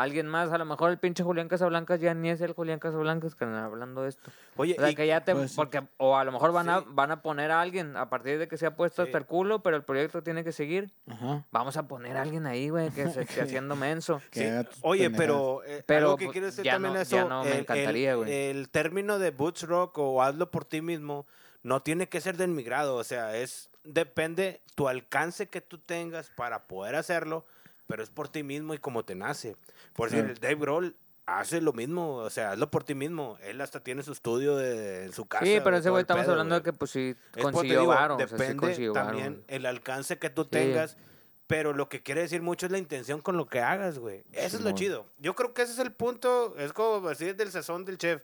alguien 0.01 0.27
más. 0.27 0.51
A 0.51 0.57
lo 0.57 0.65
mejor 0.65 0.91
el 0.91 0.97
pinche 0.97 1.23
Julián 1.23 1.47
Casablancas 1.47 1.99
ya 1.99 2.13
ni 2.13 2.29
es 2.29 2.41
el 2.41 2.53
Julián 2.53 2.79
Casablancas, 2.79 3.33
carnal, 3.35 3.63
hablando 3.65 4.03
de 4.03 4.09
esto. 4.09 4.29
Oye, 4.57 4.75
O 4.77 4.81
sea, 4.81 4.89
y- 4.91 4.95
que 4.95 5.07
ya 5.07 5.21
te... 5.23 5.33
pues, 5.33 5.53
porque, 5.55 5.81
o 5.97 6.15
a 6.17 6.23
lo 6.23 6.31
mejor 6.31 6.51
van, 6.51 6.69
a, 6.69 6.81
van 6.81 7.11
a 7.11 7.21
poner 7.21 7.51
a 7.51 7.61
alguien 7.61 7.95
a 7.97 8.09
partir 8.09 8.37
de 8.39 8.47
que 8.47 8.57
se 8.57 8.65
ha 8.65 8.75
puesto 8.75 9.01
Sí. 9.03 9.07
hasta 9.07 9.17
el 9.17 9.25
culo, 9.25 9.63
pero 9.63 9.75
el 9.77 9.83
proyecto 9.83 10.21
tiene 10.23 10.43
que 10.43 10.51
seguir. 10.51 10.91
Ajá. 11.09 11.45
Vamos 11.51 11.77
a 11.77 11.87
poner 11.87 12.17
a 12.17 12.21
alguien 12.23 12.45
ahí, 12.45 12.69
güey, 12.69 12.89
que 12.91 13.09
se 13.09 13.21
esté 13.21 13.41
haciendo 13.63 13.75
menso. 13.75 14.21
Sí, 14.31 14.43
Oye, 14.81 15.09
pero, 15.09 15.63
eh, 15.65 15.83
Pero, 15.85 16.07
algo 16.07 16.17
que 16.17 16.25
pues, 16.25 16.33
quiero 16.33 16.47
decir 16.47 16.63
ya 16.65 16.73
también 16.73 16.93
no- 16.93 16.99
eso, 16.99 17.15
ya 17.15 17.25
no 17.25 17.43
me 17.43 17.51
el- 17.51 17.59
encantaría, 17.59 18.11
el, 18.11 18.17
güey. 18.17 18.33
el 18.33 18.69
término 18.69 19.17
de 19.19 19.31
boots 19.31 19.63
rock 19.63 19.97
o 19.97 20.21
hazlo 20.21 20.51
por 20.51 20.65
ti 20.65 20.81
mismo 20.81 21.25
no 21.63 21.81
tiene 21.81 22.07
que 22.09 22.21
ser 22.21 22.37
de 22.37 22.45
mi 22.47 22.61
grado, 22.63 22.95
o 22.95 23.03
sea, 23.03 23.35
es 23.37 23.69
depende 23.83 24.61
tu 24.75 24.87
alcance 24.87 25.47
que 25.47 25.61
tú 25.61 25.77
tengas 25.77 26.29
para 26.35 26.67
poder 26.67 26.95
hacerlo, 26.95 27.45
pero 27.87 28.03
es 28.03 28.09
por 28.09 28.29
ti 28.29 28.43
mismo 28.43 28.73
y 28.73 28.77
como 28.77 29.03
te 29.05 29.15
nace. 29.15 29.55
Por 29.93 30.09
decir, 30.09 30.23
Claro. 30.25 30.33
el 30.33 30.39
Dave 30.39 30.55
Grohl 30.55 30.95
hace 31.27 31.59
lo 31.61 31.73
mismo, 31.73 32.17
o 32.17 32.29
sea, 32.29 32.51
hazlo 32.51 32.69
por 32.69 32.83
ti 32.83 32.93
mismo. 32.95 33.37
Él 33.41 33.59
hasta 33.61 33.79
tiene 33.79 34.03
su 34.03 34.11
estudio 34.11 34.55
de, 34.57 35.05
en 35.05 35.11
su 35.13 35.25
casa. 35.25 35.45
Sí, 35.45 35.59
pero 35.63 35.75
de 35.75 35.79
ese 35.79 35.89
güey 35.89 36.01
estamos 36.01 36.23
pedo, 36.23 36.33
hablando 36.33 36.55
de 36.55 36.61
güey. 36.61 36.71
que 36.73 36.77
pues 36.77 36.91
sí 36.91 37.15
Es 37.35 37.41
consiguió 37.43 37.79
digo, 37.81 37.91
varo, 37.93 38.15
o 38.15 38.17
sea, 38.19 38.27
sí 38.27 38.33
depende 38.35 38.57
consiguió 38.57 38.93
también 38.93 39.43
el 39.47 39.65
alcance 39.65 40.17
que 40.19 40.29
tú 40.29 40.43
Sí. 40.43 40.49
tengas, 40.51 40.97
pero 41.47 41.73
lo 41.73 41.89
que 41.89 42.01
quiere 42.03 42.21
decir 42.21 42.41
mucho 42.41 42.65
es 42.67 42.71
la 42.71 42.77
intención 42.77 43.21
con 43.21 43.37
lo 43.37 43.47
que 43.47 43.59
hagas, 43.59 43.97
güey. 43.99 44.23
Eso 44.33 44.45
es 44.45 44.53
lo 44.53 44.59
Simón. 44.69 44.75
chido. 44.75 45.05
Yo 45.19 45.35
creo 45.35 45.53
que 45.53 45.63
ese 45.63 45.73
es 45.73 45.79
el 45.79 45.91
punto, 45.93 46.55
es 46.57 46.73
como 46.73 47.07
decir 47.09 47.35
del 47.35 47.51
sazón 47.51 47.85
del 47.85 47.97
chef, 47.97 48.21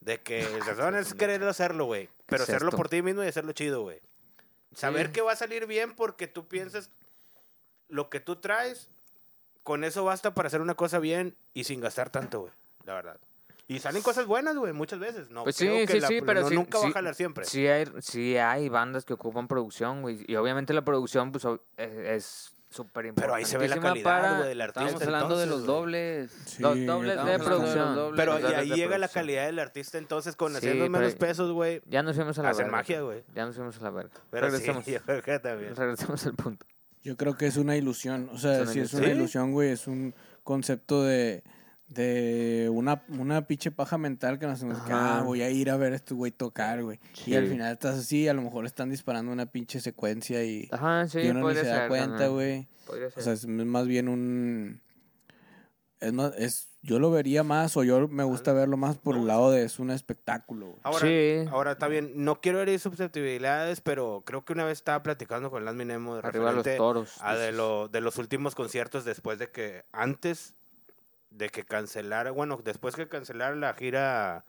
de 0.00 0.20
que 0.20 0.40
el 0.42 0.62
sazón 0.64 0.94
es 0.94 1.14
querer 1.14 1.42
hacerlo, 1.44 1.84
güey, 1.86 2.08
pero 2.26 2.42
es 2.42 2.48
hacerlo 2.50 2.68
esto? 2.68 2.76
por 2.76 2.88
ti 2.90 3.00
mismo 3.02 3.22
y 3.24 3.28
hacerlo 3.28 3.52
chido, 3.52 3.82
güey. 3.82 4.00
Saber 4.74 5.06
Sí. 5.08 5.12
que 5.14 5.20
va 5.22 5.32
a 5.32 5.36
salir 5.36 5.66
bien 5.66 5.94
porque 5.94 6.26
tú 6.26 6.48
piensas 6.48 6.90
lo 7.88 8.08
que 8.10 8.20
tú 8.20 8.36
traes, 8.36 8.88
con 9.62 9.84
eso 9.84 10.04
basta 10.04 10.34
para 10.34 10.46
hacer 10.48 10.60
una 10.60 10.74
cosa 10.74 10.98
bien 10.98 11.36
y 11.54 11.64
sin 11.64 11.80
gastar 11.80 12.10
tanto, 12.10 12.40
güey, 12.40 12.52
la 12.84 12.94
verdad. 12.94 13.16
Y 13.68 13.78
salen 13.78 14.02
cosas 14.02 14.26
buenas, 14.26 14.56
güey, 14.56 14.72
muchas 14.72 14.98
veces. 14.98 15.30
No 15.30 15.44
Pues 15.44 15.56
creo 15.56 15.78
sí, 15.80 15.86
que 15.86 15.92
sí, 15.94 16.00
la- 16.00 16.08
sí, 16.08 16.20
pero 16.20 16.40
no- 16.42 16.48
sí, 16.48 16.54
nunca 16.54 16.78
va 16.78 16.88
a 16.88 16.90
jalar 16.92 17.14
siempre. 17.14 17.44
Sí 17.44 17.66
hay, 17.66 17.86
sí 18.00 18.36
hay 18.36 18.68
bandas 18.68 19.04
que 19.04 19.14
ocupan 19.14 19.48
producción, 19.48 20.02
güey, 20.02 20.24
y 20.26 20.34
obviamente 20.36 20.74
la 20.74 20.82
producción 20.82 21.32
pues 21.32 21.44
eh, 21.78 22.12
es 22.16 22.52
súper 22.68 23.06
importante. 23.06 23.22
Pero 23.22 23.34
ahí 23.34 23.44
se 23.44 23.56
ve 23.58 23.68
la 23.68 23.78
calidad, 23.78 24.36
güey, 24.38 24.48
del 24.48 24.60
artista. 24.60 24.84
Estábamos 24.88 25.06
hablando 25.06 25.38
de 25.38 25.46
los 25.46 25.64
dobles. 25.64 26.32
Sí, 26.46 26.60
los 26.62 26.84
dobles 26.84 27.12
Estamos 27.18 27.32
de 27.32 27.38
producción. 27.38 27.94
dobles. 27.94 28.16
Pero 28.18 28.40
y 28.40 28.52
ahí 28.54 28.68
llega 28.74 28.98
la 28.98 29.08
calidad 29.08 29.46
del 29.46 29.58
artista, 29.58 29.96
entonces 29.96 30.36
con 30.36 30.52
Sí, 30.52 30.58
haciendo 30.58 30.90
menos 30.90 31.14
pesos, 31.14 31.52
güey, 31.52 31.80
Ya 31.86 32.02
nos 32.02 32.16
fuimos 32.16 32.38
a 32.38 32.42
la 32.42 32.50
hacen 32.50 32.64
verga. 32.66 32.76
magia, 32.78 33.00
güey. 33.02 33.24
Ya 33.34 33.46
nos 33.46 33.56
fuimos 33.56 33.78
a 33.78 33.84
la 33.84 33.90
verga. 33.90 34.10
Pero 34.30 34.46
sí, 34.50 34.52
regresemos, 34.56 34.84
yo 34.86 35.00
creo 35.02 35.22
que 35.22 35.38
también. 35.38 35.76
regresemos 35.76 36.26
al 36.26 36.34
punto. 36.34 36.66
Yo 37.02 37.16
creo 37.16 37.36
que 37.36 37.46
es 37.46 37.56
una 37.56 37.76
ilusión. 37.76 38.28
O 38.32 38.38
sea, 38.38 38.66
si 38.66 38.80
es 38.80 38.94
una 38.94 39.06
¿Sí? 39.06 39.12
ilusión, 39.12 39.52
güey, 39.52 39.70
es 39.70 39.86
un 39.86 40.14
concepto 40.44 41.02
de, 41.02 41.42
de 41.88 42.70
una, 42.72 43.04
una 43.08 43.46
pinche 43.46 43.70
paja 43.70 43.98
mental 43.98 44.38
que 44.38 44.46
nos 44.46 44.54
hacemos 44.54 44.80
que, 44.82 44.92
ah, 44.92 45.22
voy 45.24 45.42
a 45.42 45.50
ir 45.50 45.70
a 45.70 45.76
ver 45.76 45.92
a 45.92 45.96
este 45.96 46.14
güey 46.14 46.30
tocar, 46.30 46.82
güey. 46.82 47.00
Y 47.26 47.34
al 47.34 47.48
final 47.48 47.72
estás 47.72 47.98
así, 47.98 48.28
a 48.28 48.34
lo 48.34 48.42
mejor 48.42 48.66
están 48.66 48.90
disparando 48.90 49.32
una 49.32 49.46
pinche 49.46 49.80
secuencia 49.80 50.44
y, 50.44 50.68
Ajá, 50.70 51.08
sí, 51.08 51.20
y 51.20 51.28
uno 51.28 51.48
ni 51.48 51.54
se 51.56 51.66
da 51.66 51.88
cuenta, 51.88 52.28
güey. 52.28 52.68
O 53.16 53.20
sea, 53.20 53.32
es 53.32 53.46
más 53.46 53.86
bien 53.86 54.08
un... 54.08 54.80
Es 56.00 56.12
más, 56.12 56.32
es 56.36 56.71
yo 56.82 56.98
lo 56.98 57.10
vería 57.12 57.44
más 57.44 57.76
o 57.76 57.84
yo 57.84 58.08
me 58.08 58.24
gusta 58.24 58.52
verlo 58.52 58.76
más 58.76 58.98
por 58.98 59.16
el 59.16 59.26
lado 59.26 59.50
de 59.52 59.62
es 59.64 59.78
un 59.78 59.90
espectáculo. 59.90 60.76
Ahora, 60.82 60.98
Sí. 61.06 61.44
ahora 61.50 61.72
está 61.72 61.86
bien, 61.88 62.12
no 62.16 62.40
quiero 62.40 62.60
herir 62.60 62.80
susceptibilidades, 62.80 63.80
pero 63.80 64.22
creo 64.26 64.44
que 64.44 64.52
una 64.52 64.64
vez 64.64 64.78
estaba 64.78 65.02
platicando 65.02 65.50
con 65.50 65.64
Las 65.64 65.74
Minemo 65.76 66.16
de 66.16 66.26
Arriba 66.26 66.50
los 66.52 66.66
toros. 66.76 67.16
a 67.20 67.36
de, 67.36 67.52
lo, 67.52 67.88
de 67.88 68.00
los 68.00 68.18
últimos 68.18 68.54
conciertos 68.54 69.04
después 69.04 69.38
de 69.38 69.50
que, 69.50 69.84
antes 69.92 70.54
de 71.30 71.48
que 71.50 71.64
cancelara, 71.64 72.30
bueno, 72.32 72.58
después 72.64 72.96
que 72.96 73.08
cancelara 73.08 73.54
la 73.54 73.74
gira 73.74 74.44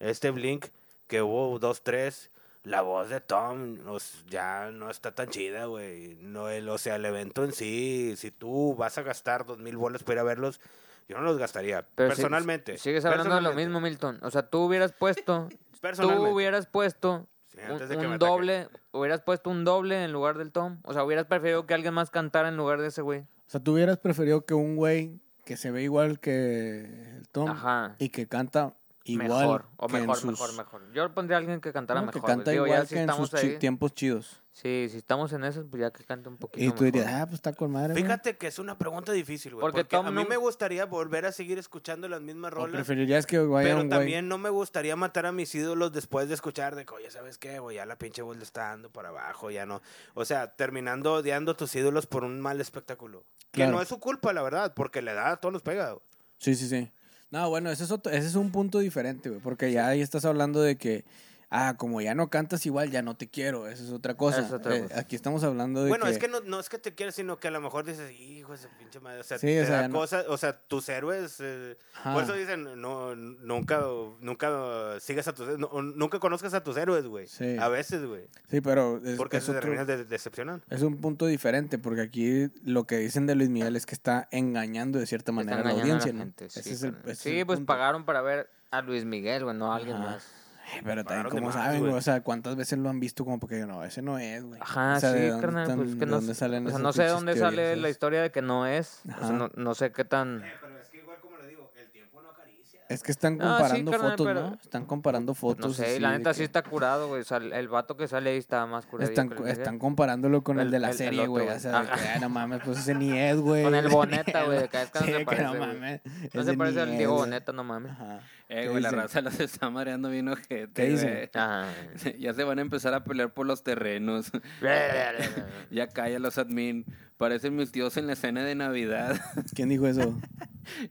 este 0.00 0.30
Blink, 0.30 0.66
que 1.06 1.22
hubo 1.22 1.58
dos, 1.58 1.82
tres, 1.82 2.30
la 2.64 2.82
voz 2.82 3.08
de 3.08 3.20
Tom 3.20 3.78
os- 3.86 4.24
ya 4.28 4.70
no 4.72 4.90
está 4.90 5.14
tan 5.14 5.28
chida, 5.30 5.66
güey. 5.66 6.16
No, 6.20 6.48
el, 6.50 6.68
o 6.68 6.76
sea, 6.76 6.96
el 6.96 7.04
evento 7.04 7.44
en 7.44 7.52
sí, 7.52 8.14
si 8.16 8.30
tú 8.30 8.74
vas 8.76 8.98
a 8.98 9.02
gastar 9.02 9.46
dos 9.46 9.58
mil 9.58 9.76
bolas 9.76 10.02
para 10.02 10.14
ir 10.14 10.18
a 10.18 10.22
verlos, 10.24 10.60
yo 11.08 11.16
no 11.16 11.22
los 11.22 11.38
gastaría. 11.38 11.86
Pero 11.94 12.08
personalmente. 12.08 12.78
sigues 12.78 13.04
hablando 13.04 13.34
de 13.34 13.40
lo 13.40 13.54
mismo, 13.54 13.80
Milton. 13.80 14.18
O 14.22 14.30
sea, 14.30 14.42
tú 14.42 14.60
hubieras 14.60 14.92
puesto, 14.92 15.48
tú 16.00 16.26
hubieras 16.26 16.66
puesto 16.66 17.26
Sí, 17.46 17.58
antes 17.66 17.88
de 17.88 17.96
un, 17.96 18.02
que 18.02 18.06
me 18.08 18.14
un 18.14 18.18
doble, 18.18 18.68
hubieras 18.92 19.22
puesto 19.22 19.48
un 19.50 19.64
doble 19.64 20.04
en 20.04 20.12
lugar 20.12 20.36
del 20.36 20.52
Tom. 20.52 20.78
O 20.84 20.92
sea, 20.92 21.02
hubieras 21.04 21.24
preferido 21.26 21.66
que 21.66 21.74
alguien 21.74 21.94
más 21.94 22.10
cantara 22.10 22.48
en 22.48 22.56
lugar 22.56 22.80
de 22.80 22.88
ese 22.88 23.00
güey. 23.02 23.20
O 23.20 23.50
sea, 23.50 23.60
tú 23.60 23.72
hubieras 23.72 23.98
preferido 23.98 24.44
que 24.44 24.52
un 24.54 24.76
güey 24.76 25.18
que 25.44 25.56
se 25.56 25.70
ve 25.70 25.82
igual 25.82 26.20
que 26.20 27.14
el 27.16 27.26
Tom 27.32 27.48
Ajá. 27.48 27.96
y 27.98 28.10
que 28.10 28.28
canta 28.28 28.74
igual 29.12 29.28
mejor, 29.28 29.64
o 29.76 29.86
que 29.88 29.96
en 29.96 30.02
mejor, 30.02 30.16
sus- 30.16 30.30
mejor, 30.30 30.52
mejor. 30.56 30.92
Yo 30.92 31.14
pondría 31.14 31.36
a 31.36 31.40
alguien 31.40 31.60
que 31.60 31.72
cantara 31.72 32.00
no, 32.00 32.06
mejor. 32.06 32.20
que 32.22 32.26
canta. 32.26 32.50
Digo, 32.50 32.66
igual 32.66 32.82
ya 32.82 32.86
si 32.86 32.94
que 32.94 33.00
en 33.02 33.12
sus 33.12 33.34
ahí, 33.34 33.58
tiempos 33.58 33.94
chidos. 33.94 34.42
Sí, 34.52 34.88
si 34.90 34.96
estamos 34.96 35.32
en 35.32 35.44
eso, 35.44 35.64
pues 35.70 35.80
ya 35.82 35.92
que 35.92 36.02
cante 36.02 36.28
un 36.28 36.36
poquito 36.36 36.64
Y 36.64 36.68
tú 36.72 36.82
mejor. 36.82 36.84
dirías, 37.00 37.12
ah, 37.14 37.26
pues 37.26 37.34
está 37.34 37.52
con 37.52 37.70
madre, 37.70 37.92
güey. 37.92 38.02
Fíjate 38.02 38.36
que 38.36 38.48
es 38.48 38.58
una 38.58 38.76
pregunta 38.76 39.12
difícil, 39.12 39.54
güey. 39.54 39.60
Porque 39.70 39.96
a 39.96 40.02
mí 40.02 40.22
no- 40.24 40.28
me 40.28 40.36
gustaría 40.36 40.84
volver 40.84 41.26
a 41.26 41.32
seguir 41.32 41.58
escuchando 41.58 42.08
las 42.08 42.20
mismas 42.20 42.52
¿O 42.52 42.56
rolas. 42.56 42.74
preferirías 42.74 43.24
que 43.24 43.38
vaya 43.38 43.68
Pero 43.68 43.82
un 43.82 43.86
güey? 43.88 43.98
también 44.00 44.26
no 44.28 44.36
me 44.36 44.50
gustaría 44.50 44.96
matar 44.96 45.26
a 45.26 45.32
mis 45.32 45.54
ídolos 45.54 45.92
después 45.92 46.26
de 46.28 46.34
escuchar 46.34 46.74
de 46.74 46.84
que, 46.84 46.92
oye, 46.94 47.10
¿sabes 47.10 47.38
qué? 47.38 47.60
güey? 47.60 47.76
ya 47.76 47.86
la 47.86 47.96
pinche 47.96 48.22
voz 48.22 48.36
le 48.36 48.42
está 48.42 48.62
dando 48.70 48.90
para 48.90 49.10
abajo, 49.10 49.50
ya 49.52 49.64
no. 49.64 49.80
O 50.14 50.24
sea, 50.24 50.56
terminando 50.56 51.12
odiando 51.14 51.52
a 51.52 51.56
tus 51.56 51.74
ídolos 51.76 52.06
por 52.06 52.24
un 52.24 52.40
mal 52.40 52.60
espectáculo. 52.60 53.24
Que 53.52 53.60
Claro. 53.60 53.72
no 53.76 53.82
es 53.82 53.88
su 53.88 54.00
culpa, 54.00 54.32
la 54.32 54.42
verdad, 54.42 54.74
porque 54.74 55.02
la 55.02 55.12
edad 55.12 55.32
a 55.32 55.36
todos 55.36 55.52
nos 55.52 55.62
pega. 55.62 55.92
güey. 55.92 56.02
Sí, 56.38 56.54
sí, 56.56 56.68
sí. 56.68 56.90
No, 57.30 57.48
bueno, 57.50 57.70
ese 57.70 57.84
es, 57.84 57.90
otro- 57.90 58.10
ese 58.12 58.26
es 58.26 58.34
un 58.36 58.50
punto 58.50 58.78
diferente, 58.78 59.28
güey, 59.28 59.40
porque 59.42 59.70
ya 59.70 59.88
ahí 59.88 60.00
estás 60.00 60.24
hablando 60.24 60.62
de 60.62 60.76
que, 60.76 61.04
ah, 61.50 61.74
como 61.78 62.00
ya 62.00 62.14
no 62.14 62.28
cantas 62.30 62.64
igual, 62.66 62.90
ya 62.90 63.02
no 63.02 63.16
te 63.16 63.28
quiero, 63.28 63.68
esa 63.68 63.82
es 63.82 63.90
otra 63.90 64.14
cosa. 64.16 64.40
Es 64.40 64.52
otra 64.52 64.76
Eh, 64.76 64.82
cosa. 64.82 65.00
aquí 65.00 65.16
estamos 65.16 65.42
hablando 65.44 65.82
de 65.82 65.88
Bueno, 65.88 66.04
que... 66.04 66.10
es 66.12 66.18
que 66.18 66.28
no, 66.28 66.40
no 66.40 66.60
es 66.60 66.68
que 66.68 66.78
te 66.78 66.94
quieras, 66.94 67.14
sino 67.14 67.38
que 67.38 67.48
a 67.48 67.50
lo 67.50 67.60
mejor 67.60 67.84
dices, 67.84 68.10
hijo 68.20 68.52
de 68.56 68.68
pinche 68.78 69.00
madre. 69.00 69.20
O 69.20 69.24
sea, 69.24 69.38
Sí, 69.38 69.46
te 69.46 69.62
o 69.62 69.66
sea, 69.66 69.80
da 69.82 69.88
no- 69.88 69.94
cosas, 69.98 70.26
o 70.28 70.36
sea, 70.36 70.58
tus 70.58 70.88
héroes. 70.88 71.36
eh, 71.40 71.76
por 72.04 72.22
eso 72.24 72.34
dicen, 72.34 72.80
no, 72.80 73.16
nunca, 73.16 73.82
nunca 74.20 74.98
sigas 75.00 75.28
a 75.28 75.32
tus 75.34 75.58
no- 75.58 75.70
nunca 75.82 76.18
conozcas 76.18 76.54
a 76.54 76.62
tus 76.62 76.76
héroes, 76.76 77.06
güey. 77.06 77.26
Sí. 77.26 77.56
A 77.58 77.68
veces, 77.68 78.04
güey. 78.04 78.26
Sí, 78.50 78.60
pero 78.60 79.00
es, 79.04 79.16
Porque 79.16 79.38
es 79.38 79.44
se 79.44 79.50
otro- 79.52 79.62
terminas 79.62 79.86
de- 79.86 80.04
decepcionando. 80.04 80.64
es 80.68 80.82
un 80.82 80.98
punto 81.00 81.26
diferente, 81.26 81.78
porque 81.78 82.02
aquí 82.02 82.48
lo 82.64 82.84
que 82.86 82.98
dicen 82.98 83.26
de 83.26 83.34
Luis 83.34 83.48
Miguel 83.48 83.76
es 83.76 83.86
que 83.86 83.94
está 83.94 84.28
engañando 84.30 84.98
de 84.98 85.06
cierta 85.06 85.32
manera 85.32 85.60
a 85.60 85.64
la 85.64 85.70
audiencia, 85.70 86.12
la 86.12 86.18
¿no? 86.18 86.24
gente, 86.24 86.46
Ese 86.46 86.62
sí, 86.62 86.70
es 86.70 86.82
el- 86.82 86.92
carnal. 86.92 87.10
ese 87.10 87.12
es 87.12 87.18
Sí, 87.34 87.38
el 87.40 87.46
pues 87.46 87.58
punto. 87.58 87.66
pagaron 87.72 88.04
para 88.04 88.22
ver 88.22 88.50
a 88.70 88.82
Luis 88.82 89.04
Miguel, 89.04 89.44
güey, 89.44 89.56
no 89.56 89.72
a 89.72 89.76
alguien 89.76 89.96
Ajá. 89.96 90.04
más. 90.12 90.26
Ay, 90.74 90.80
Pero 90.84 91.04
también, 91.04 91.28
¿cómo 91.30 91.52
saben, 91.52 91.80
güey. 91.80 91.92
O 91.92 92.00
sea, 92.00 92.22
¿cuántas 92.22 92.56
veces 92.56 92.78
lo 92.78 92.88
han 92.90 93.00
visto 93.00 93.24
como 93.24 93.38
porque 93.40 93.64
no, 93.66 93.84
ese 93.84 94.02
no 94.02 94.18
es, 94.18 94.44
güey? 94.44 94.60
Ajá, 94.60 94.96
O 94.96 95.00
sea, 95.00 95.12
¿de 95.12 95.20
sí, 95.22 95.26
dónde 95.28 95.46
carnal, 95.46 95.62
están- 95.62 95.78
pues 95.78 95.94
que 95.96 96.06
no, 96.06 96.16
dónde 96.16 96.34
salen 96.34 96.66
o 96.66 96.70
sea, 96.70 96.78
no 96.78 96.92
sé 96.92 97.02
de 97.04 97.08
dónde 97.08 97.36
sale 97.36 97.56
teorías? 97.56 97.78
la 97.78 97.88
historia 97.90 98.22
de 98.22 98.30
que 98.30 98.42
no 98.42 98.66
es. 98.66 99.02
O 99.06 99.10
Ajá. 99.10 99.26
sea, 99.28 99.36
no, 99.36 99.50
no 99.54 99.74
sé 99.74 99.92
qué 99.92 100.04
tan... 100.04 100.42
Pero 100.60 100.78
es 100.78 100.88
que 100.90 100.98
igual 100.98 101.18
como 101.20 101.36
le 101.38 101.46
digo, 101.48 101.70
el 101.76 101.90
tiempo 101.90 102.20
no 102.20 102.28
acaricia. 102.30 102.80
Es 102.88 103.02
que 103.02 103.12
están 103.12 103.38
Ah, 103.40 103.44
sí, 103.44 103.48
comparando 103.62 103.90
carnal, 103.92 104.10
fotos, 104.10 104.26
pero- 104.26 104.40
¿no? 104.50 104.54
Están 104.62 104.84
comparando 104.86 105.34
fotos. 105.34 105.66
No 105.66 105.72
sé, 105.74 105.86
así 105.92 106.00
la 106.00 106.10
neta 106.16 106.30
que 106.30 106.34
sí 106.34 106.42
está 106.44 106.62
curado, 106.62 107.08
güey. 107.08 107.22
O 107.22 107.24
sea, 107.24 107.38
el, 107.38 107.68
vato 107.68 107.96
que 107.96 108.06
sale 108.08 108.30
ahí 108.30 108.38
está 108.38 108.66
más 108.66 108.84
curado. 108.86 109.08
Están, 109.08 109.32
están 109.46 109.78
comparándolo 109.78 110.42
con 110.42 110.58
el, 110.60 110.66
El- 110.66 110.70
de 110.72 110.78
la 110.80 110.90
el- 110.90 110.96
serie, 110.96 111.26
güey. 111.26 111.48
O 111.48 111.58
sea, 111.58 111.82
de 111.82 111.86
que, 111.88 111.92
ay, 111.94 112.20
no 112.20 112.28
mames, 112.28 112.60
pues 112.64 112.78
ese 112.78 112.94
ni 112.94 113.16
es, 113.18 113.36
güey. 113.38 113.64
Con 113.64 113.74
el 113.74 113.88
Boneta, 113.88 114.44
güey, 114.44 114.68
que 114.68 114.82
es 114.82 114.90
que 114.92 114.98
no 115.00 115.06
se 115.06 115.12
Sí, 115.12 115.18
que 115.18 115.24
parece, 115.24 116.00
no 116.34 116.42
se 116.44 116.54
parece 116.56 116.80
al 116.80 116.90
Diego. 116.98 117.14
Boneta, 117.16 117.52
no 117.52 117.64
mames. 117.64 117.92
Ajá. 117.92 118.20
Eh, 118.50 118.62
¿Qué 118.62 118.68
güey, 118.68 118.82
la 118.82 118.90
raza 118.90 119.20
los 119.20 119.38
está 119.40 119.68
mareando 119.68 120.08
bien 120.08 120.28
ojete. 120.28 121.28
Ya 122.18 122.32
se 122.32 122.44
van 122.44 122.58
a 122.58 122.62
empezar 122.62 122.94
a 122.94 123.04
pelear 123.04 123.32
por 123.34 123.46
los 123.46 123.62
terrenos. 123.62 124.30
ya 125.70 125.86
calla 125.88 126.18
los 126.18 126.38
admin. 126.38 126.86
Parecen 127.18 127.56
mis 127.56 127.72
tíos 127.72 127.96
en 127.96 128.06
la 128.06 128.14
escena 128.14 128.44
de 128.44 128.54
Navidad. 128.54 129.20
¿Quién 129.54 129.68
dijo 129.68 129.86
eso? 129.86 130.18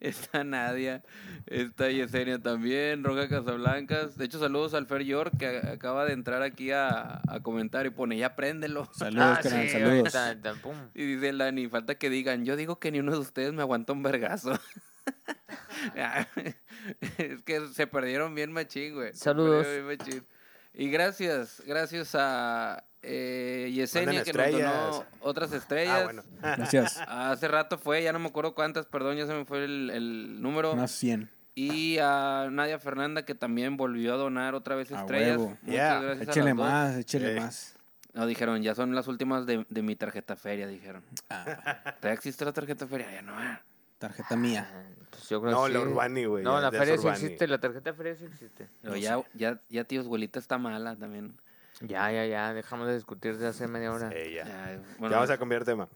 Está 0.01 0.43
Nadia, 0.43 1.03
está 1.45 1.89
Yesenia 1.89 2.39
también, 2.39 3.03
Roja 3.03 3.29
Casablancas. 3.29 4.17
De 4.17 4.25
hecho, 4.25 4.39
saludos 4.39 4.73
al 4.73 4.87
Fer 4.87 5.03
York 5.03 5.33
que 5.39 5.47
acaba 5.47 6.05
de 6.05 6.13
entrar 6.13 6.41
aquí 6.41 6.71
a, 6.71 7.21
a 7.27 7.39
comentar 7.41 7.85
y 7.85 7.91
pone, 7.91 8.17
ya 8.17 8.35
préndelo. 8.35 8.89
Saludos, 8.93 9.37
Ah, 9.37 9.39
carnal, 9.41 9.63
sí, 9.63 9.69
saludos. 9.69 10.13
Y 10.95 11.05
dice 11.05 11.31
Lani, 11.31 11.67
falta 11.69 11.95
que 11.95 12.09
digan, 12.09 12.43
yo 12.43 12.55
digo 12.55 12.79
que 12.79 12.91
ni 12.91 12.99
uno 12.99 13.13
de 13.13 13.19
ustedes 13.19 13.53
me 13.53 13.61
aguanta 13.61 13.93
un 13.93 14.03
vergazo. 14.03 14.59
es 17.17 17.41
que 17.43 17.67
se 17.73 17.87
perdieron 17.87 18.33
bien 18.35 18.51
machín, 18.51 18.95
güey. 18.95 19.13
Saludos. 19.13 19.65
bien 19.65 19.85
machín. 19.85 20.25
Y 20.73 20.89
gracias, 20.91 21.63
gracias 21.65 22.11
a 22.13 22.83
eh, 23.01 23.71
Yesenia 23.73 24.23
que 24.23 24.31
nos 24.33 24.45
donó 24.51 24.57
estrellas. 24.67 25.03
otras 25.21 25.51
estrellas. 25.53 25.99
Ah, 25.99 26.03
bueno. 26.03 26.23
Gracias. 26.41 26.99
Hace 27.07 27.47
rato 27.47 27.77
fue, 27.77 28.03
ya 28.03 28.13
no 28.13 28.19
me 28.19 28.27
acuerdo 28.27 28.53
cuántas, 28.53 28.85
perdón, 28.85 29.17
ya 29.17 29.25
se 29.25 29.33
me 29.33 29.45
fue 29.45 29.63
el, 29.65 29.89
el 29.89 30.41
número. 30.41 30.73
Unas 30.73 30.91
100. 30.91 31.29
Y 31.55 31.97
a 31.99 32.49
Nadia 32.51 32.77
Fernanda 32.77 33.25
que 33.25 33.33
también 33.33 33.77
volvió 33.77 34.13
a 34.13 34.17
donar 34.17 34.53
otra 34.53 34.75
vez 34.75 34.91
A 34.91 34.99
estrellas. 34.99 35.37
huevo. 35.37 35.49
Muchas 35.63 35.73
Yeah. 35.73 35.99
gracias 36.01 36.27
a 36.27 36.31
Échele 36.31 36.49
dos. 36.51 36.57
más, 36.59 36.95
échele 36.97 37.31
Eh. 37.37 37.39
más. 37.39 37.73
No, 38.13 38.25
dijeron, 38.27 38.61
ya 38.61 38.75
son 38.75 38.93
las 38.93 39.07
últimas 39.07 39.45
de, 39.47 39.65
de 39.69 39.81
mi 39.81 39.95
tarjeta 39.95 40.35
feria, 40.35 40.67
dijeron. 40.67 41.03
Ah, 41.29 41.45
¿Todavía 41.99 42.13
existe 42.13 42.45
la 42.45 42.53
tarjeta 42.53 42.85
feria? 42.87 43.11
Ya 43.11 43.21
no. 43.23 43.33
eh. 43.41 43.57
Tarjeta 43.97 44.35
mía. 44.35 44.67
Pues 45.09 45.29
yo 45.29 45.41
creo 45.41 45.51
No, 45.53 45.65
que 45.65 45.73
la 45.73 45.79
sí. 45.79 45.85
Urbani, 45.85 46.25
güey. 46.25 46.43
No, 46.43 46.59
la 46.59 46.71
feria 46.71 46.97
sí 46.97 47.07
existe, 47.07 47.47
la 47.47 47.59
tarjeta 47.59 47.91
de 47.91 47.97
feria 47.97 48.15
sí 48.15 48.25
existe. 48.25 48.67
Pero 48.81 48.95
ya, 48.95 49.23
ya, 49.33 49.59
ya 49.69 49.83
tío, 49.83 50.01
abuelita 50.01 50.39
está 50.39 50.57
mala 50.57 50.95
también. 50.95 51.35
Ya, 51.81 52.11
ya, 52.11 52.25
ya, 52.25 52.53
dejamos 52.53 52.87
de 52.87 52.95
discutir 52.95 53.37
de 53.37 53.47
hace 53.47 53.67
media 53.67 53.91
hora. 53.91 54.09
Sí, 54.11 54.33
ya. 54.33 54.45
Ya, 54.45 54.79
bueno, 54.99 55.15
vamos 55.15 55.29
a 55.29 55.37
cambiar 55.37 55.63
tema. 55.63 55.87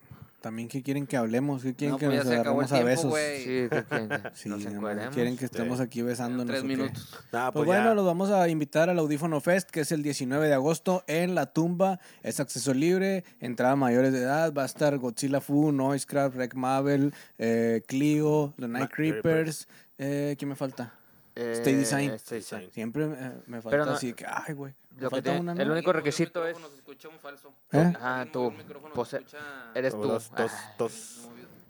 También, 0.42 0.68
¿qué 0.68 0.82
quieren 0.82 1.06
que 1.06 1.18
hablemos? 1.18 1.62
¿Qué 1.62 1.76
quieren 1.76 1.92
No, 1.94 1.98
que 2.00 2.08
pues 2.08 2.18
nos 2.26 2.34
agarremos 2.34 2.66
a 2.72 2.76
tiempo, 2.76 2.86
besos? 2.88 3.06
güey. 3.12 3.38
Sí, 3.38 3.46
que, 3.70 3.70
que- 3.70 4.08
que 4.08 4.20
Sí, 4.34 4.50
nos 4.50 4.66
quieren 5.14 5.38
que 5.38 5.46
estemos 5.46 5.78
Sí. 5.78 5.84
aquí 5.84 6.02
besándonos. 6.02 6.48
tres 6.48 6.64
minutos. 6.64 7.10
Nah, 7.32 7.52
Pues 7.52 7.66
pues 7.66 7.66
bueno, 7.68 7.94
los 7.94 8.04
vamos 8.06 8.32
a 8.32 8.50
invitar 8.50 8.89
al 8.89 8.98
Audífono 8.98 9.39
Fest, 9.39 9.70
que 9.70 9.82
es 9.82 9.92
el 9.92 10.02
19 10.02 10.48
de 10.48 10.56
agosto 10.56 11.04
en 11.06 11.36
La 11.36 11.54
Tumba. 11.54 12.00
Es 12.24 12.39
acceso 12.39 12.74
libre, 12.74 13.24
entrada 13.39 13.74
a 13.74 13.76
mayores 13.76 14.14
de 14.14 14.20
edad. 14.20 14.52
Va 14.52 14.64
a 14.64 14.66
estar 14.66 14.98
Godzilla 14.98 15.42
Fu, 15.42 15.72
Noisecraft, 15.72 16.36
Rec 16.36 16.56
Mabel, 16.56 17.14
eh, 17.38 17.84
Clio, 17.88 18.56
The 18.60 18.68
Night 18.68 18.89
Creepers. 18.92 19.68
Eh, 20.00 20.36
¿Quién 20.39 20.50
me 20.50 20.56
falta? 20.56 20.96
Eh, 21.36 21.52
Stay 21.58 21.76
Design. 21.76 22.12
Stay 22.16 22.39
Design. 22.39 22.68
Siempre 22.72 23.06
eh, 23.06 23.32
me 23.46 23.62
falta 23.62 23.70
Pero 23.70 23.86
no- 23.86 23.92
así 23.92 24.14
que, 24.14 24.26
ay, 24.28 24.56
güey. 24.56 24.74
Lo 24.98 25.10
que 25.10 25.20
el 25.30 25.46
¿no? 25.46 25.54
único 25.74 25.94
requisito 25.94 26.46
es... 26.46 26.58
Se 26.58 26.64
escucha 26.76 27.08
un 27.10 27.18
falso. 27.20 27.54
¿Eh? 27.72 27.94
Ah, 28.00 28.24
El 28.26 28.32
tú. 28.32 28.54
Pues, 28.94 29.14
eh, 29.14 29.18
escucha- 29.18 29.72
Eres 29.74 29.94
tú. 29.94 30.02
Dos, 30.04 30.32
dos, 30.36 30.52
Ah, 30.54 30.76
dos. 30.78 31.28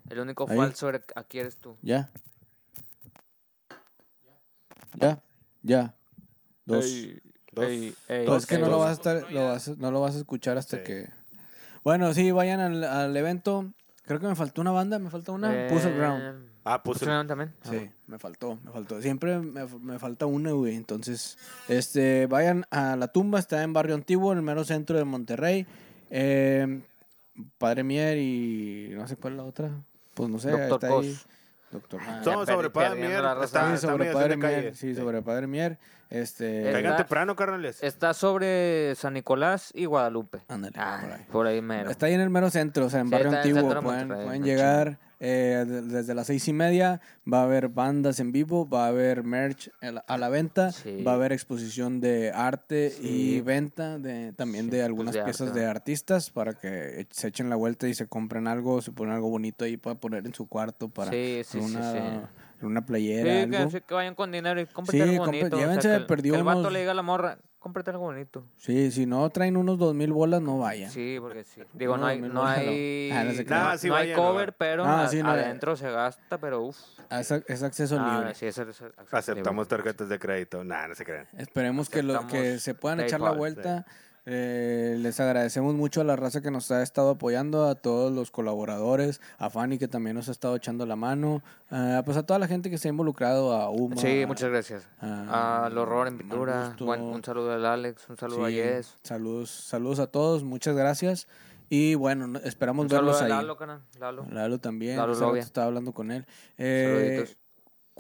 el 0.10 0.20
único 0.20 0.48
Ahí. 0.50 0.58
falso 0.58 0.92
aquí 1.16 1.40
eres 1.40 1.58
tú. 1.58 1.78
Ya. 1.82 2.10
Ya. 4.96 5.22
Ya. 5.64 5.94
Dos. 6.66 6.86
Dos. 7.54 7.66
Ey, 7.66 7.96
ey, 8.08 8.26
Pues 8.26 8.44
es 8.44 8.46
que 8.48 8.58
no 8.58 8.68
lo 8.70 8.80
vas 8.80 8.90
a 8.90 8.94
estar, 8.94 9.32
lo 9.32 9.46
vas, 9.46 9.68
no 9.78 9.92
lo 9.92 10.02
vas 10.02 10.16
a 10.16 10.20
escuchar 10.20 10.58
hasta 10.58 10.78
Sí. 10.78 10.84
que. 10.84 11.10
Bueno, 11.84 12.14
sí, 12.14 12.32
vayan 12.32 12.60
al, 12.60 12.84
al 12.84 13.16
evento. 13.18 13.74
Creo 14.04 14.20
que 14.20 14.28
me 14.28 14.36
faltó 14.36 14.62
una 14.62 14.72
banda, 14.72 15.00
me 15.00 15.10
falta 15.10 15.32
una. 15.32 15.68
Puzzle 15.70 15.96
Ground. 15.96 16.51
Ah, 16.64 16.84
puse. 16.84 17.00
Puzzle 17.00 17.14
Ground 17.14 17.28
también. 17.30 17.54
Sí, 17.64 17.90
me 18.08 18.20
faltó, 18.20 18.60
me 18.64 18.72
faltó. 18.72 19.02
Siempre 19.02 19.40
me, 19.40 19.66
me 19.66 19.98
falta 20.00 20.26
una, 20.28 20.52
güey. 20.52 20.76
Entonces, 20.76 21.38
este, 21.68 22.28
vayan 22.28 22.66
a 22.70 22.96
la 22.96 23.08
tumba, 23.08 23.40
está 23.40 23.64
en 23.64 23.74
Barrio 23.74 23.96
Antiguo, 23.96 24.32
en 24.32 24.38
el 24.40 24.44
mero 24.44 24.64
centro 24.64 24.98
de 24.98 25.04
Monterrey. 25.06 25.66
Eh, 26.12 26.82
Padre 27.58 27.84
Mier 27.84 28.18
y 28.18 28.90
no 28.94 29.08
sé 29.08 29.16
cuál 29.16 29.34
es 29.34 29.38
la 29.38 29.44
otra. 29.46 29.72
Pues 30.14 30.30
no 30.30 30.38
sé, 30.40 30.52
Doctor 30.52 30.74
está 30.74 30.88
Cos. 30.90 31.06
ahí. 31.06 31.18
Doctor. 31.72 32.02
ah, 32.06 32.22
Somos 32.24 32.48
sobre 32.48 32.70
Padre 32.70 32.96
Mier. 33.08 33.24
Está, 33.44 33.68
sí, 33.70 33.74
está 33.76 33.78
sobre 33.78 34.12
Padre. 34.14 34.38
Mier. 34.38 34.76
Sí, 34.76 34.94
sobre 34.94 35.22
Padre 35.22 35.48
Mier. 35.48 35.80
Este. 36.10 36.70
Caigan 36.72 36.98
temprano, 36.98 37.36
carnales. 37.38 37.82
Está 37.82 38.14
sobre 38.14 38.94
San 38.96 39.14
Nicolás 39.14 39.72
y 39.74 39.86
Guadalupe. 39.86 40.42
Ándale, 40.50 40.76
Ah, 40.78 41.00
por 41.02 41.12
ahí. 41.14 41.26
por 41.32 41.48
ahí 41.48 41.62
mero. 41.62 41.90
Está 41.90 42.08
ahí 42.08 42.14
en 42.14 42.20
el 42.22 42.30
mero 42.30 42.50
centro, 42.50 42.86
o 42.88 42.90
sea, 42.90 43.00
en 43.00 43.08
Sí, 43.08 43.12
Barrio 43.14 43.30
el 43.30 43.36
Antiguo. 43.38 43.82
Pueden, 43.82 44.44
llegar 44.44 45.00
eh, 45.24 45.64
de- 45.68 45.82
desde 45.84 46.14
las 46.16 46.28
seis 46.28 46.48
y 46.48 46.54
media. 46.54 47.00
Va 47.32 47.42
a 47.42 47.44
haber 47.44 47.70
bandas 47.70 48.20
en 48.20 48.32
vivo, 48.32 48.68
va 48.68 48.86
a 48.86 48.88
haber 48.88 49.24
merch 49.24 49.70
a 50.08 50.18
la, 50.18 50.30
venta, 50.30 50.72
Sí. 50.72 51.04
va 51.04 51.12
a 51.12 51.16
haber 51.16 51.32
exposición 51.32 52.02
de 52.02 52.32
arte 52.34 52.90
Sí. 52.90 53.08
y 53.38 53.42
venta 53.42 54.00
de 54.00 54.34
también 54.34 54.66
Sí, 54.66 54.72
de 54.72 54.78
pues, 54.78 54.86
algunas 54.88 55.14
de 55.14 55.24
piezas 55.24 55.48
arte, 55.50 55.60
de 55.60 55.66
artistas 55.68 56.30
para 56.32 56.54
que 56.54 57.08
se 57.12 57.28
echen 57.28 57.50
la 57.50 57.56
vuelta 57.56 57.88
y 57.88 57.94
se 57.94 58.08
compren 58.08 58.48
algo, 58.48 58.82
se 58.82 58.92
ponen 58.92 59.14
algo 59.14 59.30
bonito 59.30 59.64
ahí 59.64 59.78
para 59.78 59.96
poner 60.00 60.26
en 60.26 60.34
su 60.34 60.48
cuarto 60.48 60.90
para 60.90 61.12
una 61.54 62.30
una 62.64 62.86
playera, 62.86 63.48
que, 63.50 63.58
algo. 63.58 63.72
sí, 63.72 63.82
que 63.88 63.94
vayan 63.96 64.14
con 64.16 64.32
dinero 64.32 64.62
y 64.62 64.66
Sí, 64.92 65.02
algo 65.02 65.26
bonito. 65.26 65.58
llévense 65.58 65.96
el- 65.96 66.06
perdido 66.06 66.34
que 66.34 66.40
el 66.40 66.44
vato 66.46 66.60
unos- 66.60 66.74
le 66.74 66.80
diga 66.80 66.92
a 66.92 66.96
la 66.96 67.02
morra, 67.02 67.40
cómprate 67.62 67.92
algo 67.92 68.06
bonito. 68.06 68.44
Sí, 68.58 68.92
si 68.92 69.06
no 69.06 69.30
traen 69.30 69.56
unos 69.56 69.78
dos 69.78 69.94
mil 69.94 70.12
bolas, 70.12 70.42
no 70.42 70.58
vayan. 70.58 70.90
Sí, 70.90 71.18
porque 71.22 71.44
sí. 71.44 71.62
Digo, 71.74 71.96
no, 71.96 72.02
No, 72.02 72.08
hay, 72.08 72.20
no 72.20 72.28
morra 72.30 72.64
no. 72.64 72.72
hay, 72.72 73.10
Ah, 73.14 73.24
no 73.24 73.32
Nah, 73.46 73.78
sí 73.78 73.88
no 73.88 73.96
hay 73.96 74.08
vayan, 74.12 74.16
cover, 74.20 74.54
pero 74.54 74.84
Ah, 74.84 75.04
a- 75.04 75.08
sí, 75.08 75.22
no, 75.22 75.30
adentro 75.30 75.76
se 75.76 75.90
gasta, 75.92 76.40
pero 76.40 76.64
uff. 76.64 76.78
Es, 77.12 77.30
es 77.32 77.62
acceso 77.64 77.98
libre. 78.04 78.34
sí, 78.34 78.48
eso 78.48 78.64
es 78.64 78.82
acceso 78.82 79.16
Aceptamos 79.16 79.68
libre. 79.68 79.78
tarjetas 79.78 80.10
de 80.10 80.18
crédito. 80.20 80.64
Nah, 80.64 80.88
no 80.88 80.96
se 80.96 81.06
crean. 81.06 81.28
Esperemos 81.38 81.88
que, 81.90 82.02
lo, 82.02 82.26
que 82.28 82.58
se 82.60 82.74
puedan 82.74 83.00
echar 83.02 83.22
la 83.22 83.32
vuelta. 83.32 83.86
Eh, 84.26 84.98
les 85.00 85.20
agradecemos 85.20 85.74
mucho 85.74 86.00
a 86.02 86.04
la 86.04 86.16
raza 86.16 86.42
que 86.42 86.52
nos 86.52 86.70
ha 86.70 86.84
estado 86.84 87.10
apoyando, 87.12 87.66
a 87.68 87.74
todos 87.76 88.12
los 88.12 88.30
colaboradores, 88.30 89.20
a 89.40 89.50
Fanny 89.50 89.80
que 89.80 89.88
también 89.88 90.16
nos 90.16 90.30
ha 90.30 90.32
estado 90.32 90.56
echando 90.56 90.86
la 90.86 90.96
mano, 90.96 91.42
eh, 91.72 92.02
pues 92.06 92.18
a 92.18 92.24
toda 92.24 92.38
la 92.38 92.48
gente 92.48 92.70
que 92.70 92.78
se 92.78 92.88
ha 92.88 92.92
involucrado, 92.92 93.54
a 93.54 93.70
Uma. 93.72 93.98
Sí, 93.98 94.24
muchas 94.28 94.50
gracias. 94.52 94.88
a- 95.00 95.66
Al 95.66 95.78
horror 95.78 96.08
en 96.08 96.18
pintura. 96.20 96.76
Un 96.80 97.24
saludo 97.24 97.52
al 97.52 97.66
Alex, 97.66 98.08
un 98.10 98.18
saludo 98.18 98.46
a 98.46 98.50
Sí, 98.50 98.56
Yes. 98.56 98.98
Saludos, 99.02 99.50
saludos 99.50 100.00
a 100.00 100.08
todos, 100.08 100.44
muchas 100.44 100.76
gracias. 100.76 101.28
Y 101.70 101.96
bueno, 101.96 102.28
no- 102.28 102.40
esperamos 102.40 102.84
Un 102.84 102.90
verlos 102.90 103.22
a 103.22 103.26
ahí. 103.26 103.30
Lalo. 103.32 103.58
Lalo. 103.98 104.26
Lalo 104.30 104.60
también, 104.60 104.98
Lalo 104.98 105.36
estaba 105.38 105.68
hablando 105.68 105.94
con 105.94 106.12
él. 106.12 106.26
Eh, 106.58 107.16
Saluditos. 107.24 107.38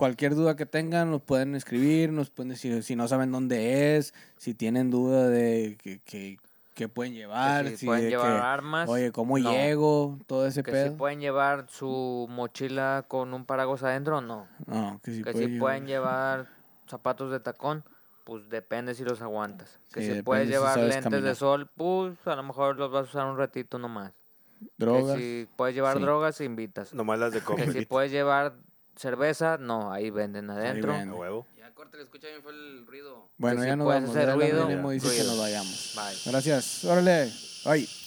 Cualquier 0.02 0.34
duda 0.34 0.56
que 0.56 0.66
tengan, 0.66 1.12
nos 1.12 1.22
pueden 1.22 1.54
escribir, 1.54 2.12
nos 2.12 2.32
pueden 2.32 2.50
decir 2.50 2.82
si 2.82 2.96
no 2.96 3.08
saben 3.08 3.32
dónde 3.32 3.98
es, 3.98 4.16
si 4.36 4.56
tienen 4.56 4.90
duda 4.90 5.30
de 5.30 5.78
que, 5.80 6.00
que, 6.00 6.40
que 6.74 6.90
pueden 6.90 7.14
llevar, 7.14 7.66
Que 7.66 7.70
si 7.70 7.78
si 7.78 7.86
pueden 7.86 8.06
de 8.06 8.10
llevar 8.10 8.32
que, 8.34 8.40
armas. 8.48 8.90
oye, 8.90 9.12
¿cómo 9.12 9.38
no. 9.38 9.52
llego? 9.52 10.18
Todo 10.26 10.48
ese 10.48 10.64
Que 10.64 10.72
pedo. 10.72 10.90
si 10.90 10.96
pueden 10.96 11.20
llevar 11.20 11.68
su 11.70 12.26
mochila 12.32 13.06
con 13.08 13.32
un 13.36 13.46
paraguas 13.46 13.84
adentro, 13.84 14.22
no. 14.22 14.48
No, 14.66 15.00
que 15.04 15.12
si 15.12 15.22
que 15.22 15.34
puede 15.34 15.46
si 15.48 15.60
pueden 15.60 15.86
llevar 15.86 16.48
zapatos 16.88 17.30
de 17.32 17.40
tacón, 17.40 17.84
pues 18.24 18.50
depende 18.50 18.96
si 18.96 19.04
los 19.04 19.22
aguantas. 19.22 19.80
Que 19.94 20.02
Sí, 20.02 20.14
si 20.16 20.22
puedes 20.24 20.50
llevar 20.50 20.80
lentes 20.80 21.04
caminar. 21.04 21.22
de 21.22 21.36
sol, 21.36 21.70
pues 21.78 22.18
a 22.26 22.36
lo 22.36 22.42
mejor 22.42 22.76
los 22.76 22.92
vas 22.92 23.02
a 23.06 23.10
usar 23.10 23.28
un 23.28 23.38
ratito 23.38 23.78
nomás. 23.78 24.14
drogas. 24.78 25.16
Que 25.16 25.20
si 25.20 25.48
puedes 25.56 25.76
llevar 25.76 25.98
Sí. 25.98 26.04
drogas, 26.04 26.42
invitas. 26.42 26.92
Nomás 26.96 27.20
las 27.20 27.34
de 27.34 27.40
Que 27.42 27.46
comer. 27.46 27.72
si 27.74 27.86
puedes 27.86 28.12
llevar 28.12 28.56
cerveza, 28.96 29.58
no, 29.58 29.92
ahí 29.92 30.10
venden 30.10 30.50
adentro. 30.50 30.92
venden. 30.94 31.10
A 31.10 31.16
huevo. 31.16 31.48
Ya, 31.58 31.74
corte, 31.74 32.02
escucha 32.02 32.28
bien, 32.28 32.42
fue 32.42 32.52
el 32.52 32.86
ruido. 32.86 33.30
Bueno, 33.38 33.62
que 33.62 33.68
ya 33.68 33.74
si 33.74 33.78
nos 33.78 33.88
vamos. 33.88 34.10
hacer 34.10 34.28
ya 34.28 34.36
ruido, 34.36 34.68
mínimo 34.68 34.92
dice 34.92 35.08
que 35.08 35.14
ruido. 35.18 35.28
nos 35.32 35.40
vayamos. 35.40 35.94
Bye. 35.96 36.32
Gracias. 36.32 36.86
Órale. 36.86 37.32
Bye. 37.66 38.01